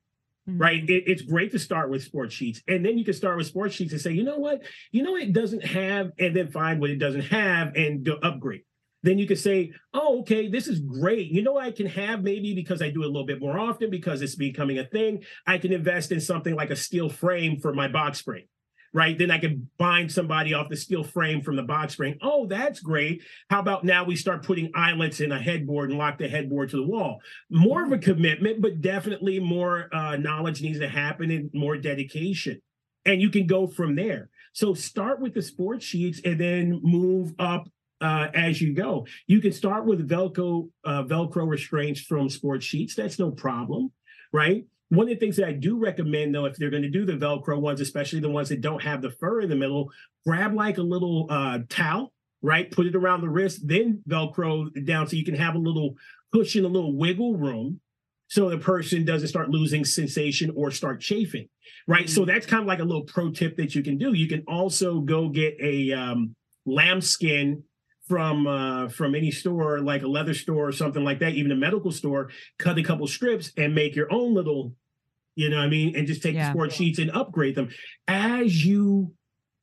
Mhm. 0.50 0.62
right? 0.62 0.90
It, 0.90 1.04
it's 1.08 1.22
great 1.22 1.52
to 1.52 1.60
start 1.60 1.90
with 1.90 2.10
Sportsheets, 2.10 2.62
and 2.68 2.86
then 2.86 2.98
you 2.98 3.04
can 3.04 3.14
start 3.14 3.38
with 3.38 3.54
Sportsheets 3.54 3.92
and 3.92 4.00
say, 4.02 4.14
you 4.14 4.24
know 4.24 4.38
what, 4.38 4.62
you 4.92 5.04
know 5.04 5.16
it 5.18 5.34
doesn't 5.34 5.64
have, 5.64 6.12
and 6.20 6.36
then 6.36 6.50
find 6.50 6.80
what 6.80 6.90
it 6.90 7.00
doesn't 7.00 7.22
have 7.22 7.76
and 7.76 8.06
go 8.06 8.14
upgrade. 8.24 8.62
Then 9.04 9.20
you 9.20 9.28
can 9.28 9.38
say, 9.38 9.72
oh, 9.94 10.22
okay, 10.22 10.48
this 10.48 10.68
is 10.68 10.80
great. 10.80 11.32
You 11.32 11.44
know, 11.44 11.58
I 11.58 11.72
can 11.72 11.86
have 11.86 12.24
maybe 12.24 12.56
because 12.56 12.82
I 12.82 12.90
do 12.90 13.04
it 13.04 13.06
a 13.06 13.10
little 13.10 13.28
bit 13.28 13.40
more 13.40 13.60
often 13.60 13.90
because 13.90 14.22
it's 14.22 14.36
becoming 14.36 14.80
a 14.80 14.86
thing. 14.86 15.24
I 15.46 15.60
can 15.60 15.72
invest 15.72 16.12
in 16.12 16.20
something 16.20 16.56
like 16.56 16.72
a 16.72 16.76
steel 16.76 17.10
frame 17.10 17.60
for 17.60 17.74
my 17.74 17.88
box 17.88 18.20
spring. 18.20 18.46
Right. 18.94 19.18
Then 19.18 19.32
I 19.32 19.38
can 19.38 19.70
bind 19.78 20.12
somebody 20.12 20.54
off 20.54 20.70
the 20.70 20.78
steel 20.78 21.04
frame 21.04 21.42
from 21.42 21.56
the 21.56 21.64
box 21.64 21.94
spring. 21.94 22.18
Oh, 22.22 22.48
that's 22.48 22.80
great. 22.80 23.22
How 23.50 23.60
about 23.60 23.84
now 23.84 24.04
we 24.04 24.16
start 24.16 24.46
putting 24.46 24.72
eyelets 24.76 25.20
in 25.20 25.32
a 25.32 25.40
headboard 25.40 25.90
and 25.90 26.00
lock 26.00 26.18
the 26.18 26.28
headboard 26.28 26.70
to 26.70 26.78
the 26.78 26.88
wall? 26.88 27.20
more 27.50 27.84
of 27.84 27.92
a 27.92 27.98
commitment, 27.98 28.62
but 28.62 28.82
definitely 28.82 29.40
more 29.40 29.94
uh, 29.94 30.16
knowledge 30.18 30.62
needs 30.62 30.80
to 30.80 30.88
happen 30.88 31.32
and 31.32 31.50
more 31.54 31.78
dedication. 31.78 32.62
And 33.06 33.22
you 33.22 33.30
can 33.30 33.48
go 33.48 33.68
from 33.68 33.96
there. 33.96 34.30
So 34.54 34.74
start 34.74 35.22
with 35.22 35.34
the 35.34 35.40
Sportsheets 35.40 36.20
and 36.26 36.40
then 36.40 36.80
move 36.84 37.34
up 37.40 37.70
uh, 38.02 38.28
as 38.34 38.62
you 38.62 38.74
go. 38.74 39.08
You 39.28 39.40
can 39.42 39.52
start 39.52 39.86
with 39.86 40.08
Velcro 40.08 40.70
uh, 40.84 41.04
Velcro 41.04 41.48
restraints 41.48 42.02
from 42.02 42.28
Sportsheets. 42.28 42.96
That's 42.96 43.20
no 43.20 43.32
problem, 43.32 43.92
right? 44.34 44.66
One 44.90 45.04
of 45.04 45.10
the 45.10 45.16
things 45.16 45.36
that 45.38 45.48
I 45.48 45.54
do 45.54 45.78
recommend, 45.78 46.34
though, 46.34 46.46
if 46.46 46.56
they're 46.56 46.70
going 46.70 46.84
to 46.84 46.90
do 46.90 47.06
the 47.06 47.14
Velcro 47.14 47.60
ones, 47.60 47.82
especially 47.82 48.20
the 48.20 48.30
ones 48.30 48.50
that 48.50 48.62
don't 48.62 48.82
have 48.82 49.02
the 49.02 49.12
fur 49.12 49.42
in 49.42 49.50
the 49.50 49.56
middle, 49.56 49.92
grab 50.26 50.54
like 50.54 50.78
a 50.78 50.84
little 50.84 51.28
uh, 51.30 51.60
towel, 51.70 52.14
right? 52.42 52.72
Put 52.72 52.86
it 52.86 52.96
around 52.96 53.22
the 53.22 53.30
wrist, 53.30 53.68
then 53.68 54.02
Velcro 54.08 54.70
down 54.86 55.08
so 55.08 55.18
you 55.18 55.26
can 55.26 55.36
have 55.36 55.56
a 55.56 55.60
little 55.60 55.96
cushion, 56.34 56.64
a 56.64 56.70
little 56.70 56.96
wiggle 56.96 57.36
room, 57.36 57.82
so 58.30 58.50
the 58.50 58.58
person 58.58 59.06
doesn't 59.06 59.30
start 59.30 59.50
losing 59.50 59.86
sensation 59.86 60.52
or 60.56 60.72
start 60.72 61.00
chafing, 61.00 61.48
right? 61.88 62.10
So 62.10 62.26
that's 62.26 62.46
kind 62.46 62.62
of 62.62 62.68
like 62.68 62.80
a 62.80 62.84
little 62.84 63.04
pro 63.04 63.32
tip 63.32 63.56
that 63.58 63.74
you 63.74 63.84
can 63.84 63.98
do. 63.98 64.14
You 64.14 64.28
can 64.28 64.44
also 64.48 65.00
go 65.00 65.30
get 65.30 65.58
a 65.62 65.94
um, 65.94 66.36
lambskin 66.66 67.64
from 68.08 68.48
uh, 68.48 68.88
from 68.90 69.16
any 69.16 69.32
store, 69.32 69.80
like 69.80 70.04
a 70.04 70.08
leather 70.08 70.34
store 70.34 70.68
or 70.68 70.72
something 70.72 71.04
like 71.04 71.20
that, 71.20 71.34
even 71.34 71.52
a 71.52 71.56
medical 71.56 71.92
store. 71.92 72.30
Cut 72.58 72.78
a 72.78 72.84
couple 72.84 73.08
strips 73.08 73.52
and 73.58 73.76
make 73.76 73.96
your 73.96 74.12
own 74.12 74.34
little, 74.34 74.76
you 75.36 75.50
know, 75.50 75.58
what 75.58 75.64
I 75.66 75.70
mean, 75.70 75.96
and 75.96 76.08
just 76.08 76.22
take 76.24 76.36
Yeah. 76.36 76.52
the 76.54 76.58
Sportsheets 76.58 77.00
and 77.00 77.12
upgrade 77.12 77.56
them 77.56 77.70
as 78.08 78.66
you 78.66 79.14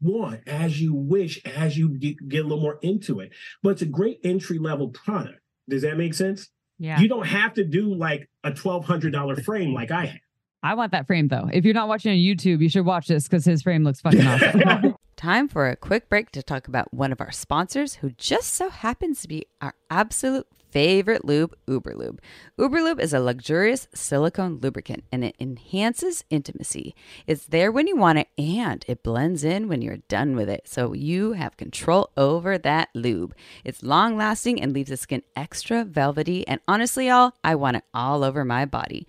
want, 0.00 0.40
as 0.46 0.80
you 0.80 0.94
wish, 0.94 1.40
as 1.46 1.78
you 1.78 1.88
get, 1.98 2.28
get 2.28 2.40
a 2.44 2.48
little 2.48 2.60
more 2.62 2.78
into 2.82 3.20
it. 3.20 3.30
But 3.62 3.70
it's 3.70 3.82
a 3.82 3.86
great 3.86 4.18
entry 4.24 4.58
level 4.58 4.88
product. 4.88 5.40
Does 5.68 5.82
that 5.82 5.96
make 5.96 6.12
sense? 6.14 6.50
Yeah. 6.78 7.00
You 7.00 7.08
don't 7.08 7.26
have 7.26 7.54
to 7.54 7.64
do 7.64 7.94
like 7.94 8.28
a 8.42 8.52
twelve 8.52 8.84
hundred 8.84 9.12
dollar 9.12 9.36
frame 9.36 9.72
like 9.72 9.90
I 9.90 10.06
have. 10.06 10.18
I 10.62 10.74
want 10.74 10.92
that 10.92 11.06
frame 11.06 11.28
though. 11.28 11.48
If 11.52 11.64
you're 11.64 11.74
not 11.74 11.88
watching 11.88 12.10
on 12.12 12.18
YouTube, 12.18 12.60
you 12.60 12.68
should 12.68 12.84
watch 12.84 13.06
this 13.06 13.24
because 13.28 13.44
his 13.44 13.62
frame 13.62 13.84
looks 13.84 14.00
fucking 14.00 14.26
awesome. 14.26 14.94
Time 15.24 15.48
for 15.48 15.70
a 15.70 15.74
quick 15.74 16.10
break 16.10 16.30
to 16.32 16.42
talk 16.42 16.68
about 16.68 16.92
one 16.92 17.10
of 17.10 17.18
our 17.18 17.32
sponsors 17.32 17.94
who 17.94 18.10
just 18.10 18.52
so 18.52 18.68
happens 18.68 19.22
to 19.22 19.28
be 19.28 19.46
our 19.58 19.72
absolute 19.88 20.46
favorite 20.70 21.24
lube, 21.24 21.54
Uberlube. 21.66 22.18
Uberlube 22.58 23.00
is 23.00 23.14
a 23.14 23.20
luxurious 23.20 23.88
silicone 23.94 24.58
lubricant 24.60 25.02
and 25.10 25.24
it 25.24 25.34
enhances 25.40 26.24
intimacy. 26.28 26.94
It's 27.26 27.46
there 27.46 27.72
when 27.72 27.86
you 27.86 27.96
want 27.96 28.18
it 28.18 28.28
and 28.36 28.84
it 28.86 29.02
blends 29.02 29.44
in 29.44 29.66
when 29.66 29.80
you're 29.80 30.02
done 30.08 30.36
with 30.36 30.50
it. 30.50 30.68
So 30.68 30.92
you 30.92 31.32
have 31.32 31.56
control 31.56 32.10
over 32.18 32.58
that 32.58 32.90
lube. 32.92 33.34
It's 33.64 33.82
long 33.82 34.18
lasting 34.18 34.60
and 34.60 34.74
leaves 34.74 34.90
the 34.90 34.98
skin 34.98 35.22
extra 35.34 35.86
velvety. 35.86 36.46
And 36.46 36.60
honestly, 36.68 37.06
y'all, 37.06 37.32
I 37.42 37.54
want 37.54 37.78
it 37.78 37.84
all 37.94 38.24
over 38.24 38.44
my 38.44 38.66
body. 38.66 39.06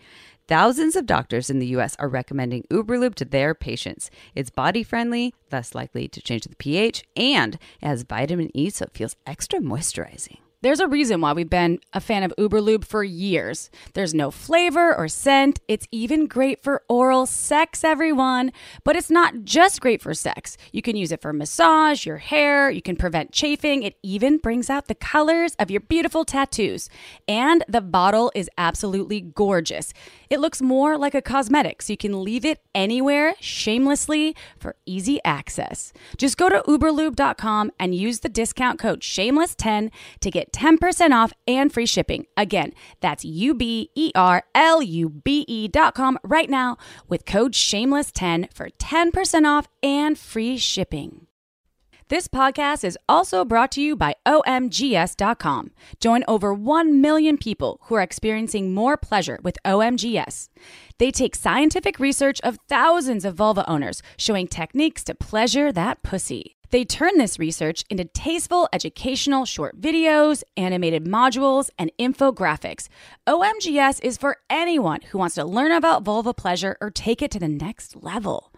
Thousands 0.48 0.96
of 0.96 1.08
doctors 1.08 1.50
in 1.50 1.58
the 1.58 1.66
US 1.78 1.96
are 1.98 2.08
recommending 2.08 2.66
Uberlube 2.70 3.16
to 3.16 3.26
their 3.26 3.56
patients. 3.56 4.12
It's 4.36 4.52
body 4.52 4.84
friendly, 4.84 5.34
less 5.52 5.74
likely 5.74 6.08
to 6.08 6.22
change 6.22 6.44
the 6.44 6.56
pH, 6.56 7.04
and 7.16 7.56
it 7.56 7.88
has 7.88 8.04
vitamin 8.04 8.56
E 8.56 8.70
so 8.70 8.86
it 8.86 8.94
feels 8.94 9.16
extra 9.26 9.60
moisturizing. 9.60 10.38
There's 10.66 10.80
a 10.80 10.88
reason 10.88 11.22
why 11.22 11.34
we've 11.34 11.48
been 11.48 11.78
a 11.94 12.02
fan 12.02 12.24
of 12.24 12.34
Uberlube 12.40 12.86
for 12.86 13.04
years. 13.04 13.70
There's 13.94 14.16
no 14.16 14.32
flavor 14.32 14.96
or 14.96 15.08
scent. 15.08 15.60
It's 15.68 15.88
even 15.92 16.26
great 16.26 16.64
for 16.64 16.82
oral 16.90 17.28
sex, 17.28 17.84
everyone. 17.84 18.52
But 18.84 18.96
it's 18.96 19.12
not 19.12 19.44
just 19.44 19.80
great 19.80 20.02
for 20.02 20.16
sex. 20.16 20.58
You 20.72 20.82
can 20.82 20.96
use 20.96 21.12
it 21.12 21.22
for 21.22 21.32
massage, 21.34 22.08
your 22.08 22.18
hair, 22.18 22.72
you 22.72 22.82
can 22.82 22.96
prevent 22.96 23.32
chafing. 23.32 23.84
It 23.84 23.98
even 24.02 24.40
brings 24.40 24.68
out 24.68 24.88
the 24.88 24.96
colors 24.96 25.54
of 25.60 25.70
your 25.70 25.82
beautiful 25.82 26.26
tattoos. 26.26 26.90
And 27.28 27.64
the 27.68 27.82
bottle 27.82 28.32
is 28.34 28.50
absolutely 28.58 29.22
gorgeous. 29.22 29.94
It 30.30 30.40
looks 30.40 30.62
more 30.62 30.98
like 30.98 31.16
a 31.16 31.22
cosmetic, 31.22 31.82
so 31.82 31.94
you 31.94 31.98
can 31.98 32.24
leave 32.24 32.46
it 32.46 32.60
anywhere 32.74 33.36
shamelessly 33.40 34.36
for 34.58 34.76
easy 34.86 35.20
access. 35.24 35.94
Just 36.18 36.38
go 36.38 36.50
to 36.50 36.64
uberlube.com 36.68 37.72
and 37.80 37.96
use 37.96 38.20
the 38.20 38.30
discount 38.30 38.80
code 38.80 39.02
shameless10 39.02 39.92
to 40.20 40.32
get 40.32 40.52
10% 40.52 41.12
off 41.12 41.34
and 41.48 41.72
free 41.72 41.86
shipping. 41.86 42.26
Again, 42.38 42.74
that's 43.02 43.26
U 43.26 43.54
B 43.54 43.90
E 43.96 44.12
R 44.16 44.44
L 44.54 44.82
U 44.82 45.10
B 45.10 45.46
E.com 45.48 46.18
right 46.24 46.50
now 46.50 46.78
with 47.08 47.26
code 47.26 47.54
shameless10 47.54 48.54
for 48.54 48.70
10% 48.70 49.46
off 49.46 49.68
and 49.84 50.18
free 50.18 50.58
shipping. 50.58 51.28
This 52.08 52.28
podcast 52.28 52.84
is 52.84 53.00
also 53.10 53.44
brought 53.44 53.72
to 53.72 53.82
you 53.82 53.96
by 53.96 54.14
OMGYes.com. 54.28 55.72
Join 56.00 56.24
over 56.28 56.54
1 56.54 57.02
million 57.02 57.36
people 57.36 57.82
who 57.86 57.96
are 57.96 58.04
experiencing 58.04 58.76
more 58.76 58.96
pleasure 58.96 59.40
with 59.42 59.58
OMGYes. 59.66 60.50
They 61.00 61.10
take 61.10 61.36
scientific 61.36 62.00
research 62.00 62.40
of 62.42 62.60
thousands 62.70 63.26
of 63.26 63.34
vulva 63.34 63.68
owners, 63.68 64.04
showing 64.18 64.48
techniques 64.48 65.04
to 65.06 65.16
pleasure 65.16 65.72
that 65.72 66.04
pussy. 66.04 66.56
They 66.70 66.84
turn 66.84 67.18
this 67.18 67.40
research 67.40 67.84
into 67.90 68.06
tasteful 68.06 68.68
educational 68.74 69.46
short 69.46 69.80
videos, 69.80 70.44
animated 70.58 71.06
modules, 71.06 71.70
and 71.80 71.92
infographics. 71.98 72.88
OMGYes 73.28 74.04
is 74.04 74.18
for 74.18 74.38
anyone 74.50 75.02
who 75.10 75.18
wants 75.18 75.36
to 75.36 75.46
learn 75.46 75.72
about 75.72 76.04
vulva 76.04 76.34
pleasure 76.34 76.78
or 76.82 76.92
take 76.92 77.22
it 77.22 77.32
to 77.32 77.40
the 77.40 77.48
next 77.48 77.96
level. 78.04 78.52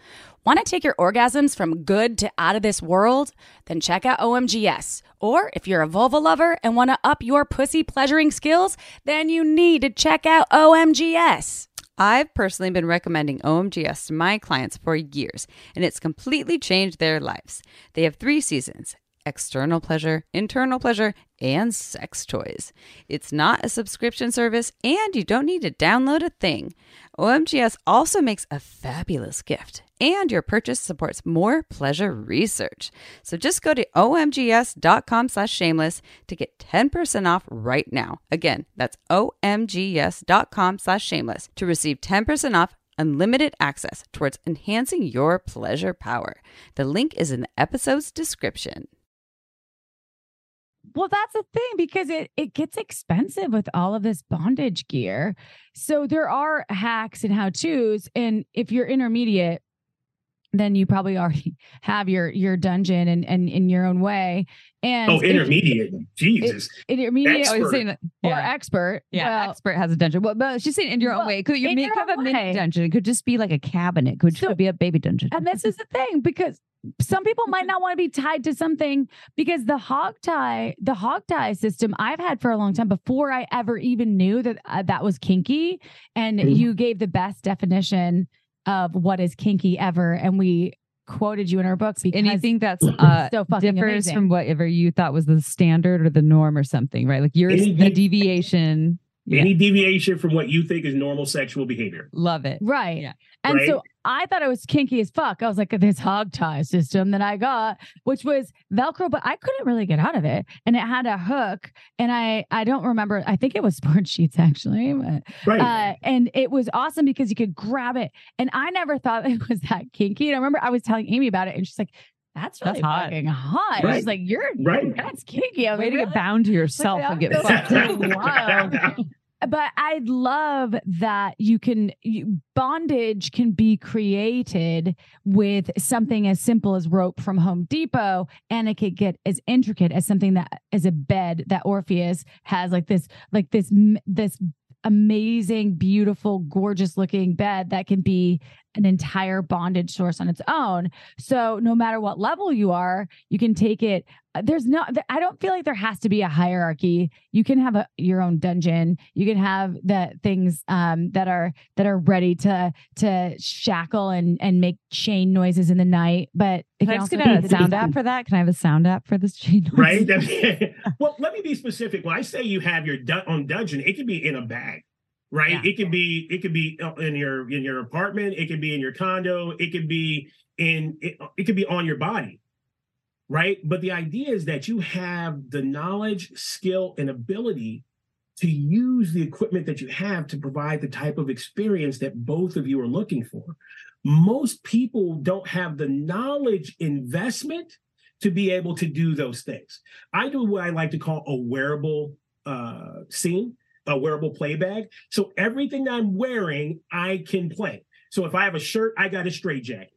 Want 0.48 0.60
to 0.60 0.64
take 0.64 0.86
your 0.86 0.96
orgasms 0.98 1.58
from 1.58 1.84
good 1.84 2.18
to 2.20 2.32
out 2.38 2.56
of 2.56 2.62
this 2.62 2.82
world? 2.82 3.34
Then 3.66 3.82
check 3.82 4.06
out 4.06 4.20
OMGYes. 4.20 5.02
Or 5.20 5.52
if 5.52 5.68
you're 5.68 5.82
a 5.82 5.88
vulva 5.90 6.20
lover 6.20 6.58
and 6.64 6.74
want 6.74 6.90
to 6.90 6.98
up 7.04 7.22
your 7.22 7.44
pussy 7.44 7.84
pleasuring 7.84 8.32
skills, 8.32 8.78
then 9.04 9.28
you 9.28 9.44
need 9.44 9.82
to 9.82 9.90
check 9.90 10.26
out 10.26 10.50
OMGYes. 10.52 11.68
I've 11.98 12.34
personally 12.34 12.70
been 12.70 12.86
recommending 12.86 13.40
OMGYes 13.40 14.08
to 14.08 14.14
my 14.14 14.38
clients 14.38 14.78
for 14.78 14.96
years, 14.96 15.48
and 15.76 15.84
it's 15.84 16.00
completely 16.00 16.58
changed 16.58 17.00
their 17.00 17.20
lives. 17.20 17.62
They 17.92 18.04
have 18.04 18.16
three 18.16 18.40
seasons 18.40 18.96
external 19.26 19.82
pleasure, 19.82 20.24
internal 20.34 20.80
pleasure, 20.80 21.14
and 21.42 21.76
sex 21.76 22.26
toys. 22.26 22.72
It's 23.10 23.34
not 23.34 23.66
a 23.66 23.70
subscription 23.70 24.32
service, 24.32 24.72
and 24.82 25.14
you 25.14 25.26
don't 25.26 25.46
need 25.46 25.64
to 25.64 25.72
download 25.72 26.24
a 26.24 26.30
thing. 26.30 26.74
OMGYes 27.20 27.76
also 27.86 28.22
makes 28.22 28.48
a 28.50 28.62
fabulous 28.62 29.42
gift, 29.42 29.82
and 30.00 30.32
your 30.32 30.42
purchase 30.42 30.80
supports 30.80 31.26
more 31.26 31.64
pleasure 31.64 32.12
research. 32.12 32.92
So 33.24 33.38
just 33.38 33.62
go 33.62 33.74
to 33.74 33.88
omgyes.com 33.96 35.30
slash 35.30 35.52
shameless 35.52 36.02
to 36.28 36.36
get 36.36 36.60
10% 36.60 37.28
off 37.28 37.44
right 37.50 37.92
now. 37.92 38.20
Again, 38.32 38.66
that's 38.76 38.98
omgyes.com 39.10 40.80
slash 40.80 41.06
shameless 41.06 41.50
to 41.56 41.66
receive 41.66 42.02
10% 42.02 42.56
off 42.56 42.76
unlimited 42.98 43.54
access 43.60 44.04
towards 44.12 44.40
enhancing 44.46 45.04
your 45.04 45.40
pleasure 45.40 45.94
power. 45.94 46.42
The 46.76 46.86
link 46.86 47.14
is 47.16 47.32
in 47.32 47.42
the 47.42 47.50
episode's 47.58 48.12
description. 48.12 48.88
Well, 50.96 51.10
that's 51.10 51.34
the 51.34 51.44
thing 51.54 51.70
because 51.76 52.10
it 52.10 52.32
it 52.38 52.54
gets 52.54 52.78
expensive 52.78 53.52
with 53.52 53.68
all 53.74 53.94
of 53.94 54.04
this 54.04 54.22
bondage 54.22 54.88
gear. 54.88 55.36
So 55.76 56.08
there 56.08 56.30
are 56.30 56.66
hacks 56.70 57.24
and 57.24 57.34
how 57.34 57.50
to's, 57.50 58.10
and 58.16 58.46
if 58.54 58.72
you're 58.72 58.88
intermediate, 58.88 59.62
then 60.54 60.76
you 60.76 60.86
probably 60.86 61.18
already 61.18 61.56
have 61.82 62.10
your 62.10 62.30
your 62.30 62.58
dungeon 62.58 63.08
and 63.08 63.26
and 63.26 63.50
in 63.50 63.70
your 63.70 63.86
own 63.86 64.00
way. 64.02 64.46
And 64.84 65.12
Oh, 65.12 65.16
if- 65.18 65.24
intermediate. 65.24 65.92
Jesus. 66.16 66.70
intermediate 66.88 67.46
you're 67.48 67.56
Expert. 67.56 67.72
saying 67.72 67.88
that, 67.88 68.00
or 68.24 68.30
yeah. 68.30 68.52
expert. 68.54 69.02
Yeah, 69.12 69.42
well, 69.42 69.50
expert 69.50 69.76
has 69.76 69.92
a 69.92 69.96
dungeon. 69.96 70.22
Well, 70.22 70.36
but 70.36 70.62
she's 70.62 70.76
saying 70.76 70.92
in 70.92 71.02
your 71.02 71.12
own 71.14 71.20
Well, 71.20 71.28
way. 71.28 71.44
Could 71.44 71.58
you 71.58 71.70
in 71.70 71.76
make 71.76 71.94
have 71.96 72.10
a 72.10 72.18
mini 72.22 72.54
dungeon? 72.54 72.84
It 72.84 72.92
could 72.92 73.04
just 73.06 73.26
be 73.26 73.38
like 73.38 73.52
a 73.52 73.60
cabinet. 73.60 74.14
It 74.16 74.20
could 74.20 74.38
So- 74.38 74.48
just 74.48 74.58
be 74.58 74.68
a 74.68 74.74
baby 74.74 75.00
dungeon. 75.00 75.30
and 75.34 75.46
this 75.48 75.66
is 75.66 75.76
the 75.78 75.86
thing 75.92 76.22
because 76.22 76.60
some 77.02 77.24
people 77.24 77.46
might 77.48 77.66
not 77.66 77.82
want 77.82 77.94
to 77.94 77.98
be 77.98 78.08
tied 78.08 78.44
to 78.46 78.54
something 78.54 79.10
because 79.36 79.66
the 79.66 79.80
hog 79.80 80.16
tie 80.22 80.76
the 80.80 80.94
hog 80.94 81.24
tie 81.28 81.52
system 81.54 81.94
i've 81.98 82.20
had 82.20 82.40
for 82.40 82.52
a 82.52 82.56
long 82.56 82.72
time 82.72 82.88
before 82.88 83.32
i 83.32 83.46
ever 83.52 83.78
even 83.80 84.16
knew 84.16 84.44
that 84.44 84.60
uh, 84.66 84.84
that 84.84 85.04
was 85.04 85.18
kinky 85.18 85.82
and 86.16 86.40
Mhm. 86.40 86.56
you 86.56 86.74
gave 86.76 87.00
the 87.00 87.08
best 87.08 87.44
definition 87.44 88.28
of 88.68 88.94
what 88.94 89.20
is 89.20 89.34
kinky 89.36 89.80
ever 89.80 90.14
and 90.14 90.38
we 90.38 90.74
quoted 91.08 91.50
you 91.50 91.60
in 91.60 91.66
our 91.66 91.78
book 91.78 91.96
because 92.04 92.18
anything 92.20 92.60
that's 92.60 92.86
uh 92.86 93.30
so 93.32 93.46
fucking 93.46 93.76
differs 93.76 93.92
amazing. 94.08 94.14
from 94.14 94.28
whatever 94.30 94.68
you 94.68 94.92
thought 94.92 95.14
was 95.14 95.26
the 95.26 95.40
standard 95.42 96.02
or 96.06 96.10
the 96.10 96.22
norm 96.22 96.58
or 96.58 96.66
something, 96.66 97.08
right? 97.08 97.22
Like 97.22 97.32
yours, 97.34 97.54
Any 97.62 97.72
the 97.72 97.90
de- 97.90 98.10
deviation. 98.10 99.00
Yeah. 99.26 99.42
Any 99.42 99.54
deviation 99.54 100.18
from 100.18 100.34
what 100.34 100.50
you 100.50 100.64
think 100.64 100.86
is 100.86 100.94
normal 100.94 101.26
sexual 101.26 101.66
behavior. 101.66 102.10
Love 102.14 102.46
it. 102.46 102.60
right 102.62 103.02
Yeah. 103.02 103.14
and 103.44 103.56
Right. 103.56 103.68
so 103.68 103.82
i 104.08 104.26
thought 104.26 104.42
it 104.42 104.48
was 104.48 104.66
kinky 104.66 105.00
as 105.00 105.12
fuck 105.12 105.44
i 105.44 105.48
was 105.48 105.58
like 105.58 105.70
this 105.80 106.00
hog 106.00 106.32
tie 106.32 106.62
system 106.64 107.12
that 107.12 107.22
i 107.22 107.38
got 107.38 107.78
which 108.06 108.24
was 108.24 108.52
velcro 108.74 109.10
but 109.12 109.22
i 109.24 109.36
couldn't 109.36 109.68
really 109.68 109.86
get 109.86 110.00
out 110.00 110.16
of 110.16 110.26
it 110.26 110.46
and 110.66 110.76
it 110.76 110.80
had 110.80 111.06
a 111.06 111.18
hook 111.18 111.72
and 112.00 112.12
i 112.12 112.44
i 112.50 112.64
don't 112.64 112.84
remember 112.86 113.24
i 113.28 113.36
think 113.36 113.56
it 113.56 113.62
was 113.62 113.80
Sportsheets 113.82 114.40
actually 114.40 114.94
but 114.94 115.24
Right. 115.46 115.62
uh, 115.62 115.96
and 116.04 116.32
it 116.34 116.50
was 116.50 116.70
awesome 116.74 117.06
because 117.06 117.30
you 117.30 117.36
could 117.36 117.54
grab 117.54 117.98
it. 117.98 118.12
And 118.40 118.50
I 118.54 118.70
never 118.72 118.98
thought 118.98 119.26
it 119.30 119.48
was 119.50 119.60
that 119.70 119.92
kinky. 119.94 120.28
And 120.30 120.36
I 120.36 120.40
remember 120.40 120.60
I 120.62 120.70
was 120.70 120.82
telling 120.82 121.12
Amy 121.14 121.28
about 121.28 121.48
it, 121.50 121.56
and 121.56 121.66
she's 121.68 121.78
like, 121.78 121.90
"That's 122.36 122.62
really 122.62 122.74
That's 122.82 122.86
hot. 122.86 123.04
fucking 123.06 123.26
hot." 123.26 123.84
Right. 123.84 123.96
She's 123.96 124.06
like, 124.06 124.20
"You're 124.24 124.44
right. 124.64 124.96
that's 124.96 125.24
kinky." 125.24 125.68
I 125.68 125.72
was 125.74 125.80
Way 125.80 125.86
like, 125.92 126.00
to 126.00 126.06
get 126.06 126.14
bound 126.14 126.46
to 126.46 126.52
yourself 126.54 127.02
Like, 127.02 127.12
and 127.12 127.20
get 127.20 127.34
fucked. 127.42 127.70
so 127.70 127.96
wild. 128.16 128.74
But 129.40 129.72
I 129.78 130.02
love 130.04 130.76
that 130.86 131.36
you 131.38 131.60
can 131.60 131.92
you, 132.02 132.42
bondage 132.56 133.32
can 133.32 133.52
be 133.52 133.78
created 133.78 134.96
with 135.26 135.70
something 135.78 136.28
as 136.28 136.40
simple 136.40 136.74
as 136.74 136.88
rope 136.88 137.22
from 137.22 137.38
Home 137.38 137.66
Depot, 137.70 138.28
and 138.50 138.68
it 138.68 138.78
could 138.78 138.96
get 138.96 139.20
as 139.26 139.40
intricate 139.46 139.92
as 139.92 140.08
something 140.08 140.34
that 140.34 140.62
is 140.72 140.86
a 140.86 140.92
bed 140.92 141.44
that 141.48 141.62
Orpheus 141.66 142.26
has, 142.44 142.72
like 142.72 142.88
this, 142.88 143.08
like 143.32 143.52
this, 143.52 143.72
this 144.08 144.40
amazing, 144.84 145.76
beautiful, 145.76 146.40
gorgeous 146.40 146.98
looking 146.98 147.36
bed 147.36 147.70
that 147.70 147.88
can 147.88 148.02
be 148.02 148.40
an 148.76 148.86
entire 148.86 149.42
bondage 149.42 149.92
source 149.92 150.22
on 150.22 150.30
its 150.30 150.42
own. 150.48 150.90
So 151.20 151.60
no 151.62 151.76
matter 151.76 152.00
what 152.00 152.20
level 152.20 152.54
you 152.54 152.72
are, 152.72 153.08
you 153.30 153.38
can 153.38 153.54
take 153.54 153.84
it. 153.84 154.06
There's 154.44 154.66
no, 154.66 154.84
I 155.10 155.20
don't 155.20 155.40
feel 155.40 155.52
like 155.52 155.66
there 155.66 155.74
has 155.74 156.00
to 156.00 156.10
be 156.10 156.22
a 156.22 156.30
hierarchy. 156.30 157.12
You 157.32 157.44
can 157.44 157.60
have 157.60 157.76
a, 157.76 157.88
your 157.98 158.22
own 158.22 158.40
dungeon. 158.40 158.98
You 159.14 159.26
can 159.26 159.38
have 159.38 159.76
the 159.84 160.12
things 160.24 160.64
um, 160.68 161.12
that 161.12 161.28
are 161.28 161.54
that 161.76 161.86
are 161.86 161.98
ready 161.98 162.36
to 162.36 162.72
to 162.98 163.36
shackle 163.40 164.10
and 164.10 164.38
and 164.42 164.62
make 164.62 164.78
chain 164.92 165.34
noises 165.34 165.70
in 165.70 165.78
the 165.78 165.86
night. 165.86 166.30
But 166.34 166.66
it 166.80 166.86
Can 166.86 166.90
I 166.90 166.92
can 166.94 167.02
just 167.02 167.14
also 167.14 167.18
get 167.18 167.46
a 167.46 167.50
sound 167.50 167.74
app 167.74 167.94
for 167.94 168.04
that? 168.04 168.26
Can 168.26 168.36
I 168.36 168.40
have 168.40 168.48
a 168.48 168.54
sound 168.54 168.88
app 168.88 169.08
for 169.08 169.18
this 169.18 169.36
chain? 169.36 169.70
Noise? 169.74 170.08
right? 170.08 170.76
well, 171.00 171.16
let 171.20 171.34
me 171.34 171.42
be 171.42 171.56
specific. 171.56 172.06
When 172.06 172.16
I 172.16 172.22
say 172.22 172.44
you 172.44 172.60
have 172.62 172.86
your 172.86 172.98
dun- 172.98 173.24
own 173.28 173.48
dungeon, 173.48 173.82
it 173.82 173.94
could 173.98 174.08
be 174.08 174.26
in 174.26 174.36
a 174.36 174.42
bag, 174.42 174.84
right? 175.32 175.52
Yeah. 175.52 175.62
It 175.64 175.78
could 175.78 175.92
be 175.92 176.28
it 176.30 176.42
could 176.42 176.54
be 176.54 176.80
uh, 176.82 176.94
in 176.96 177.16
your 177.16 177.50
in 177.52 177.64
your 177.64 177.80
apartment. 177.80 178.36
It 178.38 178.48
could 178.48 178.62
be 178.62 178.74
in 178.74 178.82
your 178.82 178.94
condo. 178.94 179.52
It 179.52 179.72
could 179.72 179.88
be 179.88 180.30
in 180.58 180.98
it, 181.02 181.18
it 181.38 181.44
could 181.46 181.56
be 181.56 181.66
on 181.66 181.86
your 181.86 181.98
body, 181.98 182.40
right? 183.30 183.58
But 183.64 183.82
the 183.82 183.92
idea 183.92 184.30
is 184.30 184.46
that 184.46 184.68
you 184.68 184.80
have 184.80 185.50
the 185.50 185.62
knowledge, 185.62 186.32
skill, 186.36 186.96
and 186.98 187.10
ability 187.10 187.84
to 188.40 188.50
use 188.50 189.14
the 189.14 189.22
equipment 189.22 189.66
that 189.66 189.82
you 189.82 189.88
have 189.88 190.28
to 190.28 190.38
provide 190.38 190.82
the 190.82 190.88
type 190.88 191.18
of 191.18 191.30
experience 191.30 191.98
that 192.00 192.26
both 192.26 192.56
of 192.56 192.68
you 192.68 192.80
are 192.80 192.88
looking 192.88 193.24
for. 193.24 193.44
Most 194.04 194.64
people 194.64 195.16
don't 195.16 195.48
have 195.48 195.78
the 195.78 195.88
knowledge 195.88 196.76
investment 196.80 197.74
to 198.22 198.32
be 198.32 198.52
able 198.52 198.76
to 198.76 198.86
do 198.86 199.16
those 199.16 199.42
things. 199.42 199.82
I 200.14 200.30
do 200.30 200.44
what 200.44 200.64
I 200.64 200.70
like 200.70 200.92
to 200.92 200.98
call 200.98 201.24
a 201.28 201.36
wearable 201.36 202.14
uh, 202.46 203.02
scene, 203.10 203.58
a 203.86 203.98
wearable 203.98 204.32
play 204.32 204.56
bag. 204.56 204.86
So 205.10 205.32
everything 205.38 205.88
I'm 205.88 206.16
wearing, 206.16 206.80
I 206.92 207.24
can 207.28 207.50
play. 207.50 207.84
So 208.12 208.26
if 208.26 208.36
I 208.36 208.46
have 208.46 208.56
a 208.56 208.60
shirt, 208.60 208.94
I 208.98 209.10
got 209.10 209.28
a 209.28 209.32
straight 209.32 209.64
jacket. 209.64 209.97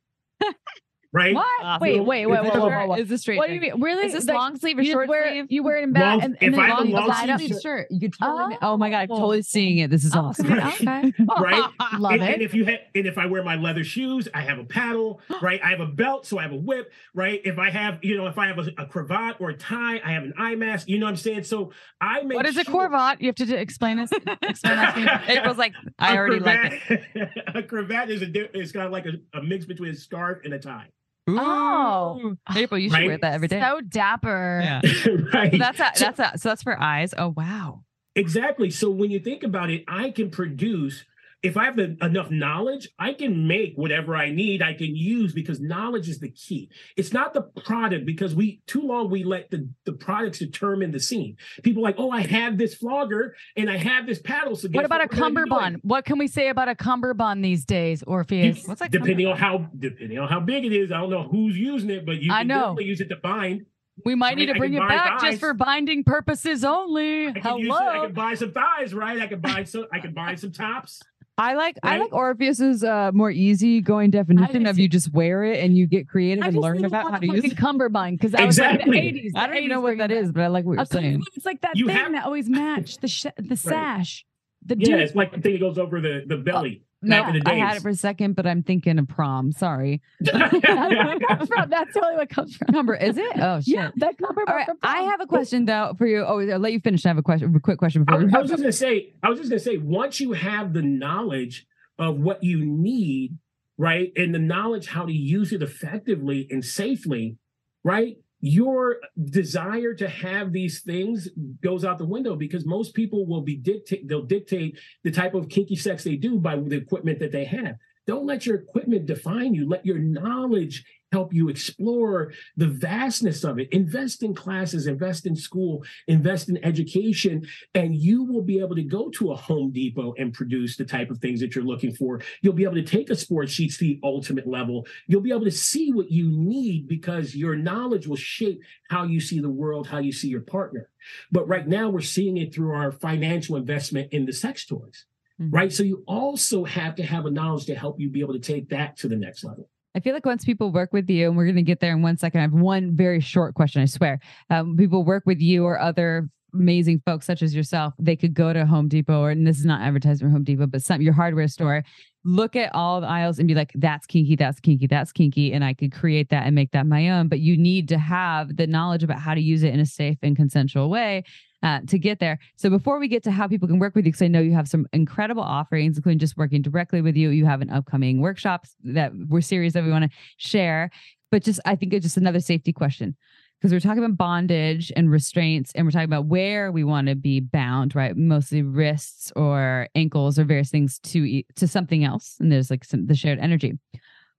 Right? 1.13 1.35
What? 1.35 1.47
Awesome. 1.63 1.81
Wait, 1.83 2.01
wait, 2.01 2.27
wait, 2.27 2.39
Is 2.39 2.45
wait, 2.45 2.53
wait, 2.63 2.63
wait, 2.79 2.89
wait. 2.89 3.01
Is 3.01 3.09
this 3.09 3.21
straight? 3.23 3.39
What 3.39 3.49
do 3.49 3.55
you 3.55 3.61
mean? 3.61 3.81
Really? 3.81 4.07
Is 4.07 4.13
this 4.13 4.25
Like, 4.27 4.37
long 4.37 4.57
sleeve 4.59 4.79
or 4.79 4.85
short 4.85 5.09
wear, 5.09 5.29
sleeve? 5.31 5.47
You 5.49 5.63
wear 5.63 5.79
it 5.79 5.85
in 5.85 5.93
back 5.93 6.03
Long- 6.19 6.23
and, 6.23 6.35
if 6.37 6.43
and 6.43 6.55
then 6.55 6.61
I 6.61 6.67
have 6.69 6.79
a 6.81 6.83
long 6.85 7.09
long 7.09 7.39
sleeve 7.39 7.61
shirt. 7.61 7.87
You 7.91 8.01
could 8.01 8.15
totally. 8.19 8.55
Oh. 8.63 8.73
Oh, 8.73 8.77
my 8.77 8.91
god, 8.91 8.99
I'm 8.99 9.11
oh. 9.13 9.17
totally 9.17 9.43
seeing 9.43 9.79
it. 9.79 9.91
This 9.91 10.05
is 10.05 10.15
Oh, 10.15 10.21
awesome. 10.27 10.53
okay, 10.53 10.63
okay. 11.09 11.13
Right? 11.41 11.69
Love 11.99 12.13
and, 12.13 12.23
it. 12.23 12.33
and 12.35 12.43
if 12.43 12.55
you 12.55 12.65
ha- 12.65 12.83
and 12.95 13.07
if 13.07 13.19
I 13.19 13.27
wear 13.27 13.43
my 13.43 13.57
leather 13.57 13.85
shoes, 13.85 14.29
I 14.35 14.41
have 14.43 14.59
a 14.59 14.65
paddle, 14.65 15.21
right? 15.43 15.61
I 15.65 15.71
have 15.71 15.81
a 15.81 15.87
belt, 15.87 16.27
so 16.27 16.39
I 16.39 16.43
have 16.43 16.53
a 16.53 16.57
whip, 16.57 16.93
right? 17.15 17.41
If 17.45 17.59
I 17.59 17.71
have, 17.71 17.99
you 18.03 18.17
know, 18.17 18.27
if 18.27 18.39
I 18.39 18.47
have 18.47 18.59
a, 18.59 18.69
a 18.79 18.87
cravat 18.87 19.37
or 19.41 19.51
a 19.51 19.57
tie, 19.57 20.01
I 20.05 20.13
have 20.13 20.23
an 20.23 20.35
eye 20.39 20.55
mask. 20.55 20.89
You 20.89 20.99
know 20.99 21.07
what 21.07 21.11
I'm 21.11 21.17
saying? 21.17 21.45
So 21.45 21.73
I 22.01 22.23
make 22.23 22.37
What 22.37 22.47
is 22.47 22.57
a 22.57 22.65
sure- 22.65 22.89
cravat? 22.89 23.21
You 23.21 23.27
have 23.29 23.37
to 23.37 23.47
d- 23.47 23.55
explain 23.55 23.97
this. 23.97 24.11
Explain 24.43 24.77
that 24.77 24.95
to 24.95 25.01
me. 25.01 25.09
April's 25.39 25.59
like, 25.59 25.73
I 25.99 26.15
A 26.15 26.17
already 26.17 26.41
like 26.41 26.83
it. 26.89 27.29
a 27.55 27.63
cravat 27.63 28.11
is 28.11 28.23
a 28.23 28.27
di- 28.27 28.49
is 28.55 28.73
kind 28.73 28.87
of 28.87 28.93
like 28.93 29.07
a, 29.07 29.13
a 29.39 29.43
mix 29.43 29.65
between 29.65 29.91
a 29.91 29.95
scarf 29.97 30.39
and 30.45 30.55
a 30.55 30.59
tie. 30.59 30.87
Oh. 31.29 32.21
Ooh. 32.23 32.39
April, 32.57 32.79
you 32.79 32.89
should 32.91 32.95
Right? 32.97 33.07
wear 33.07 33.19
that 33.19 33.35
every 33.35 33.49
day. 33.49 33.61
So 33.61 33.81
dapper. 33.81 34.61
yeah. 34.63 34.81
right. 35.33 35.53
So 35.53 35.59
that's 35.59 35.79
a, 35.81 35.93
that's 35.99 36.19
a, 36.19 36.33
so 36.39 36.49
that's 36.49 36.63
for 36.63 36.81
eyes. 36.81 37.15
Oh 37.17 37.35
wow. 37.37 37.85
Exactly. 38.17 38.71
So 38.71 38.91
when 38.91 39.11
you 39.11 39.21
think 39.21 39.43
about 39.45 39.71
it, 39.71 39.85
I 39.87 40.11
can 40.11 40.31
produce. 40.31 41.05
If 41.43 41.57
I 41.57 41.65
have 41.65 41.77
the, 41.77 41.97
enough 42.03 42.31
knowledge, 42.31 42.89
I 42.99 43.15
can 43.15 43.47
make 43.47 43.73
whatever 43.77 44.15
I 44.15 44.31
need. 44.31 44.61
I 44.61 44.75
can 44.75 44.95
use 44.95 45.33
because 45.33 45.59
knowledge 45.59 46.07
is 46.09 46.19
the 46.19 46.29
key. 46.31 46.69
It's 46.99 47.15
not 47.15 47.33
the 47.33 47.43
product 47.65 48.05
because 48.05 48.35
we 48.35 48.61
too 48.67 48.83
long 48.83 49.09
we 49.11 49.25
let 49.25 49.51
the 49.51 49.67
the 49.87 49.95
products 49.95 50.39
determine 50.41 50.91
the 50.91 51.01
scene. 51.01 51.37
People 51.63 51.83
are 51.83 51.89
like, 51.89 51.95
oh, 51.99 52.11
I 52.11 52.21
have 52.27 52.59
this 52.59 52.75
flogger 52.75 53.35
and 53.57 53.71
I 53.71 53.79
have 53.79 54.07
this 54.07 54.19
paddle. 54.21 54.55
So 54.55 54.69
What 54.69 54.73
guess 54.83 54.85
about 54.85 55.01
a 55.01 55.09
we're 55.11 55.19
gonna 55.19 55.31
be 55.31 55.35
doing?" 55.37 55.47
cummerbund? 55.49 55.81
What 55.83 56.05
can 56.05 56.19
we 56.19 56.27
say 56.27 56.49
about 56.49 56.69
a 56.69 56.75
cummerbund 56.75 57.43
these 57.43 57.65
days, 57.65 58.03
You- 58.07 58.13
Orpheus? 58.13 58.67
What's 58.69 58.81
that 58.81 58.91
depending 58.91 59.27
on 59.27 59.39
how 59.39 59.67
depending 59.79 60.19
on 60.19 60.29
how 60.29 60.41
big 60.41 60.67
it 60.67 60.73
is, 60.75 60.93
I 60.93 61.01
don't 61.01 61.11
know 61.11 61.23
who's 61.23 61.57
using 61.57 61.89
it, 61.89 62.05
but 62.05 62.21
you 62.21 62.33
I 62.33 62.41
can 62.41 62.49
know. 62.49 62.59
definitely 62.61 62.85
use 62.85 63.01
it 63.01 63.09
to 63.09 63.17
bind. 63.17 63.65
we 64.05 64.15
might 64.15 64.33
I 64.33 64.35
need 64.35 64.47
to 64.47 64.55
bring 64.55 64.75
it 64.75 64.81
back 64.87 65.21
thighs. 65.21 65.31
just 65.31 65.41
for 65.41 65.55
binding 65.55 66.05
purposes 66.05 66.65
only. 66.65 67.29
I 67.29 67.33
can 67.33 67.59
use 67.59 67.69
it, 67.69 67.73
I 67.73 68.05
can 68.05 68.13
buy 68.13 68.35
some 68.35 68.53
thighs, 68.53 68.93
right? 68.93 69.19
I 69.21 69.27
can 69.27 69.41
buy 69.41 69.65
some. 69.65 69.87
I 69.91 70.01
can 70.01 70.13
buy 70.13 70.35
some 70.35 70.53
tops. 70.53 71.01
I 71.39 71.55
like 71.55 71.79
I 71.83 71.97
like 71.99 72.13
Orpheus's 72.13 72.85
uh, 72.85 73.13
more 73.15 73.31
easy 73.31 73.81
going 73.81 74.11
definition 74.11 74.63
just- 74.65 74.71
of 74.73 74.79
you 74.79 74.89
just 74.89 75.13
wear 75.13 75.43
it 75.45 75.65
and 75.65 75.77
you 75.77 75.87
get 75.87 76.07
creative 76.07 76.45
and 76.45 76.57
learn 76.57 76.85
about 76.85 77.11
how 77.13 77.19
to 77.19 77.27
use 77.27 77.37
fucking 77.37 77.51
it. 77.53 77.57
cummerbund 77.57 78.19
because 78.19 78.33
that 78.33 78.47
was 78.47 78.59
like 78.59 78.75
Exactly. 78.81 79.01
the 79.13 79.21
80s. 79.23 79.31
I 79.37 79.47
don't 79.47 79.57
even 79.57 79.69
know 79.71 79.81
what 79.81 79.97
that 79.99 80.09
bringing 80.09 80.25
is, 80.27 80.33
but 80.33 80.43
I 80.43 80.47
like 80.49 80.65
what 80.67 80.77
you're 80.77 80.85
saying. 80.85 81.03
cummerbund, 81.13 81.25
It's 81.37 81.47
like 81.47 81.61
that 81.63 81.77
You 81.77 81.87
thing 81.87 81.97
have- 81.97 82.13
that 82.13 82.25
always 82.27 82.49
matched 82.51 83.01
the 83.01 83.09
sh- 83.09 83.27
the 83.39 83.57
sash. 83.57 84.27
The 84.67 84.77
Yeah, 84.79 84.85
dude. 84.97 85.01
it's 85.01 85.15
like 85.15 85.33
the 85.35 85.41
thing 85.41 85.53
that 85.55 85.61
goes 85.61 85.79
over 85.79 86.01
the 86.01 86.25
the 86.27 86.37
belly. 86.37 86.83
No, 87.03 87.23
back 87.23 87.35
in 87.35 87.43
the 87.43 87.51
I 87.51 87.55
had 87.55 87.77
it 87.77 87.83
for 87.83 87.89
a 87.89 87.95
second, 87.95 88.37
but 88.37 88.47
I'm 88.47 88.63
thinking 88.63 88.99
of 88.99 89.09
prom. 89.09 89.53
Sorry. 89.53 90.03
That's 90.21 90.53
where 90.53 91.17
it 91.17 91.27
comes 91.27 91.49
from. 91.49 91.71
That's 91.71 91.95
totally 91.95 92.17
what 92.17 92.29
comes 92.29 92.57
from. 92.57 92.75
Number 92.75 92.95
is 92.95 93.17
it? 93.17 93.39
Oh 93.39 93.61
shit. 93.61 93.75
Yeah, 93.75 93.91
that 93.97 94.19
cummerbund. 94.19 94.49
All 94.49 94.55
right, 94.55 94.67
from 94.67 94.79
I 94.83 95.03
have 95.03 95.21
a 95.21 95.27
question 95.27 95.65
though 95.65 95.95
for 95.97 96.07
you. 96.07 96.25
Oh, 96.27 96.41
I'll 96.41 96.59
let 96.59 96.73
you 96.73 96.81
finish. 96.81 97.07
I 97.07 97.09
have 97.09 97.19
a 97.19 97.23
question, 97.23 97.55
a 97.55 97.61
quick 97.61 97.79
question 97.79 98.03
I, 98.03 98.05
before 98.05 98.27
we 98.27 98.33
I 98.35 98.39
was 98.39 98.51
just 98.51 98.63
gonna 98.63 98.73
say, 98.73 99.15
I 99.23 99.31
was 99.31 99.39
just 99.39 99.51
gonna 99.51 99.61
say, 99.61 99.79
once 99.79 100.21
you 100.21 100.33
have 100.33 100.75
the 100.75 100.83
knowledge 100.83 101.67
of 101.99 102.19
what 102.19 102.45
you 102.45 102.65
need, 102.65 103.39
right, 103.79 104.13
and 104.17 104.35
the 104.35 104.39
knowledge 104.39 104.89
how 104.89 105.07
to 105.07 105.13
use 105.13 105.53
it 105.53 105.63
effectively 105.63 106.47
and 106.51 106.65
safely, 106.65 107.39
right, 107.83 108.19
your 108.41 108.97
desire 109.31 109.93
to 109.95 110.09
have 110.09 110.53
these 110.53 110.81
things 110.81 111.29
goes 111.63 111.85
out 111.85 111.99
the 111.99 112.05
window 112.05 112.35
because 112.35 112.65
most 112.65 112.95
people 112.95 113.27
will 113.27 113.43
be 113.43 113.57
dictate 113.57 114.09
they'll 114.09 114.23
dictate 114.23 114.79
the 115.05 115.11
type 115.11 115.35
of 115.35 115.49
kinky 115.49 115.77
sex 115.77 116.05
they 116.05 116.17
do 116.17 116.39
by 116.39 116.57
the 116.57 116.77
equipment 116.77 117.19
that 117.19 117.33
they 117.33 117.45
have. 117.45 117.77
Don't 118.07 118.27
let 118.27 118.47
your 118.47 118.57
equipment 118.57 119.07
define 119.07 119.55
you. 119.55 119.69
Let 119.69 119.85
your 119.85 119.99
knowledge 119.99 120.85
help 121.13 121.35
you 121.35 121.49
explore 121.49 122.33
the 122.57 122.67
vastness 122.67 123.45
of 123.45 123.59
it. 123.59 123.69
Invest 123.73 124.23
in 124.23 124.35
classes, 124.35 124.87
invest 124.87 125.27
in 125.27 125.35
school, 125.35 125.85
invest 126.07 126.49
in 126.49 126.65
education, 126.65 127.47
and 127.75 127.97
you 127.97 128.25
will 128.25 128.43
be 128.43 128.61
able 128.61 128.77
to 128.77 128.83
go 128.83 129.11
to 129.11 129.33
a 129.33 129.37
Home 129.37 129.73
Depot 129.73 130.15
and 130.19 130.33
produce 130.33 130.77
the 130.77 130.85
type 130.85 131.11
of 131.11 131.19
things 131.19 131.41
that 131.41 131.55
you're 131.55 131.65
looking 131.65 131.93
for. 131.93 132.21
You'll 132.43 132.53
be 132.53 132.65
able 132.65 132.75
to 132.75 132.83
take 132.83 133.11
a 133.11 133.15
Sportsheet 133.15 133.77
to 133.77 133.81
the 133.81 134.01
ultimate 134.03 134.47
level. 134.47 134.87
You'll 135.07 135.21
be 135.21 135.33
able 135.33 135.45
to 135.45 135.51
see 135.51 135.93
what 135.93 136.11
you 136.11 136.31
need 136.31 136.87
because 136.87 137.35
your 137.35 137.57
knowledge 137.57 138.07
will 138.07 138.17
shape 138.17 138.63
how 138.89 139.05
you 139.05 139.21
see 139.21 139.41
the 139.41 139.51
world, 139.51 139.87
how 139.87 139.99
you 139.99 140.13
see 140.13 140.29
your 140.29 140.41
partner. 140.43 140.89
But 141.33 141.49
right 141.49 141.67
now, 141.67 141.91
we're 141.91 142.01
seeing 142.01 142.37
it 142.37 142.55
through 142.55 142.73
our 142.73 142.93
financial 142.93 143.57
investment 143.57 144.13
in 144.13 144.27
the 144.27 144.33
sex 144.33 144.65
toys, 144.65 145.07
Mhm. 145.41 145.53
right? 145.53 145.73
So 145.73 145.83
you 145.83 146.05
also 146.07 146.65
have 146.65 146.95
to 146.97 147.03
have 147.03 147.27
a 147.27 147.31
knowledge 147.31 147.67
to 147.67 147.75
help 147.75 147.99
you 147.99 148.11
be 148.11 148.21
able 148.21 148.35
to 148.35 148.39
take 148.39 148.69
that 148.69 148.97
to 148.99 149.09
the 149.09 149.17
next 149.17 149.43
level. 149.43 149.69
I 149.95 150.01
feel 150.01 150.15
like 150.15 150.27
once 150.27 150.45
people 150.45 150.73
work 150.73 150.93
with 150.93 151.11
you, 151.11 151.29
and 151.29 151.37
we're 151.37 151.45
going 151.45 151.57
to 151.57 151.63
get 151.63 151.81
there 151.81 151.93
in 151.93 152.03
one 152.03 152.17
second. 152.17 152.41
I 152.41 152.43
have 152.43 152.53
one 152.53 152.95
very 152.95 153.21
short 153.21 153.55
question. 153.55 153.83
I 153.83 153.87
swear. 153.87 154.21
Um, 154.49 154.77
people 154.77 155.05
work 155.05 155.25
with 155.27 155.41
you 155.41 155.65
or 155.65 155.81
other 155.81 156.29
amazing 156.53 157.01
folks 157.07 157.27
such 157.27 157.43
as 157.43 157.55
yourself. 157.55 157.95
They 157.99 158.17
could 158.17 158.35
go 158.35 158.53
to 158.53 158.67
Home 158.67 158.89
Depot, 158.89 159.21
or 159.21 159.31
and 159.31 159.47
this 159.47 159.59
is 159.59 159.65
not 159.65 159.83
advertising 159.83 160.27
for 160.27 160.31
Home 160.31 160.45
Depot, 160.45 160.67
but 160.67 160.83
some 160.83 161.01
your 161.01 161.13
hardware 161.13 161.49
store. 161.49 161.83
Look 162.25 162.55
at 162.55 162.75
all 162.75 163.01
the 163.01 163.07
aisles 163.07 163.39
and 163.39 163.49
be 163.49 163.55
like, 163.55 163.73
"That's 163.75 164.07
kinky. 164.07 164.37
That's 164.37 164.61
kinky. 164.61 164.87
That's 164.87 165.11
kinky," 165.13 165.53
and 165.53 165.65
I 165.65 165.75
could 165.75 165.93
create 165.93 166.29
that 166.31 166.47
and 166.47 166.55
make 166.55 166.73
that 166.73 166.87
my 166.87 167.11
own. 167.11 167.29
But 167.29 167.41
you 167.41 167.57
need 167.57 167.89
to 167.89 167.99
have 167.99 168.57
the 168.57 168.67
knowledge 168.67 169.03
about 169.03 169.21
how 169.21 169.35
to 169.35 169.41
use 169.41 169.63
it 169.63 169.75
in 169.75 169.81
a 169.81 169.87
safe 169.87 170.19
and 170.23 170.37
consensual 170.37 170.91
way 170.91 171.25
uh, 171.63 171.81
to 171.89 171.99
get 171.99 172.19
there. 172.19 172.39
So 172.57 172.71
before 172.71 172.99
we 172.99 173.09
get 173.09 173.23
to 173.25 173.31
how 173.31 173.47
people 173.49 173.69
can 173.69 173.79
work 173.79 173.95
with 173.95 174.05
you, 174.05 174.13
because 174.13 174.23
I 174.23 174.29
know 174.29 174.41
you 174.41 174.55
have 174.55 174.69
some 174.69 174.87
incredible 174.93 175.43
offerings, 175.43 175.97
including 175.97 176.19
just 176.19 176.37
working 176.37 176.63
directly 176.63 177.03
with 177.03 177.17
you. 177.17 177.31
You 177.31 177.47
have 177.47 177.61
an 177.61 177.71
upcoming 177.71 178.21
workshops 178.21 178.75
that 178.85 179.13
we're 179.15 179.41
series 179.41 179.75
that 179.75 179.85
we 179.85 179.91
want 179.91 180.05
to 180.05 180.11
share. 180.37 180.91
But 181.31 181.45
just 181.45 181.61
I 181.65 181.77
think 181.77 181.93
it's 181.93 182.05
just 182.05 182.17
another 182.17 182.41
safety 182.41 182.73
question. 182.73 183.17
Because 183.61 183.75
we're 183.75 183.81
talking 183.81 184.03
about 184.03 184.17
bondage 184.17 184.91
and 184.97 185.11
restraints, 185.11 185.71
and 185.75 185.87
we're 185.87 185.91
talking 185.91 186.07
about 186.07 186.25
where 186.25 186.73
we 186.73 186.83
want 186.83 187.09
to 187.09 187.15
be 187.15 187.41
bound, 187.41 187.95
right? 187.95 188.17
Mostly 188.17 188.63
wrists 188.63 189.31
or 189.37 189.87
ankles 189.95 190.39
or 190.39 190.45
various 190.45 190.71
things 190.71 190.99
to 191.01 191.43
to 191.57 191.69
something 191.69 192.03
else. 192.03 192.37
And 192.41 192.51
there's 192.51 192.71
like 192.71 192.85
some 192.85 193.07
the 193.07 193.15
shared 193.15 193.39
energy 193.39 193.79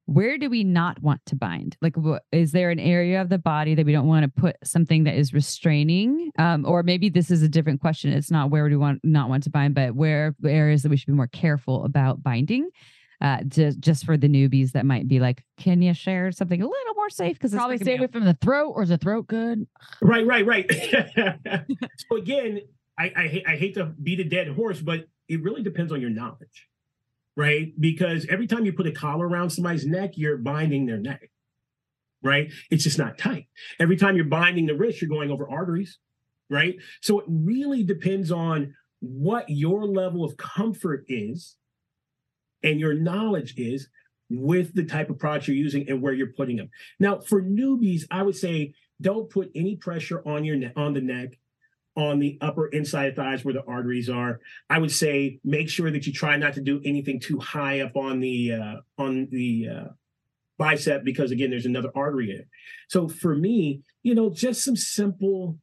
where 0.05 0.37
do 0.37 0.49
we 0.49 0.63
not 0.63 1.01
want 1.01 1.21
to 1.25 1.35
bind 1.35 1.77
like 1.81 1.95
what 1.95 2.23
is 2.31 2.51
there 2.51 2.69
an 2.69 2.79
area 2.79 3.21
of 3.21 3.29
the 3.29 3.37
body 3.37 3.75
that 3.75 3.85
we 3.85 3.91
don't 3.91 4.07
want 4.07 4.23
to 4.23 4.41
put 4.41 4.55
something 4.63 5.03
that 5.03 5.15
is 5.15 5.33
restraining 5.33 6.31
um, 6.37 6.65
or 6.65 6.83
maybe 6.83 7.09
this 7.09 7.31
is 7.31 7.41
a 7.41 7.49
different 7.49 7.79
question 7.79 8.11
it's 8.11 8.31
not 8.31 8.49
where 8.49 8.63
we 8.65 8.75
want 8.75 8.99
not 9.03 9.29
want 9.29 9.43
to 9.43 9.49
bind 9.49 9.73
but 9.73 9.95
where 9.95 10.35
areas 10.45 10.83
that 10.83 10.89
we 10.89 10.97
should 10.97 11.07
be 11.07 11.13
more 11.13 11.27
careful 11.27 11.85
about 11.85 12.21
binding 12.23 12.69
uh, 13.21 13.43
just 13.47 13.79
just 13.79 14.03
for 14.03 14.17
the 14.17 14.27
newbies 14.27 14.71
that 14.71 14.85
might 14.85 15.07
be 15.07 15.19
like, 15.19 15.43
can 15.57 15.81
you 15.81 15.93
share 15.93 16.31
something 16.31 16.61
a 16.61 16.65
little 16.65 16.93
more 16.95 17.09
safe? 17.09 17.35
Because 17.35 17.53
it's 17.53 17.59
Probably 17.59 17.77
stay 17.77 17.97
away 17.97 18.07
from 18.07 18.25
the 18.25 18.33
throat, 18.33 18.71
or 18.71 18.81
is 18.81 18.89
the 18.89 18.97
throat 18.97 19.27
good? 19.27 19.67
Right, 20.01 20.25
right, 20.25 20.45
right. 20.45 20.67
so 22.09 22.17
again, 22.17 22.61
I, 22.97 23.11
I 23.15 23.43
I 23.53 23.55
hate 23.57 23.75
to 23.75 23.85
beat 23.85 24.19
a 24.19 24.23
dead 24.23 24.47
horse, 24.47 24.81
but 24.81 25.05
it 25.29 25.43
really 25.43 25.61
depends 25.61 25.91
on 25.91 26.01
your 26.01 26.09
knowledge, 26.09 26.67
right? 27.35 27.73
Because 27.79 28.25
every 28.29 28.47
time 28.47 28.65
you 28.65 28.73
put 28.73 28.87
a 28.87 28.91
collar 28.91 29.27
around 29.27 29.49
somebody's 29.51 29.85
neck, 29.85 30.11
you're 30.15 30.37
binding 30.37 30.85
their 30.85 30.97
neck, 30.97 31.29
right? 32.23 32.51
It's 32.69 32.83
just 32.83 32.97
not 32.97 33.17
tight. 33.17 33.47
Every 33.79 33.97
time 33.97 34.15
you're 34.15 34.25
binding 34.25 34.65
the 34.65 34.75
wrist, 34.75 35.01
you're 35.01 35.09
going 35.09 35.31
over 35.31 35.49
arteries, 35.49 35.97
right? 36.49 36.75
So 37.01 37.19
it 37.19 37.25
really 37.27 37.83
depends 37.83 38.31
on 38.31 38.75
what 38.99 39.49
your 39.49 39.85
level 39.85 40.23
of 40.23 40.37
comfort 40.37 41.05
is 41.07 41.55
and 42.63 42.79
your 42.79 42.93
knowledge 42.93 43.55
is 43.57 43.89
with 44.29 44.73
the 44.75 44.85
type 44.85 45.09
of 45.09 45.19
product 45.19 45.47
you're 45.47 45.57
using 45.57 45.89
and 45.89 46.01
where 46.01 46.13
you're 46.13 46.33
putting 46.33 46.57
them. 46.57 46.69
Now, 46.99 47.19
for 47.19 47.41
newbies, 47.41 48.03
I 48.11 48.21
would 48.23 48.35
say 48.35 48.73
don't 49.01 49.29
put 49.29 49.51
any 49.55 49.75
pressure 49.75 50.21
on 50.27 50.45
your 50.45 50.55
ne- 50.55 50.73
on 50.75 50.93
the 50.93 51.01
neck, 51.01 51.37
on 51.95 52.19
the 52.19 52.37
upper 52.41 52.67
inside 52.67 53.15
thighs 53.15 53.43
where 53.43 53.53
the 53.53 53.65
arteries 53.65 54.09
are. 54.09 54.39
I 54.69 54.79
would 54.79 54.91
say 54.91 55.39
make 55.43 55.69
sure 55.69 55.91
that 55.91 56.07
you 56.07 56.13
try 56.13 56.37
not 56.37 56.53
to 56.53 56.61
do 56.61 56.81
anything 56.85 57.19
too 57.19 57.39
high 57.39 57.81
up 57.81 57.95
on 57.95 58.19
the 58.19 58.53
uh, 58.53 58.75
on 58.97 59.27
the 59.31 59.67
uh, 59.69 59.87
bicep 60.57 61.03
because 61.03 61.31
again, 61.31 61.49
there's 61.49 61.65
another 61.65 61.91
artery 61.95 62.31
in 62.31 62.37
it. 62.37 62.47
So 62.87 63.07
for 63.07 63.35
me, 63.35 63.81
you 64.03 64.15
know, 64.15 64.29
just 64.29 64.63
some 64.63 64.75
simple 64.75 65.57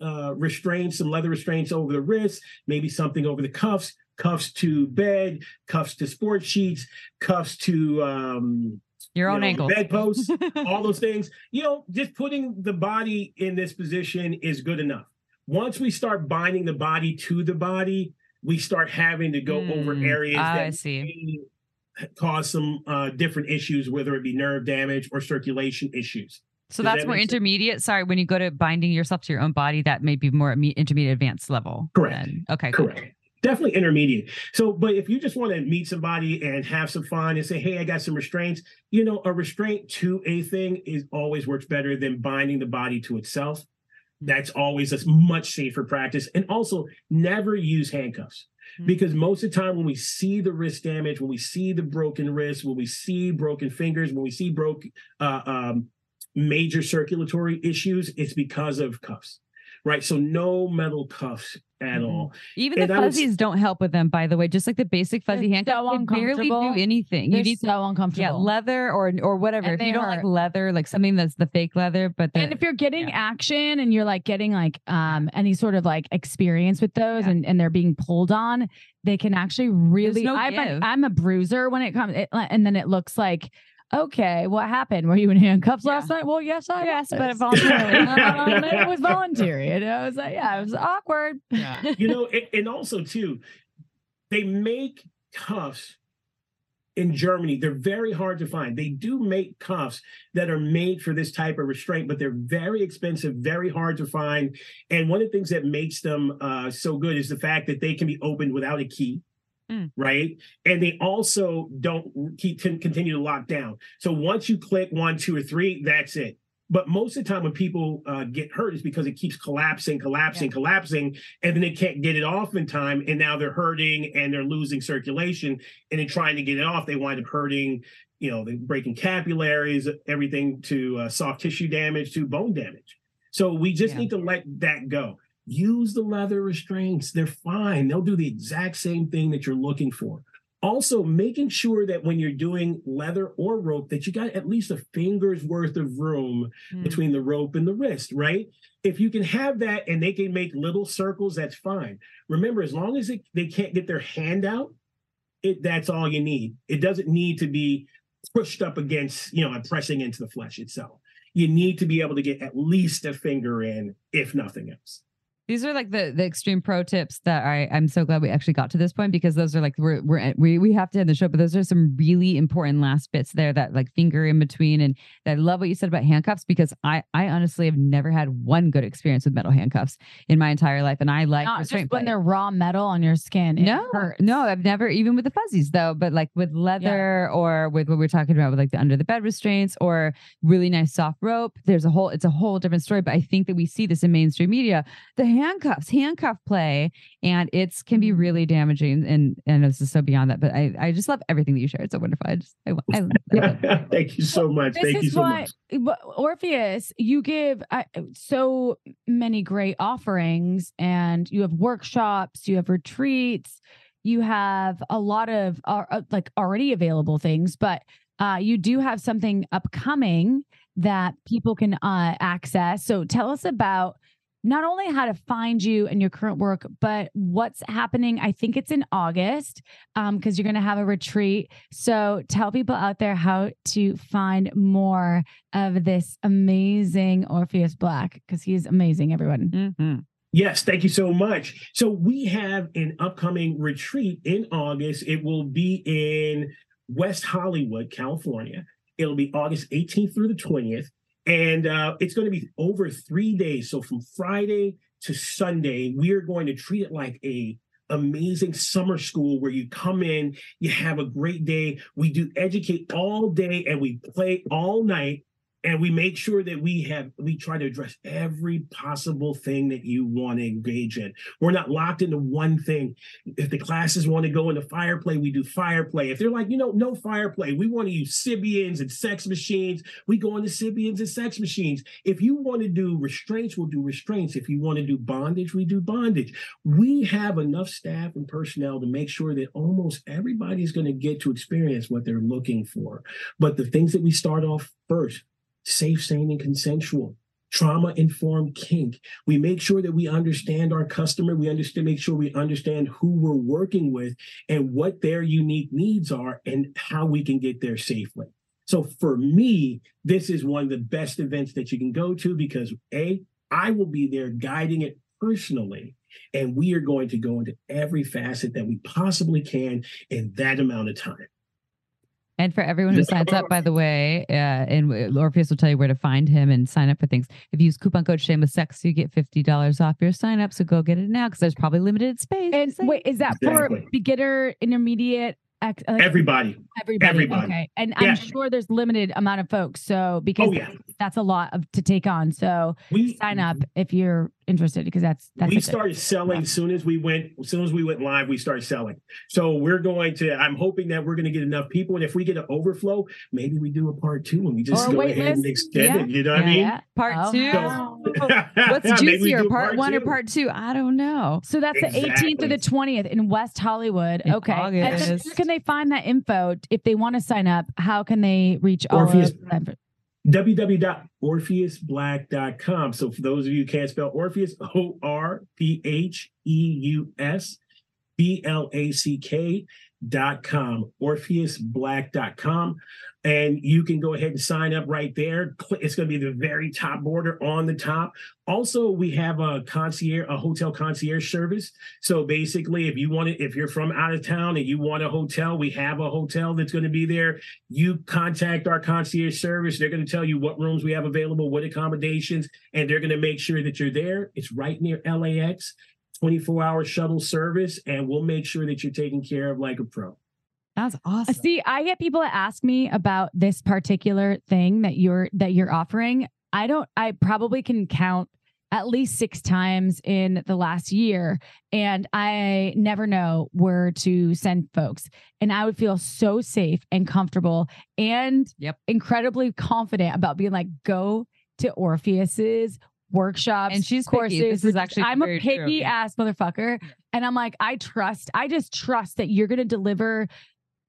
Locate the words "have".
36.64-36.90, 149.24-149.58, 170.72-170.90, 177.66-177.76, 211.42-211.52, 212.56-212.68, 214.20-214.82, 218.78-219.00, 230.60-230.78, 242.26-242.68, 260.70-260.98, 266.82-267.10, 287.04-287.38, 389.12-389.40, 395.70-396.00, 400.92-401.06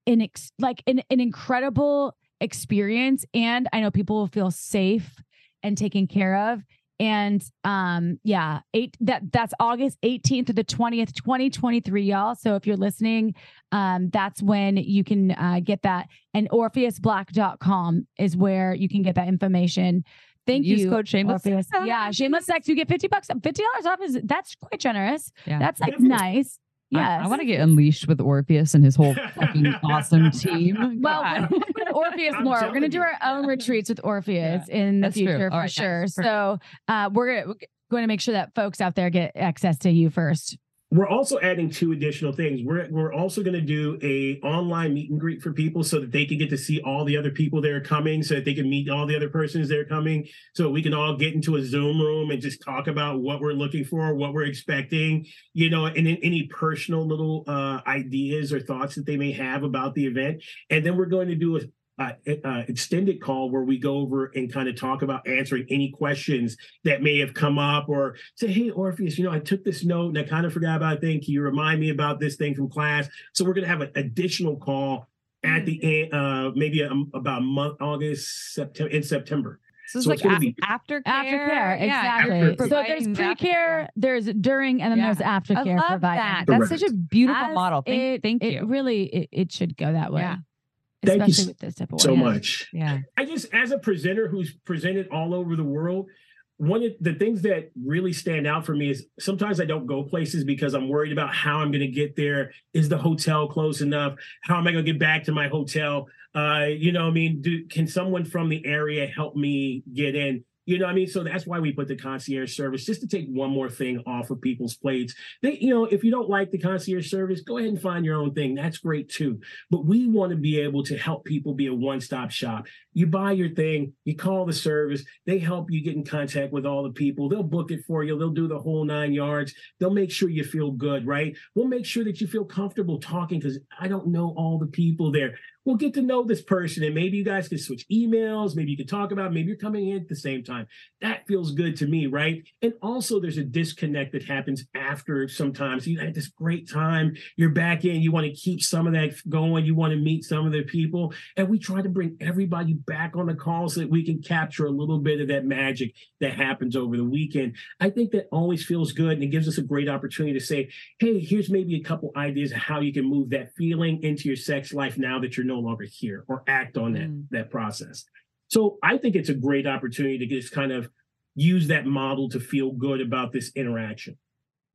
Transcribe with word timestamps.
an 0.08 0.22
ex- 0.22 0.52
like 0.60 0.84
an, 0.88 1.02
an 1.10 1.20
incredible 1.20 2.16
experience 2.42 3.26
and 3.34 3.68
i 3.74 3.80
know 3.82 3.90
people 3.92 4.18
will 4.18 4.28
feel 4.28 4.52
safe 4.52 5.16
and 5.64 5.78
taken 5.78 6.06
care 6.08 6.52
of 6.52 6.62
and 7.00 7.44
um 7.64 8.18
yeah 8.24 8.60
eight 8.74 8.96
that 9.02 9.22
that's 9.32 9.54
august 9.60 9.98
18th 10.04 10.48
to 10.48 10.54
the 10.54 10.64
20th 10.64 11.14
2023 11.14 12.04
y'all 12.04 12.36
so 12.36 12.56
if 12.56 12.66
you're 12.68 12.78
listening 12.78 13.34
um 13.72 14.10
that's 14.12 14.42
when 14.42 14.78
you 14.78 15.04
can 15.04 15.32
uh, 15.32 15.60
get 15.64 15.82
that 15.82 16.08
and 16.34 16.50
orpheusblack.com 16.52 18.08
is 18.18 18.36
where 18.38 18.74
you 18.74 18.88
can 18.90 19.02
get 19.02 19.16
that 19.16 19.28
information 19.28 20.04
thank 20.48 20.66
Use 20.66 20.82
you 20.82 20.90
code 20.90 21.08
shameless. 21.08 21.46
Orpheus. 21.46 21.68
Yeah 21.86 22.12
shameless 22.12 22.46
sex 22.46 22.68
you 22.68 22.76
get 22.76 22.88
50 22.88 23.08
bucks 23.08 23.28
50 23.28 23.64
dollars 23.64 23.86
off 23.86 24.02
is 24.02 24.20
that's 24.24 24.56
quite 24.56 24.80
generous 24.80 25.32
Yeah. 25.46 25.60
that's 25.60 25.80
like 25.80 26.00
nice 26.00 26.60
I- 26.62 26.65
yes 26.90 27.22
I, 27.24 27.28
want 27.28 27.42
to 27.42 27.46
get 27.46 27.60
unleashed 27.60 28.08
with 28.08 28.22
Orpheus 28.22 28.74
and 28.74 28.84
his 28.84 28.96
whole 28.96 29.16
fucking 29.36 29.68
awesome 29.84 30.32
team. 30.32 31.02
Well, 31.02 31.48
we're 31.50 31.60
with 31.76 31.94
Orpheus 31.94 32.36
more. 32.42 32.62
We're 32.62 32.70
going 32.70 32.82
to 32.82 32.90
do 32.90 33.02
our 33.02 33.18
own 33.24 33.46
retreats 33.46 33.90
with 33.90 34.00
Orpheus 34.04 34.68
in 34.70 35.02
the 35.02 35.08
That's 35.08 35.18
true. 35.18 35.28
future 35.28 35.50
for 35.50 35.58
right, 35.58 35.72
sure. 35.72 36.08
So 36.08 36.60
uh, 36.88 37.10
we're 37.12 37.44
going 37.92 38.04
to 38.04 38.08
make 38.08 38.22
sure 38.22 38.34
that 38.34 38.54
folks 38.56 38.82
out 38.82 38.96
there 38.96 39.10
get 39.10 39.32
access 39.36 39.78
to 39.80 39.92
you 39.92 40.10
first. 40.10 40.58
We're 40.92 41.08
also 41.08 41.40
adding 41.40 41.70
two 41.70 41.92
additional 41.92 42.32
things. 42.32 42.62
We're 42.64 42.88
we're 42.92 43.14
also 43.14 43.42
going 43.42 43.56
to 43.56 43.62
do 43.62 43.98
a 44.04 44.40
online 44.46 44.94
meet 44.94 45.10
and 45.10 45.20
greet 45.20 45.42
for 45.42 45.52
people 45.52 45.84
so 45.84 46.00
that 46.00 46.12
they 46.12 46.26
can 46.26 46.38
get 46.38 46.50
to 46.52 46.58
see 46.58 46.80
all 46.82 47.04
the 47.04 47.18
other 47.18 47.32
people 47.32 47.60
that 47.62 47.72
are 47.72 47.82
coming, 47.82 48.22
so 48.22 48.36
that 48.36 48.46
they 48.46 48.54
can 48.54 48.70
meet 48.70 48.90
all 48.90 49.08
the 49.08 49.16
other 49.16 49.30
persons 49.30 49.68
that 49.70 49.80
are 49.80 49.86
coming, 49.86 50.28
so 50.54 50.70
we 50.70 50.84
can 50.84 50.94
all 50.94 51.18
get 51.18 51.34
into 51.34 51.56
a 51.56 51.64
Zoom 51.64 52.00
room 52.00 52.30
and 52.30 52.42
just 52.42 52.62
talk 52.62 52.88
about 52.88 53.20
what 53.20 53.42
we're 53.42 53.54
looking 53.54 53.84
for, 53.84 54.14
what 54.14 54.34
we're 54.34 54.46
expecting, 54.46 55.26
you 55.54 55.70
know, 55.70 55.86
and 55.88 56.08
any 56.08 56.48
personal 56.48 57.06
little 57.06 57.44
uh, 57.48 57.82
ideas 57.88 58.54
or 58.54 58.60
thoughts 58.60 58.96
that 58.96 59.06
they 59.06 59.18
may 59.18 59.32
have 59.32 59.64
about 59.64 59.96
the 59.96 60.06
event. 60.06 60.44
And 60.70 60.86
then 60.86 60.98
we're 60.98 61.06
going 61.08 61.30
to 61.30 61.36
do 61.36 61.58
a 61.58 61.62
uh, 61.98 62.12
uh, 62.44 62.64
extended 62.68 63.22
call 63.22 63.50
where 63.50 63.64
we 63.64 63.78
go 63.78 63.98
over 63.98 64.26
and 64.36 64.52
kind 64.52 64.68
of 64.68 64.76
talk 64.76 65.02
about 65.02 65.26
answering 65.28 65.66
any 65.70 65.90
questions 65.92 66.58
that 66.84 67.02
may 67.02 67.18
have 67.20 67.34
come 67.34 67.58
up 67.58 67.88
or 67.88 68.16
say, 68.36 68.48
hey, 68.48 68.70
Orpheus, 68.70 69.18
you 69.18 69.24
know, 69.24 69.32
I 69.32 69.40
took 69.40 69.64
this 69.64 69.84
note 69.86 70.10
and 70.10 70.18
I 70.18 70.24
kind 70.24 70.46
of 70.46 70.52
forgot 70.54 70.76
about 70.78 70.98
a 70.98 71.00
thing. 71.02 71.22
Can 71.22 71.34
you 71.34 71.42
remind 71.42 71.80
me 71.80 71.90
about 71.90 72.20
this 72.20 72.36
thing 72.36 72.54
from 72.56 72.70
class? 72.70 73.08
So 73.34 73.46
we're 73.46 73.54
going 73.54 73.64
to 73.64 73.70
have 73.70 73.82
an 73.82 73.92
additional 73.96 74.58
call 74.58 75.08
at 75.44 75.66
the 75.66 76.04
end, 76.04 76.14
uh, 76.14 76.52
maybe 76.56 76.84
um, 76.84 77.10
about 77.14 77.44
month, 77.44 77.82
August, 77.82 78.54
September, 78.54 78.92
in 78.92 79.04
September. 79.04 79.60
So 79.88 80.00
it's 80.00 80.06
So 80.06 80.10
like 80.10 80.16
it's 80.18 80.24
gonna 80.24 80.36
a- 80.38 80.40
be- 80.40 80.56
aftercare. 80.64 81.04
Aftercare, 81.04 81.80
Yeah, 81.80 81.86
exactly. 81.86 82.40
you're 82.40 82.56
so 82.58 82.84
there's 82.88 83.08
pre-care, 83.16 83.88
there's 83.96 84.26
during, 84.26 84.82
and 84.82 84.92
then 84.92 84.98
Yeah. 84.98 85.14
there's 85.14 85.22
I 85.22 85.34
love 85.36 85.88
provided. 85.88 86.02
that. 86.02 86.44
That's 86.48 86.70
such 86.70 86.82
a 86.82 86.92
beautiful 86.92 87.44
As 87.46 87.54
model. 87.54 87.84
Thank, 87.84 88.02
it, 88.02 88.22
thank 88.24 88.44
it 88.44 88.54
you. 88.54 88.66
really, 88.66 89.04
it, 89.04 89.30
it 89.32 89.52
should 89.52 89.78
go 89.78 89.94
that 89.94 90.12
way. 90.12 90.22
Yeah. 90.24 90.38
Thank 91.06 91.28
you 91.38 91.48
with 91.48 91.58
this 91.60 91.76
type 91.76 91.94
of 91.94 92.02
So 92.02 92.14
work. 92.14 92.20
much. 92.24 92.68
yeah. 92.74 93.00
I 93.18 93.26
just, 93.26 93.48
as 93.54 93.72
a 93.72 93.78
presenter 93.80 94.28
who's 94.28 94.54
presented 94.66 95.08
all 95.10 95.34
over 95.34 95.56
the 95.56 95.64
world, 95.64 96.08
one 96.58 96.84
of 96.84 96.92
the 97.02 97.14
things 97.14 97.42
that 97.42 97.72
really 97.84 98.14
stand 98.14 98.48
out 98.48 98.66
for 98.66 98.74
me 98.74 98.90
is 98.90 99.06
sometimes 99.20 99.60
I 99.60 99.66
don't 99.66 99.86
go 99.86 100.04
places 100.04 100.46
because 100.46 100.74
I'm 100.74 100.88
worried 100.88 101.12
about 101.12 101.34
how 101.36 101.58
I'm 101.60 101.70
going 101.70 101.82
to 101.82 101.88
get 101.92 102.16
there. 102.16 102.52
Is 102.74 102.88
the 102.88 102.98
hotel 102.98 103.48
close 103.50 103.82
enough? 103.82 104.16
How 104.44 104.58
am 104.58 104.66
I 104.68 104.72
going 104.72 104.86
to 104.86 104.92
get 104.92 105.00
back 105.00 105.26
to 105.26 105.34
my 105.34 105.50
hotel? 105.50 106.08
Uh, 106.34 106.68
you 106.70 106.94
know, 106.94 107.08
I 107.08 107.12
mean, 107.12 107.42
do 107.42 107.66
can 107.68 107.88
someone 107.88 108.24
from 108.24 108.48
the 108.50 108.66
area 108.66 109.06
help 109.06 109.36
me 109.36 109.84
get 109.94 110.16
in? 110.16 110.46
You 110.66 110.80
know, 110.80 110.86
what 110.86 110.92
I 110.92 110.96
mean, 110.96 111.08
so 111.08 111.24
that's 111.24 111.46
why 111.46 111.60
we 111.60 111.72
put 111.72 111.88
the 111.88 111.96
concierge 111.96 112.56
service 112.56 112.86
just 112.86 113.02
to 113.02 113.08
take 113.08 113.28
one 113.28 113.52
more 113.52 113.70
thing 113.70 114.02
off 114.06 114.30
of 114.32 114.42
people's 114.42 114.76
plates. 114.76 115.14
They, 115.42 115.58
you 115.58 115.70
know, 115.70 115.86
if 115.86 116.04
you 116.04 116.12
don't 116.12 116.30
like 116.30 116.52
the 116.52 116.58
concierge 116.58 117.10
service, 117.10 117.42
go 117.42 117.58
ahead 117.58 117.70
and 117.70 117.82
find 117.82 118.06
your 118.06 118.20
own 118.20 118.34
thing. 118.34 118.56
That's 118.56 118.78
great 118.78 119.10
too. 119.10 119.40
But 119.70 119.86
we 119.86 120.08
want 120.08 120.32
to 120.32 120.38
be 120.38 120.60
able 120.60 120.84
to 120.84 120.98
help 120.98 121.26
people 121.26 121.54
be 121.54 121.68
a 121.68 121.74
one-stop 121.74 122.32
shop 122.32 122.66
you 122.96 123.06
buy 123.06 123.34
your 123.34 123.50
thing, 123.50 123.94
you 124.06 124.16
call 124.16 124.46
the 124.46 124.54
service, 124.54 125.04
they 125.26 125.38
help 125.38 125.70
you 125.70 125.84
get 125.84 125.98
in 125.98 126.06
contact 126.06 126.54
with 126.54 126.66
all 126.66 126.82
the 126.82 126.92
people. 126.92 127.28
They'll 127.28 127.44
book 127.44 127.70
it 127.70 127.84
for 127.86 128.04
you, 128.04 128.18
they'll 128.18 128.30
do 128.30 128.48
the 128.48 128.58
whole 128.58 128.86
nine 128.86 129.14
yards. 129.14 129.54
They'll 129.80 129.92
make 129.92 130.12
sure 130.12 130.30
you 130.30 130.46
feel 130.46 130.72
good, 130.72 131.06
right? 131.06 131.36
We'll 131.54 131.68
make 131.68 131.86
sure 131.86 132.06
that 132.06 132.22
you 132.22 132.28
feel 132.28 132.46
comfortable 132.46 133.00
talking 133.00 133.40
because 133.40 133.60
I 133.80 133.90
don't 133.90 134.08
know 134.08 134.34
all 134.38 134.58
the 134.58 134.68
people 134.68 135.12
there. 135.12 135.38
We'll 135.66 135.76
get 135.78 135.96
to 135.96 136.02
know 136.02 136.24
this 136.24 136.44
person 136.44 136.84
and 136.84 136.94
maybe 136.94 137.18
you 137.18 137.26
guys 137.26 137.48
can 137.48 137.58
switch 137.58 137.86
emails, 137.92 138.56
maybe 138.56 138.72
you 138.72 138.78
can 138.78 138.86
talk 138.86 139.12
about, 139.12 139.34
maybe 139.34 139.48
you're 139.48 139.58
coming 139.58 139.90
in 139.90 139.98
at 139.98 140.08
the 140.08 140.16
same 140.16 140.44
time. 140.44 140.68
That 141.02 141.26
feels 141.28 141.52
good 141.54 141.76
to 141.78 141.88
me, 141.88 142.06
right? 142.06 142.44
And 142.62 142.74
also 142.84 143.20
there's 143.20 143.38
a 143.38 143.44
disconnect 143.44 144.12
that 144.12 144.24
happens 144.24 144.66
after 144.76 145.28
sometimes. 145.28 145.88
You 145.88 146.00
had 146.00 146.14
this 146.14 146.28
great 146.28 146.70
time, 146.70 147.16
you're 147.36 147.50
back 147.50 147.84
in, 147.84 148.02
you 148.02 148.12
want 148.12 148.28
to 148.28 148.34
keep 148.34 148.62
some 148.62 148.86
of 148.86 148.94
that 148.94 149.16
going, 149.28 149.66
you 149.66 149.74
want 149.74 149.92
to 149.92 150.00
meet 150.00 150.24
some 150.24 150.46
of 150.46 150.52
the 150.52 150.64
people. 150.64 151.14
And 151.36 151.50
we 151.50 151.58
try 151.58 151.82
to 151.82 151.90
bring 151.90 152.16
everybody 152.22 152.74
back 152.74 153.16
on 153.16 153.26
the 153.26 153.36
call 153.36 153.68
so 153.68 153.80
that 153.80 153.90
we 153.90 154.06
can 154.06 154.22
capture 154.22 154.68
a 154.68 154.72
little 154.72 155.00
bit 155.00 155.20
of 155.20 155.28
that 155.30 155.46
magic 155.46 155.96
that 156.22 156.34
happens 156.34 156.76
over 156.76 156.96
the 156.96 157.04
weekend. 157.04 157.56
I 157.80 157.90
think 157.90 158.12
that 158.12 158.28
always 158.32 158.64
feels 158.64 158.92
good 158.92 159.14
and 159.14 159.24
it 159.24 159.28
gives 159.28 159.48
us 159.48 159.58
a 159.58 159.64
great 159.64 159.90
opportunity 159.90 160.38
to 160.38 160.46
say, 160.46 160.70
hey, 161.00 161.20
here's 161.20 161.50
maybe 161.50 161.76
a 161.76 161.84
couple 161.84 162.12
ideas 162.16 162.52
of 162.52 162.58
how 162.58 162.82
you 162.82 162.94
can 162.94 163.06
move 163.06 163.32
that 163.32 163.54
feeling 163.56 164.04
into 164.04 164.28
your 164.28 164.36
sex 164.36 164.72
life 164.72 164.98
now 164.98 165.20
that 165.20 165.38
you're 165.38 165.46
no 165.46 165.55
longer 165.60 165.86
here 165.86 166.26
or 166.28 166.44
act 166.48 166.78
on 166.78 166.94
that, 166.94 167.10
Mm. 167.10 167.28
that 167.32 167.50
process. 167.50 168.06
So 168.48 168.78
I 168.84 168.98
think 168.98 169.16
it's 169.16 169.30
a 169.30 169.34
great 169.34 169.66
opportunity 169.68 170.18
to 170.20 170.26
just 170.28 170.52
kind 170.52 170.72
of 170.72 170.90
use 171.36 171.68
that 171.68 171.86
model 171.86 172.30
to 172.30 172.40
feel 172.40 172.72
good 172.72 173.02
about 173.02 173.32
this 173.32 173.52
interaction. 173.56 174.18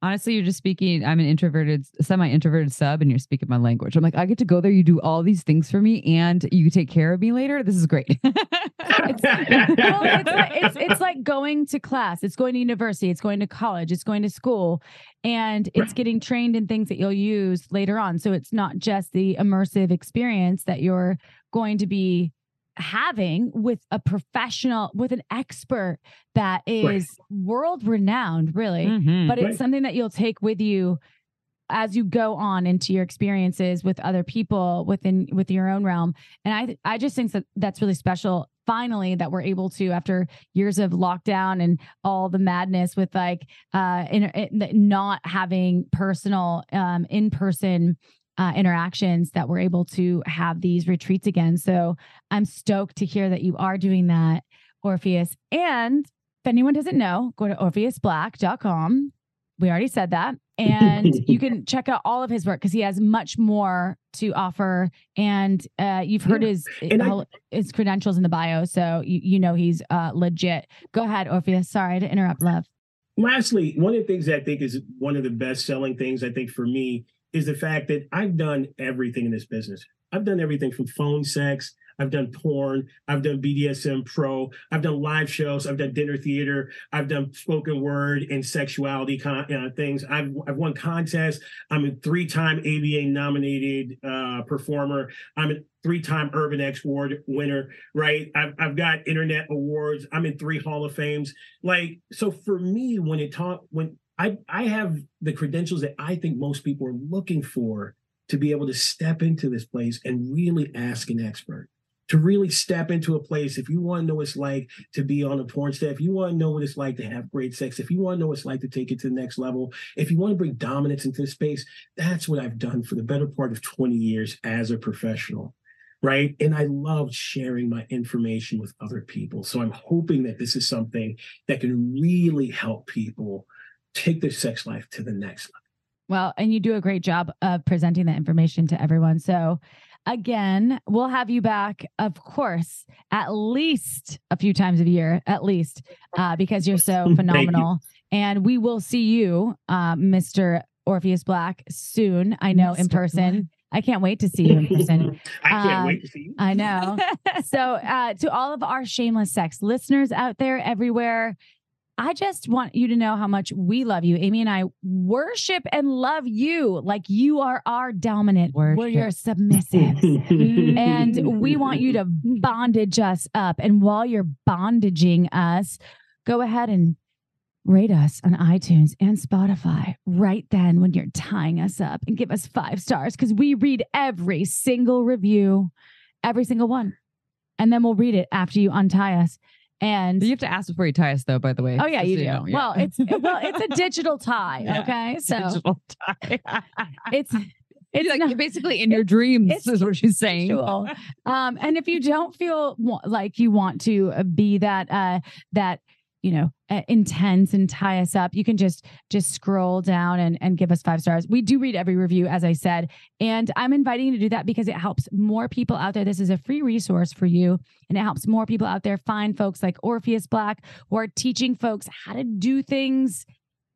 Honestly, 0.02 0.34
you're 0.34 0.44
just 0.44 0.56
speaking. 0.56 1.04
I'm 1.04 1.20
an 1.20 1.26
introverted, 1.26 1.86
semi-introverted 2.00 2.72
sub, 2.72 3.02
and 3.02 3.10
you're 3.10 3.18
speaking 3.18 3.48
my 3.50 3.58
language. 3.58 3.96
I'm 3.96 4.02
like, 4.02 4.16
I 4.16 4.24
get 4.24 4.38
to 4.38 4.46
go 4.46 4.60
there. 4.60 4.70
You 4.70 4.82
do 4.82 4.98
all 5.00 5.22
these 5.22 5.42
things 5.42 5.70
for 5.70 5.82
me, 5.82 6.02
and 6.02 6.46
you 6.50 6.70
take 6.70 6.88
care 6.88 7.12
of 7.12 7.20
me 7.20 7.32
later. 7.32 7.62
This 7.62 7.76
is 7.76 7.86
great. 7.86 8.08
it's, 8.24 9.22
well, 9.22 10.00
it's, 10.02 10.76
it's, 10.76 10.76
it's 10.92 11.00
like 11.00 11.22
going 11.22 11.66
to 11.66 11.78
class. 11.78 12.22
It's 12.22 12.36
going 12.36 12.54
to 12.54 12.58
university. 12.58 13.10
It's 13.10 13.20
going 13.20 13.40
to 13.40 13.46
college. 13.46 13.92
It's 13.92 14.04
going 14.04 14.22
to 14.22 14.30
school, 14.30 14.82
and 15.22 15.68
it's 15.74 15.92
getting 15.92 16.18
trained 16.18 16.56
in 16.56 16.66
things 16.66 16.88
that 16.88 16.98
you'll 16.98 17.12
use 17.12 17.66
later 17.70 17.98
on. 17.98 18.18
So 18.18 18.32
it's 18.32 18.54
not 18.54 18.78
just 18.78 19.12
the 19.12 19.36
immersive 19.38 19.90
experience 19.90 20.64
that 20.64 20.80
you're 20.80 21.18
going 21.52 21.76
to 21.76 21.86
be 21.86 22.32
having 22.80 23.50
with 23.54 23.80
a 23.90 23.98
professional, 23.98 24.90
with 24.94 25.12
an 25.12 25.22
expert 25.30 25.98
that 26.34 26.62
is 26.66 27.06
world 27.30 27.86
renowned, 27.86 28.54
really. 28.54 28.86
Mhm. 28.86 29.28
But 29.28 29.38
it's 29.38 29.44
Right. 29.46 29.56
something 29.56 29.82
that 29.82 29.94
you'll 29.94 30.10
take 30.10 30.40
with 30.42 30.60
you 30.60 30.98
as 31.72 31.96
you 31.96 32.02
go 32.04 32.34
on 32.34 32.66
into 32.66 32.92
your 32.92 33.04
experiences 33.04 33.84
with 33.84 34.00
other 34.00 34.24
people 34.24 34.84
within 34.86 35.28
with 35.32 35.52
your 35.52 35.68
own 35.68 35.84
realm 35.84 36.12
and 36.44 36.52
i 36.52 36.76
i 36.84 36.98
just 36.98 37.14
think 37.14 37.30
that 37.30 37.44
that's 37.54 37.80
really 37.80 37.94
special 37.94 38.48
finally 38.66 39.14
that 39.14 39.30
we're 39.30 39.40
able 39.40 39.70
to 39.70 39.90
after 39.92 40.26
years 40.52 40.80
of 40.80 40.90
lockdown 40.90 41.62
and 41.62 41.78
all 42.02 42.28
the 42.28 42.40
madness 42.40 42.96
with 42.96 43.14
like 43.14 43.46
uh 43.72 44.04
in, 44.10 44.24
in, 44.24 44.88
not 44.88 45.20
having 45.24 45.84
personal 45.92 46.64
um 46.72 47.06
in 47.08 47.30
person 47.30 47.96
uh, 48.40 48.52
interactions 48.56 49.30
that 49.32 49.48
we're 49.48 49.58
able 49.60 49.84
to 49.84 50.22
have 50.26 50.60
these 50.60 50.88
retreats 50.88 51.26
again 51.26 51.56
so 51.56 51.94
i'm 52.30 52.44
stoked 52.44 52.96
to 52.96 53.04
hear 53.04 53.28
that 53.28 53.42
you 53.42 53.54
are 53.58 53.76
doing 53.78 54.06
that 54.06 54.42
orpheus 54.82 55.36
and 55.52 56.06
if 56.06 56.46
anyone 56.48 56.72
doesn't 56.74 56.96
know 56.96 57.32
go 57.36 57.46
to 57.46 57.54
orpheusblack.com 57.54 59.12
we 59.58 59.68
already 59.68 59.88
said 59.88 60.12
that. 60.12 60.36
And 60.56 61.14
you 61.28 61.38
can 61.44 61.66
check 61.66 61.90
out 61.90 62.00
all 62.06 62.22
of 62.22 62.30
his 62.30 62.46
work 62.46 62.60
because 62.60 62.72
he 62.72 62.80
has 62.80 62.98
much 62.98 63.36
more 63.36 63.98
to 64.14 64.32
offer. 64.32 64.88
And 65.18 65.62
uh, 65.78 66.02
you've 66.02 66.22
heard 66.24 66.40
Yeah. 66.42 66.48
his 66.48 66.66
And 66.80 67.02
I- 67.02 67.24
his 67.50 67.70
credentials 67.70 68.16
in 68.16 68.22
the 68.22 68.30
bio, 68.30 68.64
so 68.64 69.02
you, 69.04 69.20
you 69.22 69.38
know 69.38 69.52
he's 69.52 69.82
uh, 69.90 70.12
legit. 70.14 70.66
Go 70.92 71.04
ahead, 71.04 71.28
Orpheus. 71.28 71.68
Sorry 71.68 72.00
to 72.00 72.10
interrupt, 72.10 72.40
love. 72.40 72.64
Lastly, 73.18 73.74
one 73.76 73.94
of 73.94 74.00
the 74.00 74.06
things 74.06 74.30
I 74.30 74.40
think 74.40 74.62
is 74.62 74.80
one 74.98 75.14
of 75.14 75.24
the 75.24 75.30
best 75.30 75.66
selling 75.66 75.94
things 75.98 76.24
I 76.24 76.30
think 76.30 76.48
for 76.48 76.64
me 76.66 77.04
is 77.32 77.46
the 77.46 77.54
fact 77.54 77.88
that 77.88 78.08
I've 78.12 78.36
done 78.36 78.68
everything 78.78 79.26
in 79.26 79.30
this 79.30 79.46
business. 79.46 79.84
I've 80.12 80.24
done 80.24 80.40
everything 80.40 80.72
from 80.72 80.86
phone 80.88 81.22
sex, 81.22 81.74
I've 82.00 82.10
done 82.10 82.32
porn, 82.32 82.88
I've 83.06 83.22
done 83.22 83.42
BDSM 83.42 84.06
pro, 84.06 84.50
I've 84.72 84.80
done 84.80 85.00
live 85.02 85.30
shows, 85.30 85.66
I've 85.66 85.76
done 85.76 85.92
dinner 85.92 86.16
theater, 86.16 86.70
I've 86.92 87.08
done 87.08 87.32
spoken 87.34 87.80
word 87.80 88.22
and 88.30 88.44
sexuality 88.44 89.18
con- 89.18 89.52
uh, 89.52 89.68
things. 89.76 90.02
I've 90.04 90.34
I've 90.48 90.56
won 90.56 90.72
contests. 90.72 91.44
I'm 91.70 91.84
a 91.84 91.90
three-time 92.02 92.62
AVN 92.62 93.08
nominated 93.08 93.98
uh, 94.02 94.42
performer. 94.46 95.10
I'm 95.36 95.50
a 95.50 95.56
three-time 95.82 96.30
Urban 96.32 96.60
X 96.60 96.84
Award 96.84 97.22
winner. 97.26 97.68
Right? 97.94 98.30
I've 98.34 98.54
I've 98.58 98.76
got 98.76 99.06
internet 99.06 99.46
awards. 99.50 100.06
I'm 100.10 100.24
in 100.24 100.38
three 100.38 100.58
Hall 100.58 100.84
of 100.86 100.94
Fames 100.94 101.34
like 101.62 102.00
so 102.12 102.30
for 102.30 102.58
me 102.58 102.98
when 102.98 103.20
it 103.20 103.32
talk 103.32 103.60
when 103.70 103.98
i 104.20 104.36
i 104.48 104.64
have 104.64 104.96
the 105.20 105.32
credentials 105.32 105.80
that 105.80 105.94
i 105.98 106.14
think 106.14 106.36
most 106.36 106.62
people 106.62 106.86
are 106.86 106.94
looking 107.10 107.42
for 107.42 107.94
to 108.28 108.36
be 108.36 108.52
able 108.52 108.66
to 108.66 108.74
step 108.74 109.22
into 109.22 109.48
this 109.48 109.64
place 109.64 110.00
and 110.04 110.32
really 110.32 110.70
ask 110.74 111.10
an 111.10 111.24
expert 111.24 111.68
to 112.08 112.18
really 112.18 112.50
step 112.50 112.90
into 112.90 113.14
a 113.14 113.22
place 113.22 113.56
if 113.56 113.68
you 113.68 113.80
want 113.80 114.02
to 114.02 114.06
know 114.06 114.16
what 114.16 114.26
it's 114.26 114.36
like 114.36 114.68
to 114.92 115.02
be 115.02 115.24
on 115.24 115.40
a 115.40 115.44
porn 115.44 115.72
star 115.72 115.88
if 115.88 116.00
you 116.00 116.12
want 116.12 116.32
to 116.32 116.36
know 116.36 116.50
what 116.50 116.62
it's 116.62 116.76
like 116.76 116.96
to 116.96 117.04
have 117.04 117.30
great 117.30 117.54
sex 117.54 117.80
if 117.80 117.90
you 117.90 118.00
want 118.00 118.16
to 118.16 118.20
know 118.20 118.26
what 118.28 118.36
it's 118.36 118.46
like 118.46 118.60
to 118.60 118.68
take 118.68 118.92
it 118.92 119.00
to 119.00 119.08
the 119.08 119.14
next 119.14 119.38
level 119.38 119.72
if 119.96 120.10
you 120.10 120.18
want 120.18 120.32
to 120.32 120.36
bring 120.36 120.54
dominance 120.54 121.04
into 121.04 121.22
the 121.22 121.26
space 121.26 121.64
that's 121.96 122.28
what 122.28 122.38
i've 122.38 122.58
done 122.58 122.82
for 122.82 122.96
the 122.96 123.02
better 123.02 123.26
part 123.26 123.52
of 123.52 123.62
20 123.62 123.94
years 123.94 124.36
as 124.44 124.70
a 124.70 124.78
professional 124.78 125.54
right? 126.02 126.34
And 126.40 126.54
I 126.54 126.64
love 126.64 127.14
sharing 127.14 127.68
my 127.68 127.86
information 127.90 128.58
with 128.58 128.72
other 128.80 129.02
people. 129.02 129.44
So 129.44 129.60
I'm 129.60 129.72
hoping 129.72 130.22
that 130.22 130.38
this 130.38 130.56
is 130.56 130.66
something 130.66 131.16
that 131.46 131.60
can 131.60 131.92
really 131.92 132.48
help 132.48 132.86
people 132.86 133.46
take 133.94 134.20
their 134.20 134.30
sex 134.30 134.66
life 134.66 134.88
to 134.90 135.02
the 135.02 135.12
next 135.12 135.46
level. 135.46 135.56
Well, 136.08 136.32
and 136.36 136.52
you 136.52 136.60
do 136.60 136.74
a 136.74 136.80
great 136.80 137.02
job 137.02 137.30
of 137.42 137.64
presenting 137.64 138.06
that 138.06 138.16
information 138.16 138.66
to 138.68 138.82
everyone. 138.82 139.18
So, 139.20 139.60
again, 140.06 140.80
we'll 140.88 141.08
have 141.08 141.30
you 141.30 141.40
back, 141.40 141.84
of 141.98 142.14
course, 142.14 142.84
at 143.12 143.28
least 143.32 144.18
a 144.30 144.36
few 144.36 144.52
times 144.52 144.80
a 144.80 144.88
year, 144.88 145.20
at 145.26 145.44
least, 145.44 145.82
uh, 146.16 146.34
because 146.36 146.66
you're 146.66 146.78
so 146.78 147.04
you. 147.08 147.16
phenomenal. 147.16 147.78
And 148.10 148.44
we 148.44 148.58
will 148.58 148.80
see 148.80 149.02
you, 149.04 149.54
uh, 149.68 149.94
Mr. 149.94 150.62
Orpheus 150.84 151.22
Black, 151.22 151.62
soon. 151.70 152.36
I 152.40 152.54
know 152.54 152.72
in 152.74 152.88
Mr. 152.88 152.90
person. 152.92 153.50
I 153.72 153.82
can't 153.82 154.02
wait 154.02 154.18
to 154.20 154.28
see 154.28 154.48
you 154.48 154.58
in 154.58 154.66
person. 154.66 155.20
I 155.44 155.48
can't 155.48 155.64
Um, 155.80 155.86
wait 155.86 156.00
to 156.00 156.08
see 156.08 156.20
you. 156.22 156.34
I 156.38 156.54
know. 156.54 156.98
so 157.44 157.58
uh, 157.58 158.14
to 158.14 158.32
all 158.32 158.52
of 158.52 158.64
our 158.64 158.84
shameless 158.84 159.30
sex 159.32 159.62
listeners 159.62 160.10
out 160.10 160.38
there 160.38 160.58
everywhere 160.58 161.36
i 162.00 162.12
just 162.12 162.48
want 162.48 162.74
you 162.74 162.88
to 162.88 162.96
know 162.96 163.16
how 163.16 163.28
much 163.28 163.52
we 163.54 163.84
love 163.84 164.04
you. 164.04 164.16
Amy 164.16 164.40
and 164.40 164.50
i 164.50 164.64
worship 164.82 165.62
and 165.70 165.88
love 165.88 166.26
you 166.26 166.80
like 166.82 167.08
you 167.08 167.40
are 167.40 167.62
our 167.66 167.92
dominant. 167.92 168.54
Worship. 168.54 168.78
we're 168.78 168.88
your 168.88 169.10
submissive 169.10 170.02
and 170.02 171.40
we 171.40 171.56
want 171.56 171.80
you 171.80 171.92
to 171.92 172.04
bondage 172.06 172.98
us 172.98 173.28
up. 173.34 173.56
And 173.58 173.82
while 173.82 174.04
you're 174.04 174.28
bondaging 174.48 175.28
us 175.32 175.78
go 176.26 176.40
ahead 176.40 176.68
and 176.68 176.96
rate 177.66 177.90
us 177.90 178.20
on 178.24 178.34
itunes 178.34 178.94
and 179.00 179.18
spotify 179.18 179.94
right 180.06 180.46
then 180.50 180.80
when 180.80 180.94
you're 180.94 181.04
tying 181.12 181.60
us 181.60 181.80
up 181.80 182.00
and 182.06 182.16
give 182.16 182.30
us 182.30 182.46
five 182.46 182.80
stars 182.80 183.14
because 183.14 183.34
we 183.34 183.52
read 183.54 183.84
every 183.92 184.44
single 184.46 185.04
review 185.04 185.70
every 186.22 186.44
single 186.44 186.68
one. 186.68 186.96
And 187.58 187.72
then 187.72 187.82
we'll 187.82 187.94
read 187.94 188.14
it 188.14 188.28
after 188.32 188.60
you 188.60 188.70
untie 188.72 189.14
us 189.14 189.38
and 189.80 190.22
You 190.22 190.30
have 190.30 190.38
to 190.40 190.50
ask 190.50 190.68
before 190.68 190.86
you 190.86 190.92
tie 190.92 191.12
us, 191.12 191.24
though. 191.24 191.38
By 191.38 191.52
the 191.52 191.62
way. 191.62 191.78
oh 191.80 191.86
yeah 191.86 192.02
you 192.02 192.16
do 192.18 192.24
know. 192.24 192.44
Yeah. 192.46 192.54
well 192.54 192.74
it's 192.76 192.98
well 192.98 193.40
it's 193.42 193.60
a 193.60 193.68
digital 193.76 194.18
tie 194.18 194.62
Yeah. 194.64 194.80
okay 194.82 195.18
so 195.20 195.38
Digital 195.38 195.80
tie. 195.88 196.40
it's 197.12 197.34
it's 197.92 198.08
like 198.08 198.20
not- 198.20 198.36
basically 198.36 198.82
in 198.82 198.90
your 198.90 199.02
dreams 199.04 199.50
it's 199.52 199.66
is 199.66 199.82
what 199.82 199.96
she's 199.96 200.18
saying. 200.18 200.52
Um, 200.52 201.58
and 201.60 201.76
if 201.76 201.88
you 201.88 202.00
don't 202.00 202.34
feel 202.34 202.76
like 203.04 203.38
you 203.38 203.50
want 203.50 203.80
to 203.82 204.12
uh, 204.12 204.22
be 204.22 204.58
that 204.58 204.90
uh, 204.90 205.20
that 205.52 205.80
you 206.22 206.32
know 206.32 206.50
intense 206.88 207.52
and 207.54 207.68
tie 207.68 208.00
us 208.00 208.14
up, 208.14 208.34
you 208.34 208.44
can 208.44 208.56
just 208.56 208.84
just 209.08 209.32
scroll 209.32 209.80
down 209.80 210.20
and 210.20 210.38
and 210.40 210.58
give 210.58 210.70
us 210.70 210.82
five 210.82 211.00
stars. 211.00 211.26
We 211.28 211.42
do 211.42 211.58
read 211.58 211.76
every 211.76 211.96
review, 211.96 212.26
as 212.26 212.44
I 212.44 212.52
said, 212.52 212.90
and 213.18 213.50
I'm 213.56 213.72
inviting 213.72 214.06
you 214.06 214.12
to 214.12 214.18
do 214.18 214.28
that 214.30 214.46
because 214.46 214.68
it 214.68 214.76
helps 214.76 215.08
more 215.12 215.48
people 215.48 215.76
out 215.76 215.94
there. 215.94 216.04
This 216.04 216.20
is 216.20 216.30
a 216.30 216.38
free 216.38 216.62
resource 216.62 217.12
for 217.12 217.26
you, 217.26 217.58
and 217.88 217.98
it 217.98 218.02
helps 218.02 218.26
more 218.26 218.46
people 218.46 218.66
out 218.66 218.82
there 218.82 218.98
find 218.98 219.36
folks 219.36 219.62
like 219.62 219.78
Orpheus 219.82 220.26
Black 220.26 220.64
who 220.90 220.96
are 220.96 221.08
teaching 221.08 221.54
folks 221.54 221.88
how 222.04 222.12
to 222.12 222.24
do 222.24 222.62
things 222.62 223.24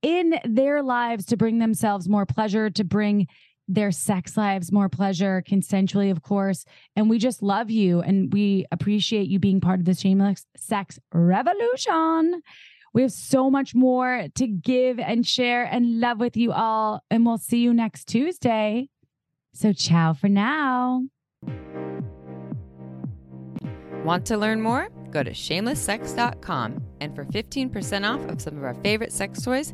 in 0.03 0.39
their 0.45 0.83
lives 0.83 1.25
to 1.25 1.37
bring 1.37 1.59
themselves 1.59 2.09
more 2.09 2.27
pleasure, 2.27 2.69
to 2.69 2.85
bring 2.85 3.27
their 3.69 3.91
sex 3.91 4.37
lives 4.37 4.71
more 4.71 4.89
pleasure, 4.89 5.43
consensually, 5.47 6.11
of 6.11 6.23
course. 6.23 6.65
And 6.97 7.09
we 7.09 7.19
just 7.19 7.43
love 7.43 7.71
you 7.71 8.01
and 8.01 8.33
we 8.33 8.67
appreciate 8.71 9.29
you 9.29 9.39
being 9.39 9.61
part 9.61 9.81
of 9.81 9.87
the 9.87 9.95
shameless 9.95 10.47
sex 10.57 10.99
revolution. 11.13 12.43
We 12.93 13.03
have 13.03 13.13
so 13.13 13.51
much 13.51 13.75
more 13.75 14.27
to 14.37 14.47
give 14.47 15.01
and 15.01 15.27
share 15.27 15.65
and 15.65 15.99
love 16.01 16.21
with 16.21 16.37
you 16.37 16.53
all. 16.53 17.03
And 17.11 17.27
we'll 17.27 17.39
see 17.39 17.59
you 17.59 17.75
next 17.75 18.07
Tuesday. 18.07 18.89
So, 19.53 19.73
ciao 19.73 20.13
for 20.13 20.29
now. 20.29 21.03
Want 24.05 24.27
to 24.27 24.37
learn 24.37 24.61
more? 24.61 24.89
Go 25.11 25.23
to 25.23 25.31
shamelesssex.com 25.31 26.83
and 27.01 27.15
for 27.15 27.25
15% 27.25 28.09
off 28.09 28.21
of 28.31 28.41
some 28.41 28.59
of 28.59 28.65
our 28.65 28.75
favorite 28.75 29.13
sex 29.13 29.43
toys, 29.43 29.73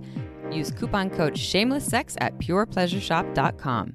use 0.52 0.70
coupon 0.70 1.10
code 1.10 1.34
shamelesssex 1.34 2.16
at 2.20 2.38
purepleasureshop.com. 2.38 3.94